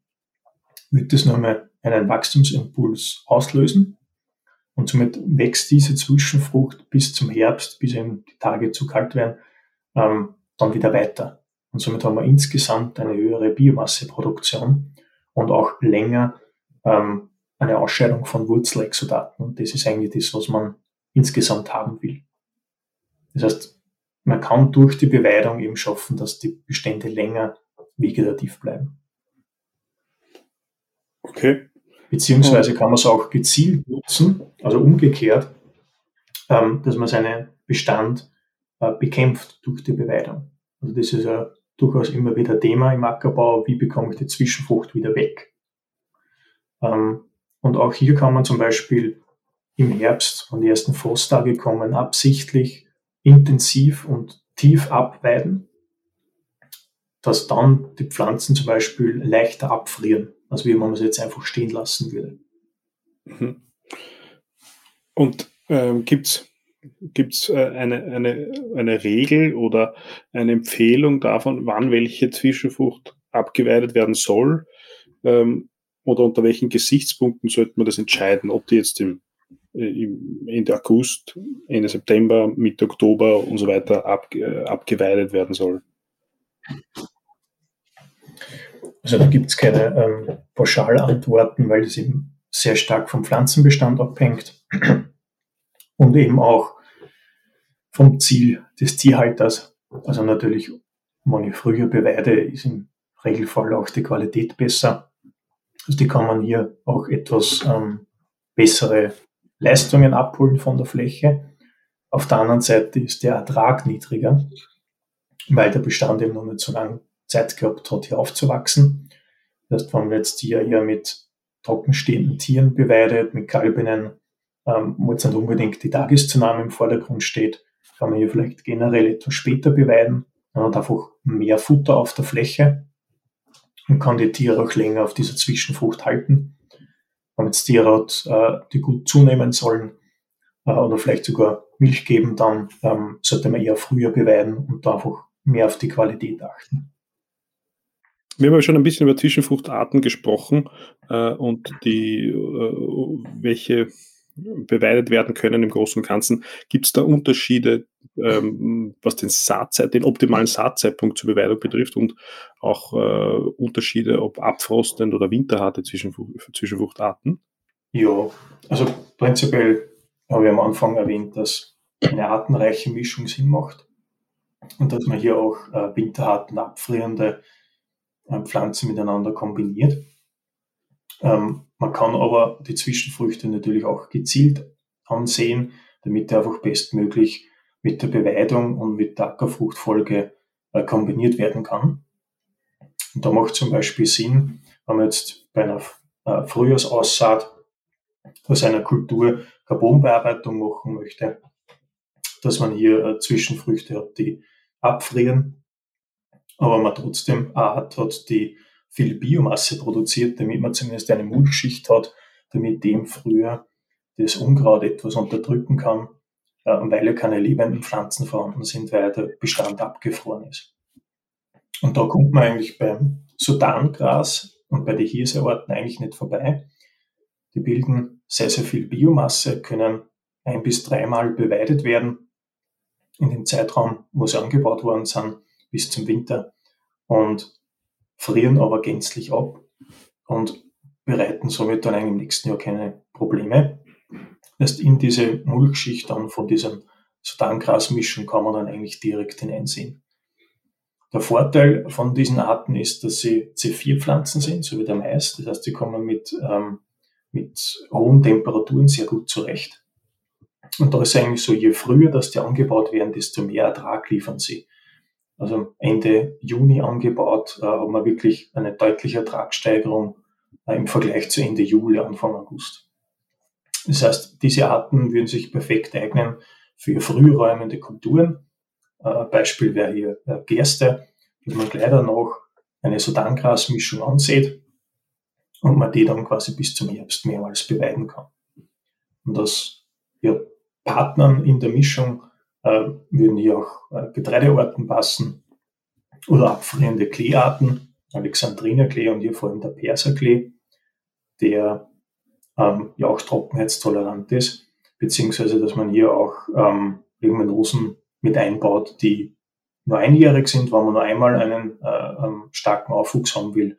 wird 0.91 1.11
das 1.11 1.25
nochmal 1.25 1.69
einen 1.81 2.07
Wachstumsimpuls 2.07 3.23
auslösen 3.27 3.97
und 4.75 4.89
somit 4.89 5.19
wächst 5.25 5.69
diese 5.71 5.95
Zwischenfrucht 5.95 6.89
bis 6.89 7.13
zum 7.13 7.29
Herbst, 7.29 7.79
bis 7.79 7.93
eben 7.93 8.23
die 8.25 8.37
Tage 8.39 8.71
zu 8.71 8.87
kalt 8.87 9.15
werden, 9.15 9.37
ähm, 9.95 10.35
dann 10.57 10.73
wieder 10.73 10.93
weiter. 10.93 11.43
Und 11.71 11.79
somit 11.79 12.03
haben 12.03 12.15
wir 12.15 12.23
insgesamt 12.23 12.99
eine 12.99 13.13
höhere 13.13 13.49
Biomasseproduktion 13.49 14.95
und 15.33 15.51
auch 15.51 15.81
länger 15.81 16.39
ähm, 16.85 17.29
eine 17.59 17.77
Ausscheidung 17.77 18.25
von 18.25 18.47
Wurzelexodaten. 18.47 19.45
Und 19.45 19.59
das 19.59 19.73
ist 19.73 19.85
eigentlich 19.85 20.11
das, 20.11 20.33
was 20.33 20.47
man 20.47 20.75
insgesamt 21.13 21.73
haben 21.73 22.01
will. 22.01 22.23
Das 23.33 23.43
heißt, 23.43 23.78
man 24.23 24.41
kann 24.41 24.71
durch 24.71 24.97
die 24.97 25.07
Beweidung 25.07 25.59
eben 25.59 25.75
schaffen, 25.75 26.17
dass 26.17 26.39
die 26.39 26.61
Bestände 26.65 27.07
länger 27.07 27.57
vegetativ 27.97 28.59
bleiben. 28.59 28.99
Okay. 31.21 31.69
Beziehungsweise 32.09 32.73
kann 32.73 32.87
man 32.87 32.95
es 32.95 33.05
auch 33.05 33.29
gezielt 33.29 33.87
nutzen, 33.87 34.41
also 34.63 34.79
umgekehrt, 34.79 35.53
ähm, 36.49 36.81
dass 36.83 36.95
man 36.95 37.07
seinen 37.07 37.49
Bestand 37.67 38.31
äh, 38.79 38.91
bekämpft 38.93 39.59
durch 39.63 39.83
die 39.83 39.93
Beweidung. 39.93 40.49
Also 40.81 40.95
das 40.95 41.13
ist 41.13 41.25
ja 41.25 41.51
durchaus 41.77 42.09
immer 42.09 42.35
wieder 42.35 42.59
Thema 42.59 42.93
im 42.93 43.03
Ackerbau, 43.03 43.65
wie 43.67 43.75
bekomme 43.75 44.11
ich 44.11 44.17
die 44.17 44.27
Zwischenfrucht 44.27 44.95
wieder 44.95 45.15
weg. 45.15 45.53
Ähm, 46.81 47.25
und 47.61 47.77
auch 47.77 47.93
hier 47.93 48.15
kann 48.15 48.33
man 48.33 48.45
zum 48.45 48.57
Beispiel 48.57 49.21
im 49.75 49.91
Herbst, 49.91 50.51
wenn 50.51 50.61
die 50.61 50.69
ersten 50.69 50.93
Frosttage 50.93 51.55
kommen, 51.55 51.93
absichtlich 51.93 52.88
intensiv 53.23 54.05
und 54.05 54.43
tief 54.55 54.91
abweiden, 54.91 55.67
dass 57.21 57.47
dann 57.47 57.95
die 57.97 58.05
Pflanzen 58.05 58.55
zum 58.55 58.65
Beispiel 58.65 59.21
leichter 59.23 59.71
abfrieren 59.71 60.33
als 60.49 60.65
wie 60.65 60.73
man 60.73 60.93
es 60.93 61.01
jetzt 61.01 61.19
einfach 61.19 61.45
stehen 61.45 61.69
lassen 61.69 62.11
würde. 62.11 62.39
Mhm. 63.25 63.61
Und 65.13 65.49
ähm, 65.69 66.05
gibt 66.05 66.27
es 66.27 67.49
äh, 67.49 67.55
eine, 67.55 68.03
eine, 68.03 68.51
eine 68.75 69.03
Regel 69.03 69.53
oder 69.53 69.95
eine 70.33 70.53
Empfehlung 70.53 71.19
davon, 71.19 71.65
wann 71.65 71.91
welche 71.91 72.29
Zwischenfrucht 72.29 73.15
abgeweidet 73.31 73.93
werden 73.93 74.15
soll? 74.15 74.65
Ähm, 75.23 75.69
oder 76.03 76.23
unter 76.23 76.43
welchen 76.43 76.69
Gesichtspunkten 76.69 77.49
sollte 77.49 77.73
man 77.75 77.85
das 77.85 77.99
entscheiden, 77.99 78.49
ob 78.49 78.65
die 78.67 78.77
jetzt 78.77 78.99
im 78.99 79.21
Ende 79.73 80.75
August, 80.75 81.37
Ende 81.67 81.89
September, 81.89 82.47
Mitte 82.55 82.85
Oktober 82.85 83.43
und 83.43 83.57
so 83.57 83.67
weiter 83.67 84.05
ab, 84.05 84.33
äh, 84.33 84.63
abgeweidet 84.63 85.31
werden 85.31 85.53
soll? 85.53 85.81
Also 89.03 89.17
da 89.17 89.27
gibt 89.27 89.47
es 89.47 89.57
keine 89.57 89.95
ähm, 89.95 90.37
Pauschalantworten, 90.55 91.69
weil 91.69 91.83
das 91.83 91.97
eben 91.97 92.39
sehr 92.51 92.75
stark 92.75 93.09
vom 93.09 93.23
Pflanzenbestand 93.23 93.99
abhängt 93.99 94.65
und 95.97 96.15
eben 96.15 96.39
auch 96.39 96.75
vom 97.91 98.19
Ziel 98.19 98.65
des 98.79 98.97
Tierhalters. 98.97 99.75
Also 100.05 100.23
natürlich 100.23 100.71
wenn 101.25 101.49
ich 101.49 101.55
früher 101.55 101.87
beweide, 101.87 102.39
ist 102.39 102.65
im 102.65 102.89
Regelfall 103.23 103.73
auch 103.73 103.89
die 103.89 104.03
Qualität 104.03 104.57
besser. 104.57 105.11
Also 105.87 105.97
die 105.97 106.07
kann 106.07 106.27
man 106.27 106.41
hier 106.41 106.77
auch 106.85 107.07
etwas 107.07 107.63
ähm, 107.65 108.05
bessere 108.55 109.13
Leistungen 109.59 110.13
abholen 110.13 110.57
von 110.57 110.77
der 110.77 110.85
Fläche. 110.85 111.45
Auf 112.09 112.27
der 112.27 112.39
anderen 112.39 112.61
Seite 112.61 112.99
ist 112.99 113.23
der 113.23 113.35
Ertrag 113.35 113.85
niedriger, 113.85 114.49
weil 115.49 115.71
der 115.71 115.79
Bestand 115.79 116.21
eben 116.21 116.33
noch 116.33 116.45
nicht 116.45 116.59
so 116.59 116.71
lange 116.71 117.01
Zeit 117.27 117.55
gehabt 117.57 117.91
hat, 117.91 118.05
hier 118.05 118.17
aufzuwachsen. 118.17 119.09
Das 119.69 119.83
heißt, 119.83 119.93
wenn 119.93 120.07
man 120.07 120.17
jetzt 120.17 120.39
hier 120.39 120.61
eher 120.61 120.81
mit 120.81 121.27
trockenstehenden 121.63 122.37
Tieren 122.37 122.73
beweidet, 122.73 123.33
mit 123.33 123.47
Kalbinnen, 123.47 124.11
ähm, 124.65 124.95
wo 124.97 125.11
jetzt 125.11 125.25
nicht 125.25 125.35
unbedingt 125.35 125.83
die 125.83 125.89
Tageszunahme 125.89 126.63
im 126.63 126.71
Vordergrund 126.71 127.23
steht, 127.23 127.63
kann 127.99 128.11
man 128.11 128.19
hier 128.19 128.29
vielleicht 128.29 128.63
generell 128.63 129.07
etwas 129.07 129.33
später 129.33 129.71
beweiden. 129.71 130.25
Man 130.53 130.65
hat 130.65 130.77
einfach 130.77 131.09
mehr 131.23 131.57
Futter 131.57 131.97
auf 131.97 132.13
der 132.13 132.23
Fläche 132.23 132.87
und 133.89 133.99
kann 133.99 134.17
die 134.17 134.31
Tiere 134.31 134.63
auch 134.63 134.73
länger 134.73 135.03
auf 135.03 135.13
dieser 135.13 135.35
Zwischenfrucht 135.35 136.05
halten. 136.05 136.57
Tiere 137.63 137.93
hat, 137.93 138.25
äh, 138.27 138.65
die 138.73 138.81
gut 138.81 139.07
zunehmen 139.07 139.51
sollen 139.51 139.91
äh, 140.65 140.71
oder 140.71 140.97
vielleicht 140.97 141.25
sogar 141.25 141.65
Milch 141.79 142.05
geben, 142.05 142.35
dann 142.35 142.69
ähm, 142.83 143.19
sollte 143.21 143.49
man 143.49 143.61
eher 143.61 143.77
früher 143.77 144.11
beweiden 144.11 144.57
und 144.57 144.85
da 144.85 144.95
einfach 144.95 145.25
mehr 145.45 145.65
auf 145.65 145.77
die 145.77 145.87
Qualität 145.87 146.41
achten. 146.41 146.91
Wir 148.37 148.47
haben 148.47 148.55
ja 148.55 148.61
schon 148.61 148.75
ein 148.75 148.83
bisschen 148.83 149.07
über 149.07 149.17
Zwischenfruchtarten 149.17 150.01
gesprochen 150.01 150.69
äh, 151.09 151.31
und 151.31 151.71
die, 151.83 152.29
äh, 152.29 153.23
welche 153.41 153.87
beweidet 154.35 155.09
werden 155.09 155.33
können 155.33 155.63
im 155.63 155.69
Großen 155.69 156.01
und 156.01 156.07
Ganzen. 156.07 156.45
Gibt 156.69 156.85
es 156.85 156.93
da 156.93 157.01
Unterschiede, 157.01 157.87
ähm, 158.17 158.95
was 159.01 159.15
den 159.15 159.29
Saatzeit, 159.29 159.93
den 159.93 160.03
optimalen 160.03 160.47
Saatzeitpunkt 160.47 161.17
zur 161.17 161.33
Beweidung 161.33 161.59
betrifft 161.59 161.95
und 161.95 162.15
auch 162.59 162.93
äh, 162.93 163.51
Unterschiede, 163.57 164.21
ob 164.21 164.39
abfrostend 164.39 165.13
oder 165.13 165.31
winterharte 165.31 165.83
Zwischenfruchtarten? 165.83 167.41
Ja, 167.91 168.29
also 168.69 168.85
prinzipiell 169.17 169.89
habe 170.29 170.45
ich 170.45 170.51
am 170.51 170.59
Anfang 170.59 170.95
erwähnt, 170.95 171.35
dass 171.35 171.77
eine 172.03 172.27
artenreiche 172.27 172.91
Mischung 172.91 173.27
Sinn 173.27 173.49
macht 173.49 173.87
und 174.77 174.91
dass 174.91 175.05
man 175.05 175.19
hier 175.19 175.37
auch 175.37 175.57
äh, 175.73 175.95
winterharten, 175.95 176.57
abfrierende 176.57 177.43
äh, 178.25 178.41
Pflanzen 178.41 178.89
miteinander 178.89 179.33
kombiniert. 179.33 179.97
Ähm, 181.21 181.65
man 181.79 181.93
kann 181.93 182.15
aber 182.15 182.59
die 182.65 182.75
Zwischenfrüchte 182.75 183.47
natürlich 183.47 183.85
auch 183.85 184.09
gezielt 184.09 184.65
ansehen, 185.05 185.73
damit 186.03 186.31
er 186.31 186.39
einfach 186.39 186.61
bestmöglich 186.61 187.48
mit 187.81 188.01
der 188.01 188.07
Beweidung 188.07 188.77
und 188.77 188.95
mit 188.95 189.19
der 189.19 189.27
Ackerfruchtfolge 189.27 190.33
äh, 190.73 190.83
kombiniert 190.83 191.37
werden 191.37 191.63
kann. 191.63 192.03
Und 193.15 193.25
da 193.25 193.31
macht 193.31 193.55
zum 193.55 193.71
Beispiel 193.71 194.05
Sinn, 194.05 194.61
wenn 194.85 194.97
man 194.97 195.05
jetzt 195.05 195.51
bei 195.53 195.63
einer 195.63 195.81
äh, 196.25 196.45
Frühjahrsaussaat 196.45 197.51
aus 198.47 198.63
einer 198.63 198.81
Kultur 198.81 199.43
Carbonbearbeitung 199.65 200.59
machen 200.59 200.95
möchte, 200.95 201.41
dass 202.41 202.59
man 202.59 202.75
hier 202.75 203.05
äh, 203.05 203.19
Zwischenfrüchte 203.19 203.97
hat, 203.97 204.17
die 204.17 204.43
abfrieren, 204.81 205.63
aber 206.57 206.77
man 206.79 206.95
trotzdem 206.95 207.47
eine 207.47 207.55
Art 207.55 207.97
hat, 207.97 208.29
die 208.29 208.57
viel 208.89 209.15
Biomasse 209.15 209.77
produziert, 209.77 210.39
damit 210.39 210.59
man 210.59 210.73
zumindest 210.73 211.09
eine 211.11 211.23
Mulchschicht 211.23 211.89
hat, 211.89 212.13
damit 212.51 212.83
dem 212.83 213.05
früher 213.05 213.67
das 214.17 214.35
Unkraut 214.35 214.83
etwas 214.83 215.15
unterdrücken 215.15 215.77
kann, 215.77 216.09
weil 216.63 217.05
ja 217.05 217.13
keine 217.13 217.39
lebenden 217.39 217.83
Pflanzen 217.83 218.25
vorhanden 218.25 218.63
sind, 218.63 218.91
weil 218.91 219.11
der 219.11 219.29
Bestand 219.39 219.81
abgefroren 219.81 220.47
ist. 220.47 220.75
Und 221.81 221.95
da 221.97 222.05
kommt 222.05 222.31
man 222.31 222.43
eigentlich 222.43 222.77
beim 222.77 223.25
Sudangras 223.37 224.57
und 224.67 224.85
bei 224.85 224.93
den 224.93 225.07
Hirsearten 225.07 225.73
eigentlich 225.73 225.99
nicht 225.99 226.15
vorbei. 226.15 226.67
Die 227.53 227.61
bilden 227.61 228.21
sehr, 228.27 228.49
sehr 228.49 228.63
viel 228.63 228.87
Biomasse, 228.87 229.61
können 229.61 230.03
ein 230.43 230.63
bis 230.63 230.83
dreimal 230.83 231.31
beweidet 231.31 231.83
werden 231.83 232.31
in 233.17 233.29
dem 233.31 233.45
Zeitraum, 233.45 234.05
wo 234.11 234.25
sie 234.25 234.41
angebaut 234.41 234.83
worden 234.83 235.05
sind, 235.05 235.37
bis 235.71 235.89
zum 235.89 236.07
Winter. 236.07 236.53
Und 237.07 237.59
frieren 238.17 238.59
aber 238.59 238.81
gänzlich 238.81 239.31
ab 239.33 239.59
und 240.27 240.63
bereiten 241.05 241.49
somit 241.49 241.85
dann 241.85 241.95
eigentlich 241.95 242.11
im 242.11 242.17
nächsten 242.17 242.49
Jahr 242.49 242.57
keine 242.57 243.01
Probleme. 243.13 243.78
Erst 244.59 244.79
in 244.79 244.99
diese 244.99 245.41
Mulchschicht 245.45 246.09
dann 246.09 246.29
von 246.29 246.47
diesem 246.47 246.83
Sudangrasmischung 247.21 248.25
kann 248.27 248.43
man 248.43 248.53
dann 248.53 248.67
eigentlich 248.67 248.99
direkt 248.99 249.39
hineinsehen. 249.39 250.03
Der 251.11 251.21
Vorteil 251.21 251.89
von 251.89 252.13
diesen 252.13 252.39
Arten 252.39 252.75
ist, 252.75 253.03
dass 253.03 253.19
sie 253.19 253.51
C4-Pflanzen 253.55 254.41
sind, 254.41 254.63
so 254.63 254.77
wie 254.77 254.85
der 254.85 254.95
Mais. 254.95 255.35
Das 255.37 255.47
heißt, 255.47 255.63
sie 255.63 255.73
kommen 255.73 256.05
mit, 256.05 256.31
ähm, 256.47 256.79
mit 257.31 257.87
hohen 257.91 258.21
Temperaturen 258.21 258.87
sehr 258.87 259.07
gut 259.07 259.27
zurecht. 259.27 259.83
Und 260.77 260.93
da 260.93 261.01
ist 261.01 261.15
eigentlich 261.15 261.41
so, 261.41 261.53
je 261.53 261.71
früher 261.71 262.11
dass 262.11 262.29
die 262.29 262.39
angebaut 262.39 262.93
werden, 262.93 263.11
desto 263.11 263.41
mehr 263.41 263.65
Ertrag 263.65 264.09
liefern 264.11 264.37
sie 264.37 264.67
also 265.39 265.73
Ende 265.79 266.37
Juni 266.41 266.81
angebaut, 266.81 267.59
äh, 267.61 267.65
haben 267.65 267.93
wir 267.93 268.05
wirklich 268.05 268.51
eine 268.53 268.73
deutliche 268.73 269.19
Ertragssteigerung 269.19 270.17
äh, 270.65 270.75
im 270.75 270.85
Vergleich 270.85 271.31
zu 271.31 271.41
Ende 271.41 271.63
Juli, 271.63 271.97
Anfang 271.97 272.35
August. 272.35 272.88
Das 273.85 274.03
heißt, 274.03 274.41
diese 274.41 274.69
Arten 274.69 275.11
würden 275.11 275.27
sich 275.27 275.51
perfekt 275.51 275.95
eignen 275.95 276.35
für 276.75 276.99
frühräumende 277.01 277.79
Kulturen. 277.79 278.45
Äh, 278.99 279.25
Beispiel 279.25 279.75
wäre 279.75 279.93
hier 279.93 280.17
äh, 280.25 280.39
Gerste, 280.45 281.07
dass 281.45 281.55
man 281.55 281.69
gleich 281.69 281.89
danach 281.89 282.39
eine 282.81 282.99
Sudangrasmischung 282.99 284.01
ansieht 284.01 284.63
und 285.61 285.77
man 285.77 285.91
die 285.91 286.05
dann 286.05 286.25
quasi 286.25 286.55
bis 286.55 286.75
zum 286.75 286.89
Herbst 286.89 287.25
mehrmals 287.25 287.67
beweiden 287.67 288.07
kann. 288.07 288.27
Und 289.25 289.37
das 289.37 289.85
ja, 290.21 290.35
Partnern 290.83 291.45
in 291.45 291.59
der 291.59 291.69
Mischung 291.69 292.23
äh, 292.63 292.89
würden 293.09 293.37
hier 293.37 293.57
auch 293.57 293.91
äh, 293.91 294.11
Getreidearten 294.13 294.87
passen 294.87 295.43
oder 296.27 296.51
abfrierende 296.51 297.07
Kleearten, 297.07 297.95
Alexandrinerklee 298.13 299.09
und 299.09 299.21
hier 299.21 299.33
vor 299.33 299.49
allem 299.49 299.61
der 299.61 299.69
Perserklee, 299.69 300.51
der 301.41 301.88
ähm, 302.59 302.89
ja 302.97 303.07
auch 303.07 303.21
trockenheitstolerant 303.21 304.31
ist, 304.31 304.67
beziehungsweise 304.99 305.59
dass 305.59 305.75
man 305.75 305.89
hier 305.89 306.13
auch 306.13 306.33
ähm, 306.55 306.99
Leguminosen 307.21 307.95
mit 308.21 308.37
einbaut, 308.37 309.01
die 309.01 309.35
nur 309.85 309.97
einjährig 309.97 310.47
sind, 310.47 310.71
wenn 310.71 310.85
man 310.85 310.93
nur 310.93 311.01
einmal 311.01 311.35
einen 311.35 311.79
äh, 311.81 312.25
ähm, 312.25 312.49
starken 312.51 312.93
Aufwuchs 312.93 313.35
haben 313.35 313.55
will, 313.55 313.77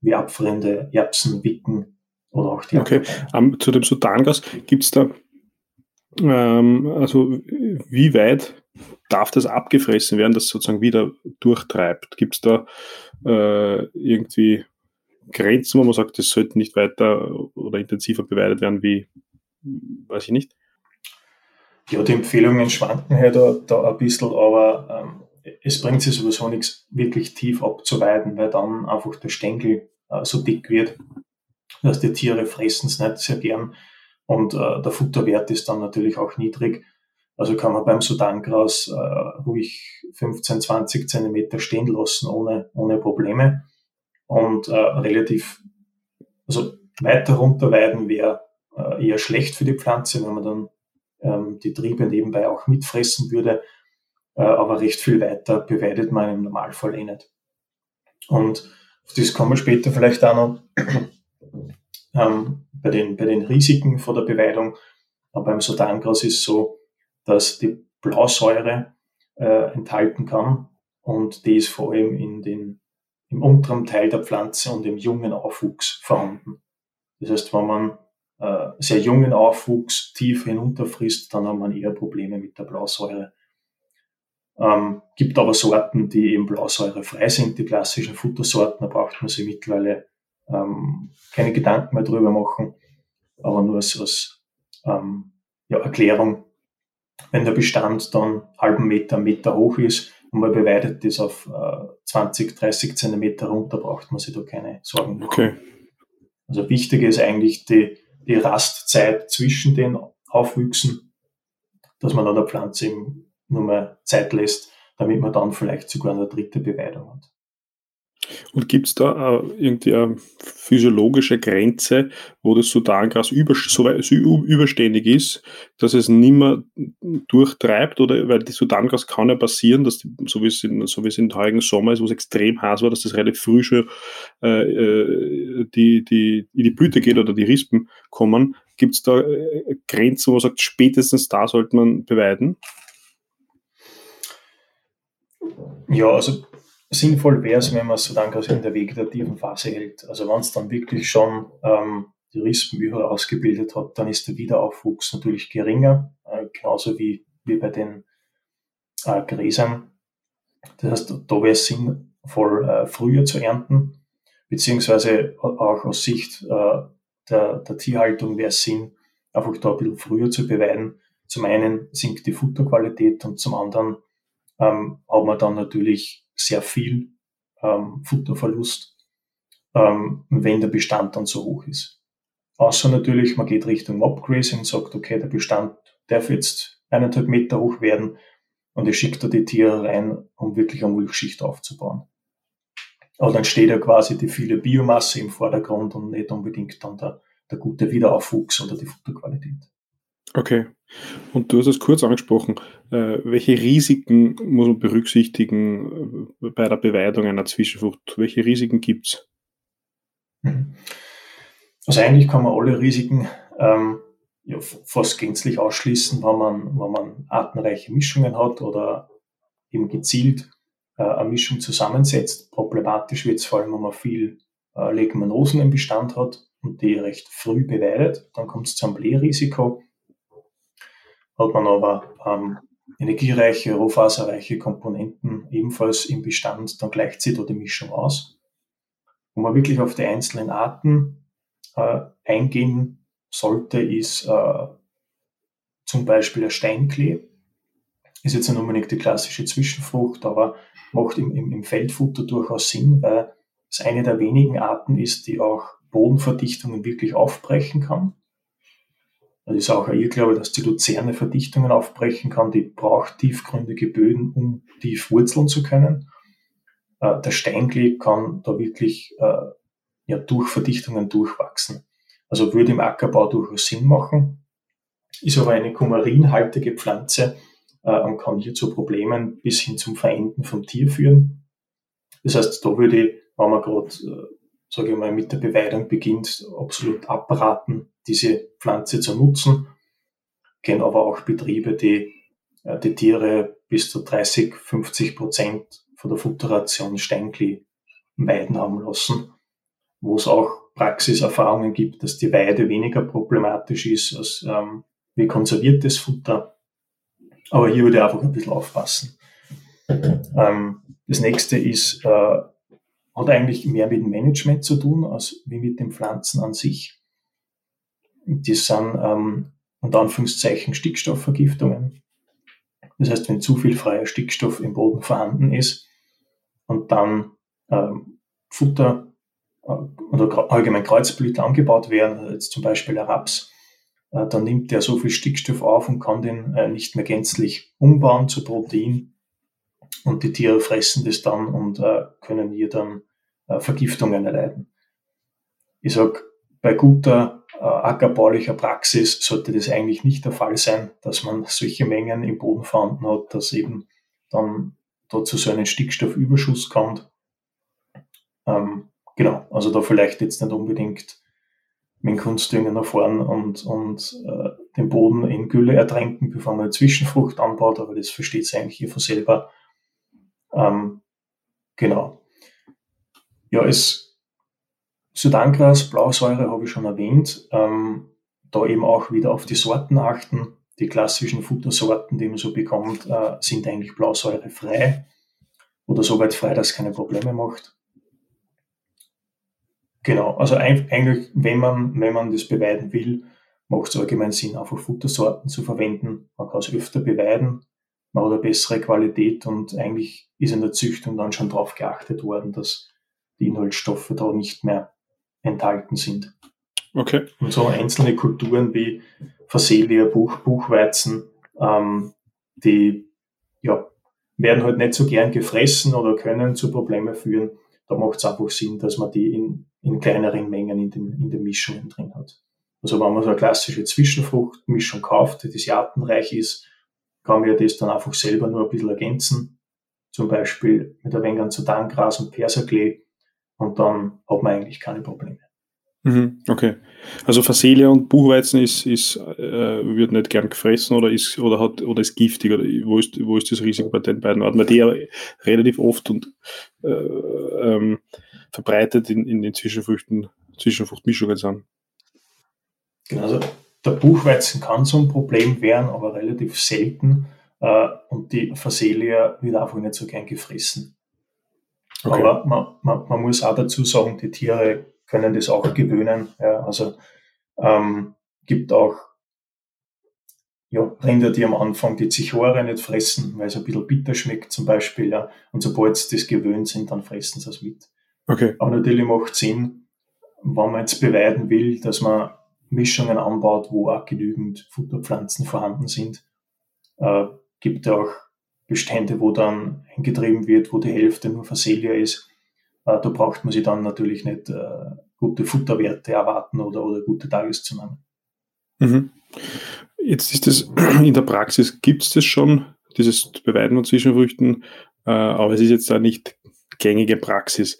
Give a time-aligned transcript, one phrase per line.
[0.00, 1.98] wie abfrierende Erbsen, Wicken
[2.30, 2.78] oder auch die.
[2.78, 3.02] Okay,
[3.34, 5.10] um, zu dem Sudangas gibt es da
[6.18, 7.40] ähm, also
[7.88, 8.54] wie weit
[9.08, 12.16] darf das abgefressen werden, dass sozusagen wieder durchtreibt?
[12.16, 12.66] Gibt es da
[13.24, 14.64] äh, irgendwie
[15.32, 19.08] Grenzen, wo man sagt, das sollte nicht weiter oder intensiver beweidet werden wie,
[19.62, 20.56] weiß ich nicht?
[21.90, 25.02] Ja, die Empfehlungen schwanken halt da, da ein bisschen, aber
[25.44, 30.24] ähm, es bringt sich sowieso nichts, wirklich tief abzuweiden, weil dann einfach der Stängel äh,
[30.24, 30.96] so dick wird,
[31.82, 33.74] dass die Tiere fressen es nicht sehr gern
[34.26, 36.84] und äh, der Futterwert ist dann natürlich auch niedrig.
[37.36, 43.64] Also kann man beim Sudangras äh, ruhig 15, 20 Zentimeter stehen lassen ohne, ohne Probleme.
[44.30, 45.60] Und äh, relativ,
[46.46, 48.42] also weiter runterweiden wäre
[48.76, 50.68] äh, eher schlecht für die Pflanze, wenn man dann
[51.20, 53.60] ähm, die Triebe nebenbei auch mitfressen würde.
[54.36, 57.28] Äh, aber recht viel weiter beweidet man im Normalfall eh nicht.
[58.28, 58.70] Und
[59.04, 60.62] auf das kommen wir später vielleicht auch noch
[62.14, 64.76] ähm, bei, den, bei den Risiken vor der Beweidung.
[65.32, 66.78] Aber beim Sodangras ist so,
[67.24, 68.94] dass die Blausäure
[69.34, 70.68] äh, enthalten kann
[71.00, 72.80] und die ist vor allem in den,
[73.30, 76.62] im unteren Teil der Pflanze und im jungen Aufwuchs vorhanden.
[77.20, 77.98] Das heißt, wenn man
[78.38, 83.32] äh, sehr jungen Aufwuchs tief hinunterfrisst, dann hat man eher Probleme mit der Blausäure.
[84.58, 89.46] Ähm, gibt aber Sorten, die eben blausäurefrei sind, die klassischen Futtersorten, da braucht man sich
[89.46, 90.06] mittlerweile
[90.48, 92.74] ähm, keine Gedanken mehr drüber machen,
[93.42, 94.42] aber nur als, als
[94.84, 95.32] ähm,
[95.68, 96.44] ja, Erklärung,
[97.30, 101.86] wenn der Bestand dann halben Meter, Meter hoch ist und man beweidet das auf äh,
[102.04, 105.28] 20, 30 Zentimeter runter, braucht man sich da keine Sorgen machen.
[105.30, 105.54] Okay.
[106.46, 111.12] Also wichtig ist eigentlich die, die Rastzeit zwischen den Aufwüchsen,
[111.98, 116.14] dass man dann der Pflanze eben nur mal Zeit lässt, damit man dann vielleicht sogar
[116.14, 117.30] eine dritte Beweidung hat.
[118.52, 122.10] Und gibt es da äh, irgendwie eine physiologische Grenze,
[122.42, 125.42] wo das Sudangras über, so, so überständig ist,
[125.78, 126.62] dass es nimmer
[127.28, 128.00] durchtreibt?
[128.00, 131.34] Oder weil die Sudangras kann ja passieren, dass die, so wie es in, so in
[131.34, 133.88] heurigen Sommer ist, wo es extrem heiß war, dass das relativ früh schon
[134.42, 138.56] äh, äh die, die, in die Blüte geht oder die Rispen kommen.
[138.76, 142.56] Gibt es da äh, Grenzen, wo man sagt, spätestens da sollte man beweiden?
[145.88, 146.44] Ja, also
[146.90, 150.04] sinnvoll wäre es, wenn man es so quasi in der vegetativen Phase hält.
[150.08, 154.36] Also wenn es dann wirklich schon ähm, die Rispen überall ausgebildet hat, dann ist der
[154.36, 158.04] Wiederaufwuchs natürlich geringer, äh, genauso wie, wie bei den
[159.04, 159.92] äh, Gräsern.
[160.78, 164.04] Das heißt, da wäre es sinnvoll, äh, früher zu ernten,
[164.48, 166.82] beziehungsweise auch aus Sicht äh,
[167.30, 168.96] der, der Tierhaltung wäre es Sinn,
[169.32, 171.00] einfach da ein bisschen früher zu beweiden.
[171.26, 173.96] Zum einen sinkt die Futterqualität und zum anderen
[174.58, 177.12] ähm, hat man dann natürlich sehr viel
[177.62, 178.96] ähm, Futterverlust,
[179.74, 182.02] ähm, wenn der Bestand dann so hoch ist.
[182.56, 185.76] Außer natürlich, man geht Richtung Mobgrazing und sagt, okay, der Bestand
[186.08, 188.18] darf jetzt eineinhalb Meter hoch werden
[188.74, 192.02] und ich schicke da die Tiere rein, um wirklich eine Mulchschicht aufzubauen.
[193.18, 197.22] Aber dann steht ja quasi die viele Biomasse im Vordergrund und nicht unbedingt dann der,
[197.50, 199.70] der gute Wiederaufwuchs oder die Futterqualität.
[200.34, 200.66] Okay.
[201.32, 202.56] Und du hast es kurz angesprochen.
[202.90, 208.14] Äh, welche Risiken muss man berücksichtigen äh, bei der Beweidung einer Zwischenfrucht?
[208.16, 209.28] Welche Risiken gibt es?
[210.42, 210.74] Mhm.
[211.86, 213.28] Also eigentlich kann man alle Risiken
[213.58, 214.00] ähm,
[214.44, 219.08] ja, fast gänzlich ausschließen, wenn man, wenn man artenreiche Mischungen hat oder
[219.70, 220.50] eben gezielt
[220.96, 222.50] äh, eine Mischung zusammensetzt.
[222.50, 224.38] Problematisch wird es vor allem, wenn man viel
[224.74, 228.30] äh, Leguminosen im Bestand hat und die recht früh beweidet.
[228.34, 229.82] Dann kommt es zum Blährisiko
[231.40, 232.58] hat man aber ähm,
[232.98, 238.38] energiereiche, rohfaserreiche Komponenten ebenfalls im Bestand, dann gleicht sich da die Mischung aus.
[239.34, 241.24] Wo man wirklich auf die einzelnen Arten
[241.76, 244.66] äh, eingehen sollte, ist äh,
[245.86, 247.26] zum Beispiel der Steinklee.
[248.22, 250.56] Ist jetzt nicht unbedingt die klassische Zwischenfrucht, aber
[250.92, 253.34] macht im, im, im Feldfutter durchaus Sinn, weil
[253.70, 258.14] es eine der wenigen Arten ist, die auch Bodenverdichtungen wirklich aufbrechen kann.
[259.50, 262.52] Das ist auch ein Irrglaube, dass die Luzerne Verdichtungen aufbrechen kann.
[262.52, 266.08] Die braucht tiefgründige Böden, um tief wurzeln zu können.
[267.00, 269.50] Äh, der Steinklee kann da wirklich äh,
[270.06, 271.84] ja, durch Verdichtungen durchwachsen.
[272.28, 274.46] Also würde im Ackerbau durchaus Sinn machen,
[275.20, 277.36] ist aber eine kumarinhaltige Pflanze
[277.82, 281.44] äh, und kann hier zu Problemen bis hin zum Verenden vom Tier führen.
[282.22, 284.28] Das heißt, da würde ich, wenn man gerade, äh,
[284.70, 289.66] sage ich mal, mit der Beweidung beginnt, absolut abraten, diese Pflanze zu nutzen.
[290.62, 292.14] Kennen aber auch Betriebe, die
[292.64, 297.64] äh, die Tiere bis zu 30, 50 Prozent von der Futterration Steinklee
[298.16, 299.32] weiden haben lassen,
[300.00, 305.98] wo es auch Praxiserfahrungen gibt, dass die Weide weniger problematisch ist als ähm, wie konserviertes
[305.98, 306.56] Futter.
[307.50, 309.18] Aber hier würde ich einfach ein bisschen aufpassen.
[309.88, 312.38] Ähm, das nächste ist, äh,
[313.14, 317.00] hat eigentlich mehr mit dem Management zu tun, als wie mit den Pflanzen an sich.
[318.26, 322.02] Die sind ähm, unter Anführungszeichen Stickstoffvergiftungen.
[322.98, 325.88] Das heißt, wenn zu viel freier Stickstoff im Boden vorhanden ist
[326.66, 327.32] und dann
[327.70, 329.12] ähm, Futter
[329.62, 333.50] äh, oder allgemein Kreuzblüter angebaut werden, jetzt zum Beispiel der Raps,
[334.10, 337.74] äh, dann nimmt der so viel Stickstoff auf und kann den äh, nicht mehr gänzlich
[337.78, 339.14] umbauen zu Protein.
[340.04, 343.02] Und die Tiere fressen das dann und äh, können hier dann
[343.48, 344.72] äh, Vergiftungen erleiden.
[345.82, 346.24] Ich sag,
[346.62, 351.84] bei guter äh, ackerbaulicher Praxis sollte das eigentlich nicht der Fall sein, dass man solche
[351.86, 353.88] Mengen im Boden vorhanden hat, dass eben
[354.30, 354.76] dann
[355.08, 357.10] dazu so einen Stickstoffüberschuss kommt.
[358.46, 361.20] Ähm, genau, also da vielleicht jetzt nicht unbedingt
[362.02, 366.70] mit Kunstdünger nach vorn und, und äh, den Boden in Gülle ertränken, bevor man eine
[366.70, 369.50] Zwischenfrucht anbaut, aber das versteht sich eigentlich hier von selber.
[370.52, 371.00] Ähm,
[371.76, 372.22] genau.
[373.50, 374.10] Ja, es
[375.12, 377.48] Sudangras, Blausäure habe ich schon erwähnt.
[377.50, 378.10] Ähm,
[378.50, 380.56] da eben auch wieder auf die Sorten achten.
[380.78, 385.06] die klassischen Futtersorten, die man so bekommt, äh, sind eigentlich blausäurefrei
[385.86, 387.76] oder so weit frei, dass es keine Probleme macht.
[390.02, 393.24] Genau, also eigentlich, wenn man, wenn man das beweiden will,
[393.68, 396.30] macht es allgemein Sinn, einfach Futtersorten zu verwenden.
[396.38, 397.66] Man kann es öfter beweiden,
[398.12, 402.22] man hat eine bessere Qualität und eigentlich ist in der Züchtung dann schon darauf geachtet
[402.24, 402.90] worden, dass
[403.38, 404.92] die Inhaltsstoffe da nicht mehr
[405.42, 406.34] enthalten sind.
[406.94, 407.26] Okay.
[407.40, 409.02] Und so einzelne Kulturen wie
[409.46, 411.24] Facelia, Buch, Buchweizen,
[411.60, 412.14] ähm,
[412.56, 413.08] die
[413.62, 413.88] ja,
[414.36, 417.50] werden halt nicht so gern gefressen oder können zu Problemen führen.
[417.88, 421.30] Da macht es einfach Sinn, dass man die in, in kleineren Mengen in den, in
[421.30, 422.40] den Mischungen drin hat.
[422.82, 426.66] Also wenn man so eine klassische Zwischenfruchtmischung kauft, die sehr artenreich ist,
[427.22, 429.58] kann man ja das dann einfach selber nur ein bisschen ergänzen.
[430.12, 433.02] Zum Beispiel mit ein wenig Zutangras und Perserklee.
[433.56, 435.38] Und dann hat man eigentlich keine Probleme.
[436.02, 436.76] Mhm, okay.
[437.26, 441.82] Also Facelia und Buchweizen ist, ist, äh, wird nicht gern gefressen oder ist, oder hat,
[441.82, 444.58] oder ist giftig oder wo ist, wo ist das Risiko bei den beiden Arten?
[444.58, 444.92] Weil die ja
[445.44, 446.32] relativ oft und
[446.82, 447.98] äh, ähm,
[448.50, 451.64] verbreitet in, in den Zwischenfrüchten, Zwischenfruchtmischungen sind.
[453.08, 453.40] Genau, also
[453.84, 457.26] der Buchweizen kann so ein Problem werden, aber relativ selten.
[457.60, 460.96] Äh, und die Facelia wird einfach nicht so gern gefressen.
[462.04, 462.22] Okay.
[462.22, 466.28] Aber man, man, man muss auch dazu sagen, die Tiere können das auch gewöhnen.
[466.38, 466.94] Ja, also
[467.58, 468.14] ähm,
[468.46, 468.96] gibt auch
[470.70, 474.52] ja, Rinder, die am Anfang die Zichore nicht fressen, weil es ein bisschen bitter schmeckt
[474.52, 475.10] zum Beispiel.
[475.10, 477.88] Ja, und sobald sie das gewöhnt sind, dann fressen sie es mit.
[478.28, 478.54] Okay.
[478.58, 479.88] Aber natürlich macht Sinn,
[480.42, 482.30] wenn man jetzt beweiden will, dass man
[482.70, 486.24] Mischungen anbaut, wo auch genügend Futterpflanzen vorhanden sind.
[486.96, 487.26] Äh,
[487.60, 488.08] gibt auch
[488.66, 492.28] Bestände, wo dann eingetrieben wird, wo die Hälfte nur Facelia ist.
[492.86, 497.28] Äh, da braucht man sich dann natürlich nicht äh, gute Futterwerte erwarten oder, oder gute
[497.28, 497.98] Tageszunahmen.
[498.78, 499.10] Mhm.
[500.02, 500.62] Jetzt ist es
[501.02, 502.66] in der Praxis, gibt es das schon,
[502.96, 504.64] dieses Beweiden von Zwischenfrüchten,
[505.06, 506.36] äh, aber es ist jetzt da nicht
[506.78, 507.78] gängige Praxis.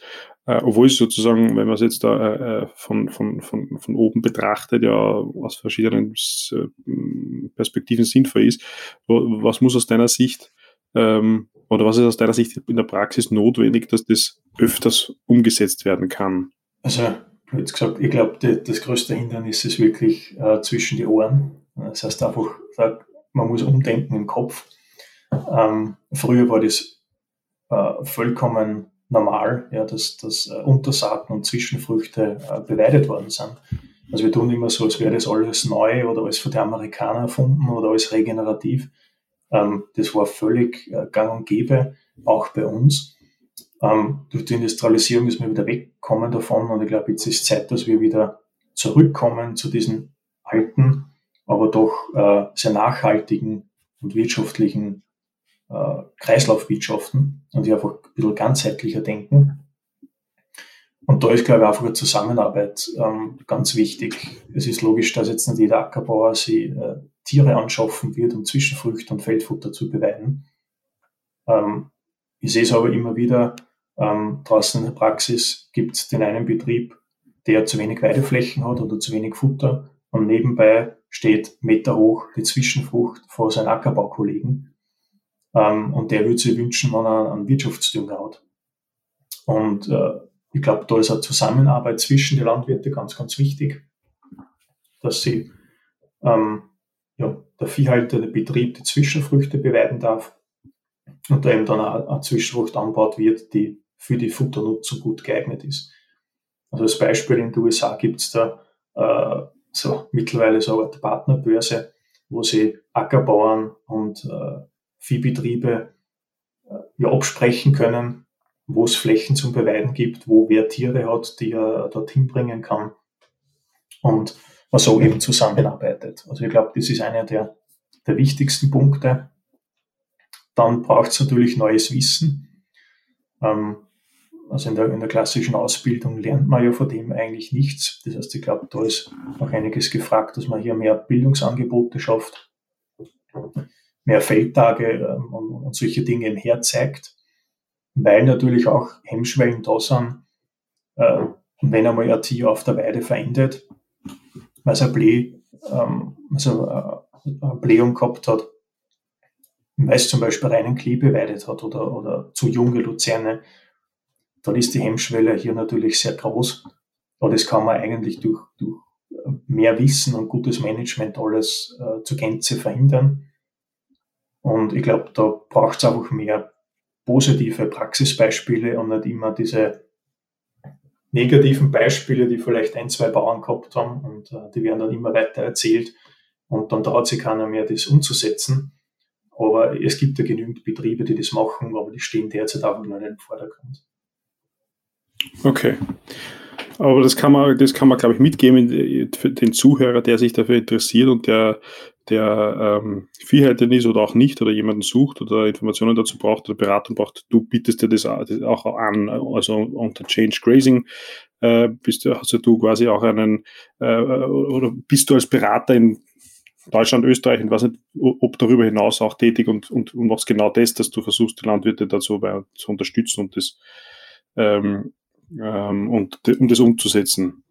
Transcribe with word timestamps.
Äh, 0.50 0.64
obwohl 0.64 0.88
es 0.88 0.96
sozusagen, 0.96 1.56
wenn 1.56 1.66
man 1.66 1.74
es 1.74 1.80
jetzt 1.80 2.02
da 2.02 2.62
äh, 2.62 2.66
von, 2.74 3.08
von, 3.08 3.40
von, 3.40 3.78
von 3.78 3.94
oben 3.94 4.20
betrachtet, 4.20 4.82
ja 4.82 4.90
aus 4.90 5.56
verschiedenen 5.56 6.12
äh, 6.50 7.48
Perspektiven 7.54 8.04
sinnvoll 8.04 8.46
ist. 8.46 8.60
Was 9.06 9.60
muss 9.60 9.76
aus 9.76 9.86
deiner 9.86 10.08
Sicht 10.08 10.52
ähm, 10.96 11.50
oder 11.68 11.84
was 11.84 11.98
ist 11.98 12.04
aus 12.04 12.16
deiner 12.16 12.32
Sicht 12.32 12.60
in 12.66 12.74
der 12.74 12.82
Praxis 12.82 13.30
notwendig, 13.30 13.88
dass 13.88 14.04
das 14.04 14.40
öfters 14.58 15.12
umgesetzt 15.26 15.84
werden 15.84 16.08
kann? 16.08 16.50
Also, 16.82 17.14
jetzt 17.56 17.72
gesagt, 17.74 18.00
ich 18.00 18.10
glaube, 18.10 18.38
das 18.40 18.80
größte 18.80 19.14
Hindernis 19.14 19.64
ist 19.64 19.78
wirklich 19.78 20.36
äh, 20.40 20.60
zwischen 20.62 20.96
die 20.96 21.06
Ohren. 21.06 21.64
Das 21.76 22.02
heißt 22.02 22.24
einfach, 22.24 22.58
man 23.32 23.46
muss 23.46 23.62
umdenken 23.62 24.16
im 24.16 24.26
Kopf. 24.26 24.66
Ähm, 25.30 25.96
früher 26.12 26.48
war 26.48 26.58
das 26.58 27.00
äh, 27.68 28.04
vollkommen 28.04 28.90
normal, 29.10 29.68
ja, 29.72 29.84
dass, 29.84 30.16
dass 30.16 30.46
äh, 30.46 30.62
Untersaaten 30.62 31.34
und 31.34 31.44
Zwischenfrüchte 31.44 32.38
äh, 32.48 32.60
beweidet 32.60 33.08
worden 33.08 33.28
sind. 33.28 33.56
Also 34.12 34.24
wir 34.24 34.32
tun 34.32 34.50
immer 34.50 34.70
so, 34.70 34.84
als 34.84 34.98
wäre 34.98 35.12
das 35.12 35.28
alles 35.28 35.64
neu 35.64 36.08
oder 36.08 36.22
alles 36.22 36.38
von 36.38 36.50
den 36.50 36.60
Amerikanern 36.60 37.24
erfunden 37.24 37.68
oder 37.68 37.90
alles 37.90 38.12
regenerativ. 38.12 38.88
Ähm, 39.50 39.84
das 39.96 40.14
war 40.14 40.26
völlig 40.26 40.90
äh, 40.92 41.06
gang 41.10 41.32
und 41.32 41.48
gäbe, 41.48 41.96
auch 42.24 42.48
bei 42.48 42.64
uns. 42.64 43.16
Ähm, 43.82 44.26
durch 44.30 44.44
die 44.44 44.54
Industrialisierung 44.54 45.26
ist 45.26 45.40
man 45.40 45.50
wieder 45.50 45.66
weggekommen 45.66 46.30
davon 46.30 46.70
und 46.70 46.82
ich 46.82 46.88
glaube, 46.88 47.10
jetzt 47.10 47.26
ist 47.26 47.46
Zeit, 47.46 47.70
dass 47.70 47.86
wir 47.86 48.00
wieder 48.00 48.40
zurückkommen 48.74 49.56
zu 49.56 49.68
diesen 49.70 50.14
alten, 50.42 51.06
aber 51.46 51.68
doch 51.68 51.92
sehr 52.54 52.72
nachhaltigen 52.72 53.68
und 54.00 54.14
wirtschaftlichen 54.14 55.02
äh, 55.70 56.02
Kreislaufwirtschaften 56.18 57.46
und 57.52 57.66
die 57.66 57.72
einfach 57.72 57.90
ein 57.90 58.12
bisschen 58.14 58.34
ganzheitlicher 58.34 59.00
denken. 59.00 59.60
Und 61.06 61.24
da 61.24 61.30
ist, 61.30 61.44
glaube 61.44 61.62
ich, 61.62 61.68
einfach 61.68 61.82
eine 61.82 61.92
Zusammenarbeit 61.92 62.88
ähm, 62.98 63.38
ganz 63.46 63.74
wichtig. 63.74 64.16
Es 64.54 64.66
ist 64.66 64.82
logisch, 64.82 65.12
dass 65.12 65.28
jetzt 65.28 65.48
nicht 65.48 65.58
jeder 65.58 65.78
Ackerbauer 65.78 66.34
sich 66.34 66.70
äh, 66.70 66.96
Tiere 67.24 67.56
anschaffen 67.56 68.16
wird, 68.16 68.34
um 68.34 68.44
Zwischenfrüchte 68.44 69.14
und 69.14 69.20
Feldfutter 69.20 69.72
zu 69.72 69.90
beweiden. 69.90 70.46
Ähm, 71.48 71.90
ich 72.40 72.52
sehe 72.52 72.62
es 72.62 72.72
aber 72.72 72.92
immer 72.92 73.16
wieder, 73.16 73.56
ähm, 73.96 74.40
draußen 74.44 74.80
in 74.80 74.86
der 74.86 74.92
Praxis 74.92 75.68
gibt 75.72 75.96
es 75.96 76.08
den 76.08 76.22
einen 76.22 76.46
Betrieb, 76.46 76.96
der 77.46 77.66
zu 77.66 77.78
wenig 77.78 78.02
Weideflächen 78.02 78.64
hat 78.64 78.80
oder 78.80 78.98
zu 78.98 79.12
wenig 79.12 79.34
Futter 79.34 79.90
und 80.10 80.26
nebenbei 80.26 80.96
steht 81.08 81.58
Meter 81.60 81.96
hoch 81.96 82.26
die 82.36 82.42
Zwischenfrucht 82.42 83.22
vor 83.28 83.50
seinen 83.50 83.68
Ackerbaukollegen. 83.68 84.69
Ähm, 85.54 85.94
und 85.94 86.10
der 86.10 86.24
würde 86.24 86.38
sich 86.38 86.56
wünschen, 86.56 86.92
wenn 86.92 87.06
er 87.06 87.32
einen 87.32 87.48
Wirtschaftsdünger 87.48 88.18
hat. 88.18 88.42
Und 89.46 89.88
äh, 89.88 90.20
ich 90.52 90.62
glaube, 90.62 90.84
da 90.86 90.98
ist 90.98 91.10
eine 91.10 91.20
Zusammenarbeit 91.20 92.00
zwischen 92.00 92.38
den 92.38 92.46
Landwirten 92.46 92.92
ganz, 92.92 93.16
ganz 93.16 93.38
wichtig, 93.38 93.82
dass 95.00 95.22
sie 95.22 95.50
ähm, 96.22 96.62
ja, 97.16 97.36
der 97.58 97.66
Viehhalter, 97.66 98.20
der 98.20 98.28
Betrieb 98.28 98.76
die 98.76 98.82
Zwischenfrüchte 98.82 99.58
beweiden 99.58 100.00
darf 100.00 100.36
und 101.28 101.44
da 101.44 101.52
eben 101.52 101.66
dann 101.66 101.80
eine, 101.80 102.08
eine 102.08 102.20
Zwischenfrucht 102.20 102.76
anbaut 102.76 103.18
wird, 103.18 103.52
die 103.54 103.82
für 103.96 104.16
die 104.16 104.30
Futternutzung 104.30 105.00
gut 105.00 105.22
geeignet 105.22 105.64
ist. 105.64 105.92
Also 106.70 106.84
als 106.84 106.98
Beispiel 106.98 107.38
in 107.38 107.52
den 107.52 107.62
USA 107.62 107.96
gibt 107.96 108.20
es 108.20 108.30
da 108.30 108.62
äh, 108.94 109.42
so 109.72 110.08
mittlerweile 110.12 110.60
so 110.60 110.80
eine 110.80 110.90
Partnerbörse, 110.90 111.92
wo 112.28 112.42
sie 112.42 112.78
Ackerbauern 112.92 113.72
und 113.86 114.24
äh, 114.24 114.66
Viehbetriebe 115.00 115.94
äh, 116.68 116.74
ja, 116.98 117.10
absprechen 117.10 117.72
können, 117.72 118.26
wo 118.66 118.84
es 118.84 118.94
Flächen 118.94 119.34
zum 119.34 119.52
Beweiden 119.52 119.94
gibt, 119.94 120.28
wo 120.28 120.48
wer 120.48 120.68
Tiere 120.68 121.10
hat, 121.10 121.40
die 121.40 121.52
er 121.52 121.88
dorthin 121.88 122.28
bringen 122.28 122.62
kann 122.62 122.92
und 124.02 124.36
man 124.70 124.78
so 124.78 125.00
eben 125.00 125.20
zusammenarbeitet. 125.20 126.24
Also 126.28 126.44
ich 126.44 126.50
glaube, 126.50 126.72
das 126.74 126.88
ist 126.88 127.00
einer 127.00 127.24
der, 127.24 127.56
der 128.06 128.16
wichtigsten 128.16 128.70
Punkte. 128.70 129.30
Dann 130.54 130.82
braucht 130.82 131.10
es 131.10 131.20
natürlich 131.20 131.56
neues 131.56 131.92
Wissen. 131.92 132.64
Ähm, 133.42 133.78
also 134.48 134.68
in 134.68 134.74
der, 134.74 134.92
in 134.92 135.00
der 135.00 135.08
klassischen 135.08 135.54
Ausbildung 135.54 136.18
lernt 136.18 136.48
man 136.48 136.64
ja 136.64 136.72
von 136.72 136.88
dem 136.88 137.12
eigentlich 137.12 137.52
nichts. 137.52 138.02
Das 138.04 138.16
heißt, 138.16 138.34
ich 138.34 138.42
glaube, 138.42 138.68
da 138.70 138.82
ist 138.84 139.12
noch 139.38 139.52
einiges 139.52 139.90
gefragt, 139.90 140.36
dass 140.36 140.48
man 140.48 140.60
hier 140.60 140.74
mehr 140.74 140.94
Bildungsangebote 140.94 141.98
schafft 141.98 142.50
mehr 144.04 144.20
Feldtage 144.20 144.84
ähm, 144.86 145.32
und, 145.32 145.50
und 145.64 145.76
solche 145.76 146.02
Dinge 146.02 146.28
im 146.28 146.36
herzeigt, 146.36 147.16
weil 147.94 148.24
natürlich 148.24 148.66
auch 148.66 148.90
Hemmschwellen 149.04 149.62
da 149.62 149.78
sind, 149.78 150.22
äh, 150.96 151.26
wenn 151.62 151.86
einmal 151.86 152.10
ein 152.10 152.22
Tier 152.22 152.50
auf 152.50 152.64
der 152.64 152.76
Weide 152.76 153.02
verendet, 153.02 153.68
weil 154.64 154.74
es 154.74 154.82
ein 154.82 154.92
Bläh, 154.92 155.34
ähm, 155.70 156.16
also 156.32 156.68
äh, 156.68 157.28
eine 157.40 157.56
Blähung 157.56 157.94
gehabt 157.94 158.28
hat, 158.28 158.48
weil 159.76 159.96
es 159.96 160.08
zum 160.08 160.20
Beispiel 160.20 160.48
reinen 160.48 160.74
Klee 160.74 160.96
beweidet 160.96 161.46
hat 161.46 161.62
oder, 161.62 161.92
oder 161.92 162.30
zu 162.34 162.48
junge 162.48 162.80
Luzerne, 162.80 163.42
dann 164.42 164.56
ist 164.56 164.74
die 164.74 164.80
Hemmschwelle 164.80 165.34
hier 165.36 165.52
natürlich 165.52 166.00
sehr 166.00 166.14
groß. 166.14 166.64
Aber 167.18 167.30
das 167.30 167.46
kann 167.46 167.64
man 167.64 167.76
eigentlich 167.76 168.20
durch, 168.20 168.40
durch 168.56 168.80
mehr 169.46 169.78
Wissen 169.78 170.14
und 170.14 170.28
gutes 170.28 170.60
Management 170.60 171.18
alles 171.18 171.78
äh, 171.78 172.02
zur 172.04 172.16
Gänze 172.16 172.56
verhindern. 172.56 173.29
Und 174.42 174.72
ich 174.72 174.82
glaube, 174.82 175.10
da 175.14 175.40
braucht 175.48 175.78
es 175.78 175.84
einfach 175.84 176.10
mehr 176.10 176.52
positive 177.04 177.66
Praxisbeispiele 177.66 178.78
und 178.78 178.88
nicht 178.88 179.06
immer 179.06 179.32
diese 179.32 179.84
negativen 181.12 181.70
Beispiele, 181.70 182.28
die 182.28 182.38
vielleicht 182.38 182.76
ein, 182.76 182.88
zwei 182.88 183.08
Bauern 183.08 183.42
gehabt 183.42 183.74
haben 183.74 184.04
und 184.04 184.32
äh, 184.32 184.50
die 184.54 184.62
werden 184.62 184.78
dann 184.78 184.92
immer 184.92 185.12
weiter 185.12 185.42
erzählt 185.42 185.92
und 186.48 186.70
dann 186.72 186.84
traut 186.84 187.06
sich 187.06 187.18
keiner 187.18 187.46
mehr, 187.46 187.64
das 187.64 187.86
umzusetzen. 187.86 188.72
Aber 189.36 189.80
es 189.80 189.98
gibt 189.98 190.18
ja 190.18 190.24
genügend 190.24 190.64
Betriebe, 190.64 191.04
die 191.04 191.14
das 191.14 191.32
machen, 191.32 191.76
aber 191.76 191.90
die 191.90 191.98
stehen 191.98 192.28
derzeit 192.28 192.62
einfach 192.62 192.84
nur 192.84 192.98
in 192.98 193.04
den 193.04 193.18
Vordergrund. 193.18 193.84
Okay. 195.42 195.76
Aber 196.78 197.02
das 197.02 197.16
kann 197.16 197.32
man, 197.32 197.56
das 197.58 197.74
kann 197.74 197.88
man, 197.88 197.98
glaube 197.98 198.14
ich, 198.14 198.20
mitgeben 198.20 199.10
für 199.14 199.30
den 199.30 199.52
Zuhörer, 199.52 200.02
der 200.02 200.18
sich 200.18 200.32
dafür 200.32 200.56
interessiert 200.56 201.08
und 201.08 201.26
der, 201.26 201.60
der 202.10 202.80
ähm, 202.82 203.08
Viehhalter 203.18 203.70
ist 203.70 203.86
oder 203.86 204.00
auch 204.00 204.14
nicht 204.14 204.42
oder 204.42 204.50
jemanden 204.50 204.82
sucht 204.82 205.22
oder 205.22 205.46
Informationen 205.46 205.94
dazu 205.94 206.18
braucht 206.18 206.48
oder 206.48 206.56
Beratung 206.56 206.96
braucht. 206.96 207.24
Du 207.30 207.42
bietest 207.42 207.82
dir 207.82 207.88
das 207.88 208.04
auch 208.06 208.66
an, 208.76 209.08
also 209.08 209.56
unter 209.56 210.04
Change 210.04 210.38
Grazing 210.42 210.86
äh, 211.40 211.68
bist 211.68 212.04
du, 212.04 212.14
hast 212.14 212.32
du 212.32 212.58
quasi 212.58 212.88
auch 212.88 213.02
einen, 213.02 213.44
äh, 213.78 213.96
oder 213.96 214.72
bist 214.88 215.08
du 215.10 215.14
als 215.14 215.26
Berater 215.26 215.74
in 215.74 215.98
Deutschland, 216.70 217.04
Österreich, 217.04 217.40
ich 217.40 217.50
weiß 217.50 217.62
nicht, 217.64 217.80
ob 217.98 218.38
darüber 218.38 218.64
hinaus 218.64 219.00
auch 219.00 219.14
tätig 219.14 219.48
und, 219.48 219.70
und, 219.70 219.94
und 219.94 220.06
machst 220.06 220.26
genau 220.26 220.50
das, 220.50 220.74
dass 220.74 220.90
du 220.90 221.00
versuchst, 221.00 221.40
die 221.40 221.46
Landwirte 221.46 221.86
dazu 221.86 222.20
bei, 222.20 222.42
zu 222.54 222.70
unterstützen 222.70 223.22
und 223.22 223.36
das 223.36 223.58
ähm, 224.36 224.92
ähm, 225.38 225.90
und 225.90 226.20
um 226.38 226.48
das 226.48 226.60
umzusetzen. 226.60 227.44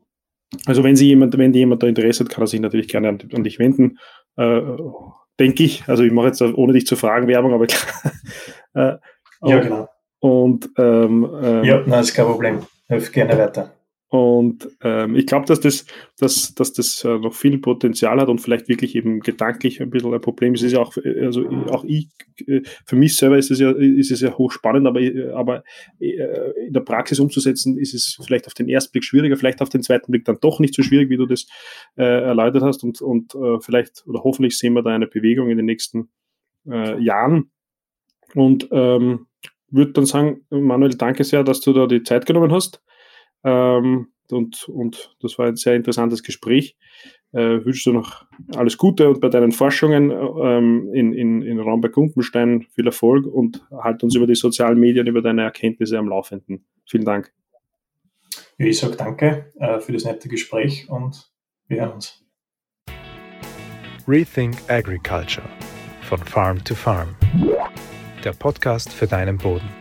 Also 0.66 0.84
wenn 0.84 0.96
sie 0.96 1.08
jemand, 1.08 1.38
wenn 1.38 1.54
jemand 1.54 1.84
da 1.84 1.88
Interesse 1.88 2.24
hat, 2.24 2.32
kann 2.32 2.44
er 2.44 2.48
sich 2.48 2.60
natürlich 2.60 2.88
gerne 2.88 3.10
an, 3.10 3.20
an 3.34 3.44
dich 3.44 3.60
wenden, 3.60 4.00
äh, 4.38 4.62
denke 5.40 5.64
ich. 5.64 5.84
Also 5.88 6.04
ich 6.04 6.12
mache 6.12 6.28
jetzt 6.28 6.42
ohne 6.42 6.74
dich 6.74 6.86
zu 6.86 6.96
fragen 6.96 7.28
Werbung, 7.28 7.54
aber 7.54 7.66
äh, 8.74 8.98
ja 9.42 9.60
genau. 9.60 9.88
Und 10.20 10.70
ähm, 10.78 11.30
ähm, 11.42 11.64
ja, 11.64 11.82
nein, 11.86 12.02
ist 12.02 12.14
kein 12.14 12.26
Problem. 12.26 12.60
Hilf 12.88 13.12
gerne 13.12 13.38
weiter. 13.38 13.72
Und 14.12 14.68
ähm, 14.82 15.16
ich 15.16 15.28
glaube, 15.28 15.46
dass 15.46 15.60
das, 15.60 15.86
dass, 16.18 16.56
dass 16.56 16.74
das 16.74 17.04
äh, 17.04 17.20
noch 17.20 17.36
viel 17.36 17.60
Potenzial 17.60 18.20
hat 18.20 18.28
und 18.28 18.42
vielleicht 18.42 18.68
wirklich 18.68 18.96
eben 18.96 19.20
gedanklich 19.20 19.82
ein 19.82 19.92
bisschen 19.92 20.12
ein 20.12 20.20
Problem 20.20 20.56
ist. 20.56 20.62
Es 20.62 20.68
ist 20.68 20.74
ja 20.74 20.80
auch, 20.80 20.98
äh, 20.98 21.26
also 21.26 21.48
auch 21.70 21.84
ich, 21.84 22.10
äh, 22.48 22.62
für 22.88 22.96
mich 22.96 23.16
selber 23.16 23.38
ist 23.38 23.52
es 23.52 23.60
ja, 23.60 23.70
ist 23.70 24.10
es 24.10 24.22
ja 24.22 24.36
hochspannend, 24.36 24.88
aber, 24.88 25.00
äh, 25.00 25.30
aber 25.30 25.64
in 26.00 26.74
der 26.74 26.82
Praxis 26.82 27.20
umzusetzen, 27.20 27.78
ist 27.78 27.94
es 27.94 28.18
vielleicht 28.26 28.48
auf 28.48 28.56
den 28.56 28.68
ersten 28.68 28.94
Blick 28.94 29.04
schwieriger, 29.04 29.38
vielleicht 29.38 29.62
auf 29.62 29.70
den 29.70 29.84
zweiten 29.84 30.12
Blick 30.12 30.26
dann 30.26 30.40
doch 30.42 30.60
nicht 30.60 30.74
so 30.74 30.82
schwierig, 30.82 31.12
wie 31.12 31.18
du 31.18 31.28
das 31.28 31.46
äh, 31.96 32.04
erläutert 32.04 32.64
hast. 32.64 32.84
Und, 32.84 33.04
und 33.04 33.36
äh, 33.36 33.60
vielleicht 33.60 34.08
oder 34.08 34.24
hoffentlich 34.24 34.58
sehen 34.58 34.74
wir 34.74 34.82
da 34.82 34.90
eine 34.90 35.08
Bewegung 35.08 35.52
in 35.52 35.58
den 35.58 35.68
nächsten 35.68 36.10
äh, 36.68 37.00
Jahren. 37.00 37.52
Und 38.34 38.70
ähm, 38.72 39.28
würde 39.70 39.92
dann 39.92 40.08
sagen, 40.08 40.46
Manuel, 40.50 40.96
danke 40.96 41.24
sehr, 41.24 41.44
dass 41.44 41.62
du 41.62 41.74
da 41.74 41.86
die 41.86 42.02
Zeit 42.02 42.26
genommen 42.26 42.52
hast. 42.52 42.82
Ähm, 43.44 44.08
und, 44.32 44.70
und 44.70 45.16
das 45.22 45.38
war 45.40 45.48
ein 45.48 45.56
sehr 45.56 45.76
interessantes 45.76 46.24
Gespräch. 46.24 46.78
Äh, 47.32 47.64
wünschst 47.64 47.86
du 47.86 47.94
noch 47.94 48.26
alles 48.56 48.78
Gute 48.78 49.08
und 49.10 49.22
bei 49.22 49.30
deinen 49.30 49.52
Forschungen 49.52 50.12
ähm, 50.12 50.90
in, 50.94 51.14
in, 51.14 51.42
in 51.44 51.60
Raum 51.60 51.82
bei 51.82 51.90
Kumpenstein 51.90 52.66
viel 52.74 52.88
Erfolg 52.88 53.26
und 53.26 53.64
halt 53.72 54.04
uns 54.04 54.16
über 54.16 54.26
die 54.26 54.36
sozialen 54.36 54.80
Medien, 54.80 55.06
über 55.06 55.22
deine 55.22 55.44
Erkenntnisse 55.44 55.98
am 56.00 56.08
Laufenden. 56.08 56.66
Vielen 56.88 57.06
Dank. 57.06 57.32
Ich 58.58 58.80
sage 58.80 58.96
danke 58.98 59.54
äh, 59.60 59.80
für 59.80 59.94
das 59.94 60.06
nette 60.06 60.28
Gespräch 60.28 60.90
und 60.90 61.32
wir 61.68 61.82
hören 61.82 61.94
uns. 61.94 62.26
Rethink 64.08 64.58
Agriculture 64.68 65.48
von 66.02 66.18
Farm 66.18 66.64
to 66.64 66.74
Farm. 66.74 67.16
Der 68.24 68.34
Podcast 68.34 68.92
für 68.92 69.06
deinen 69.06 69.38
Boden. 69.38 69.79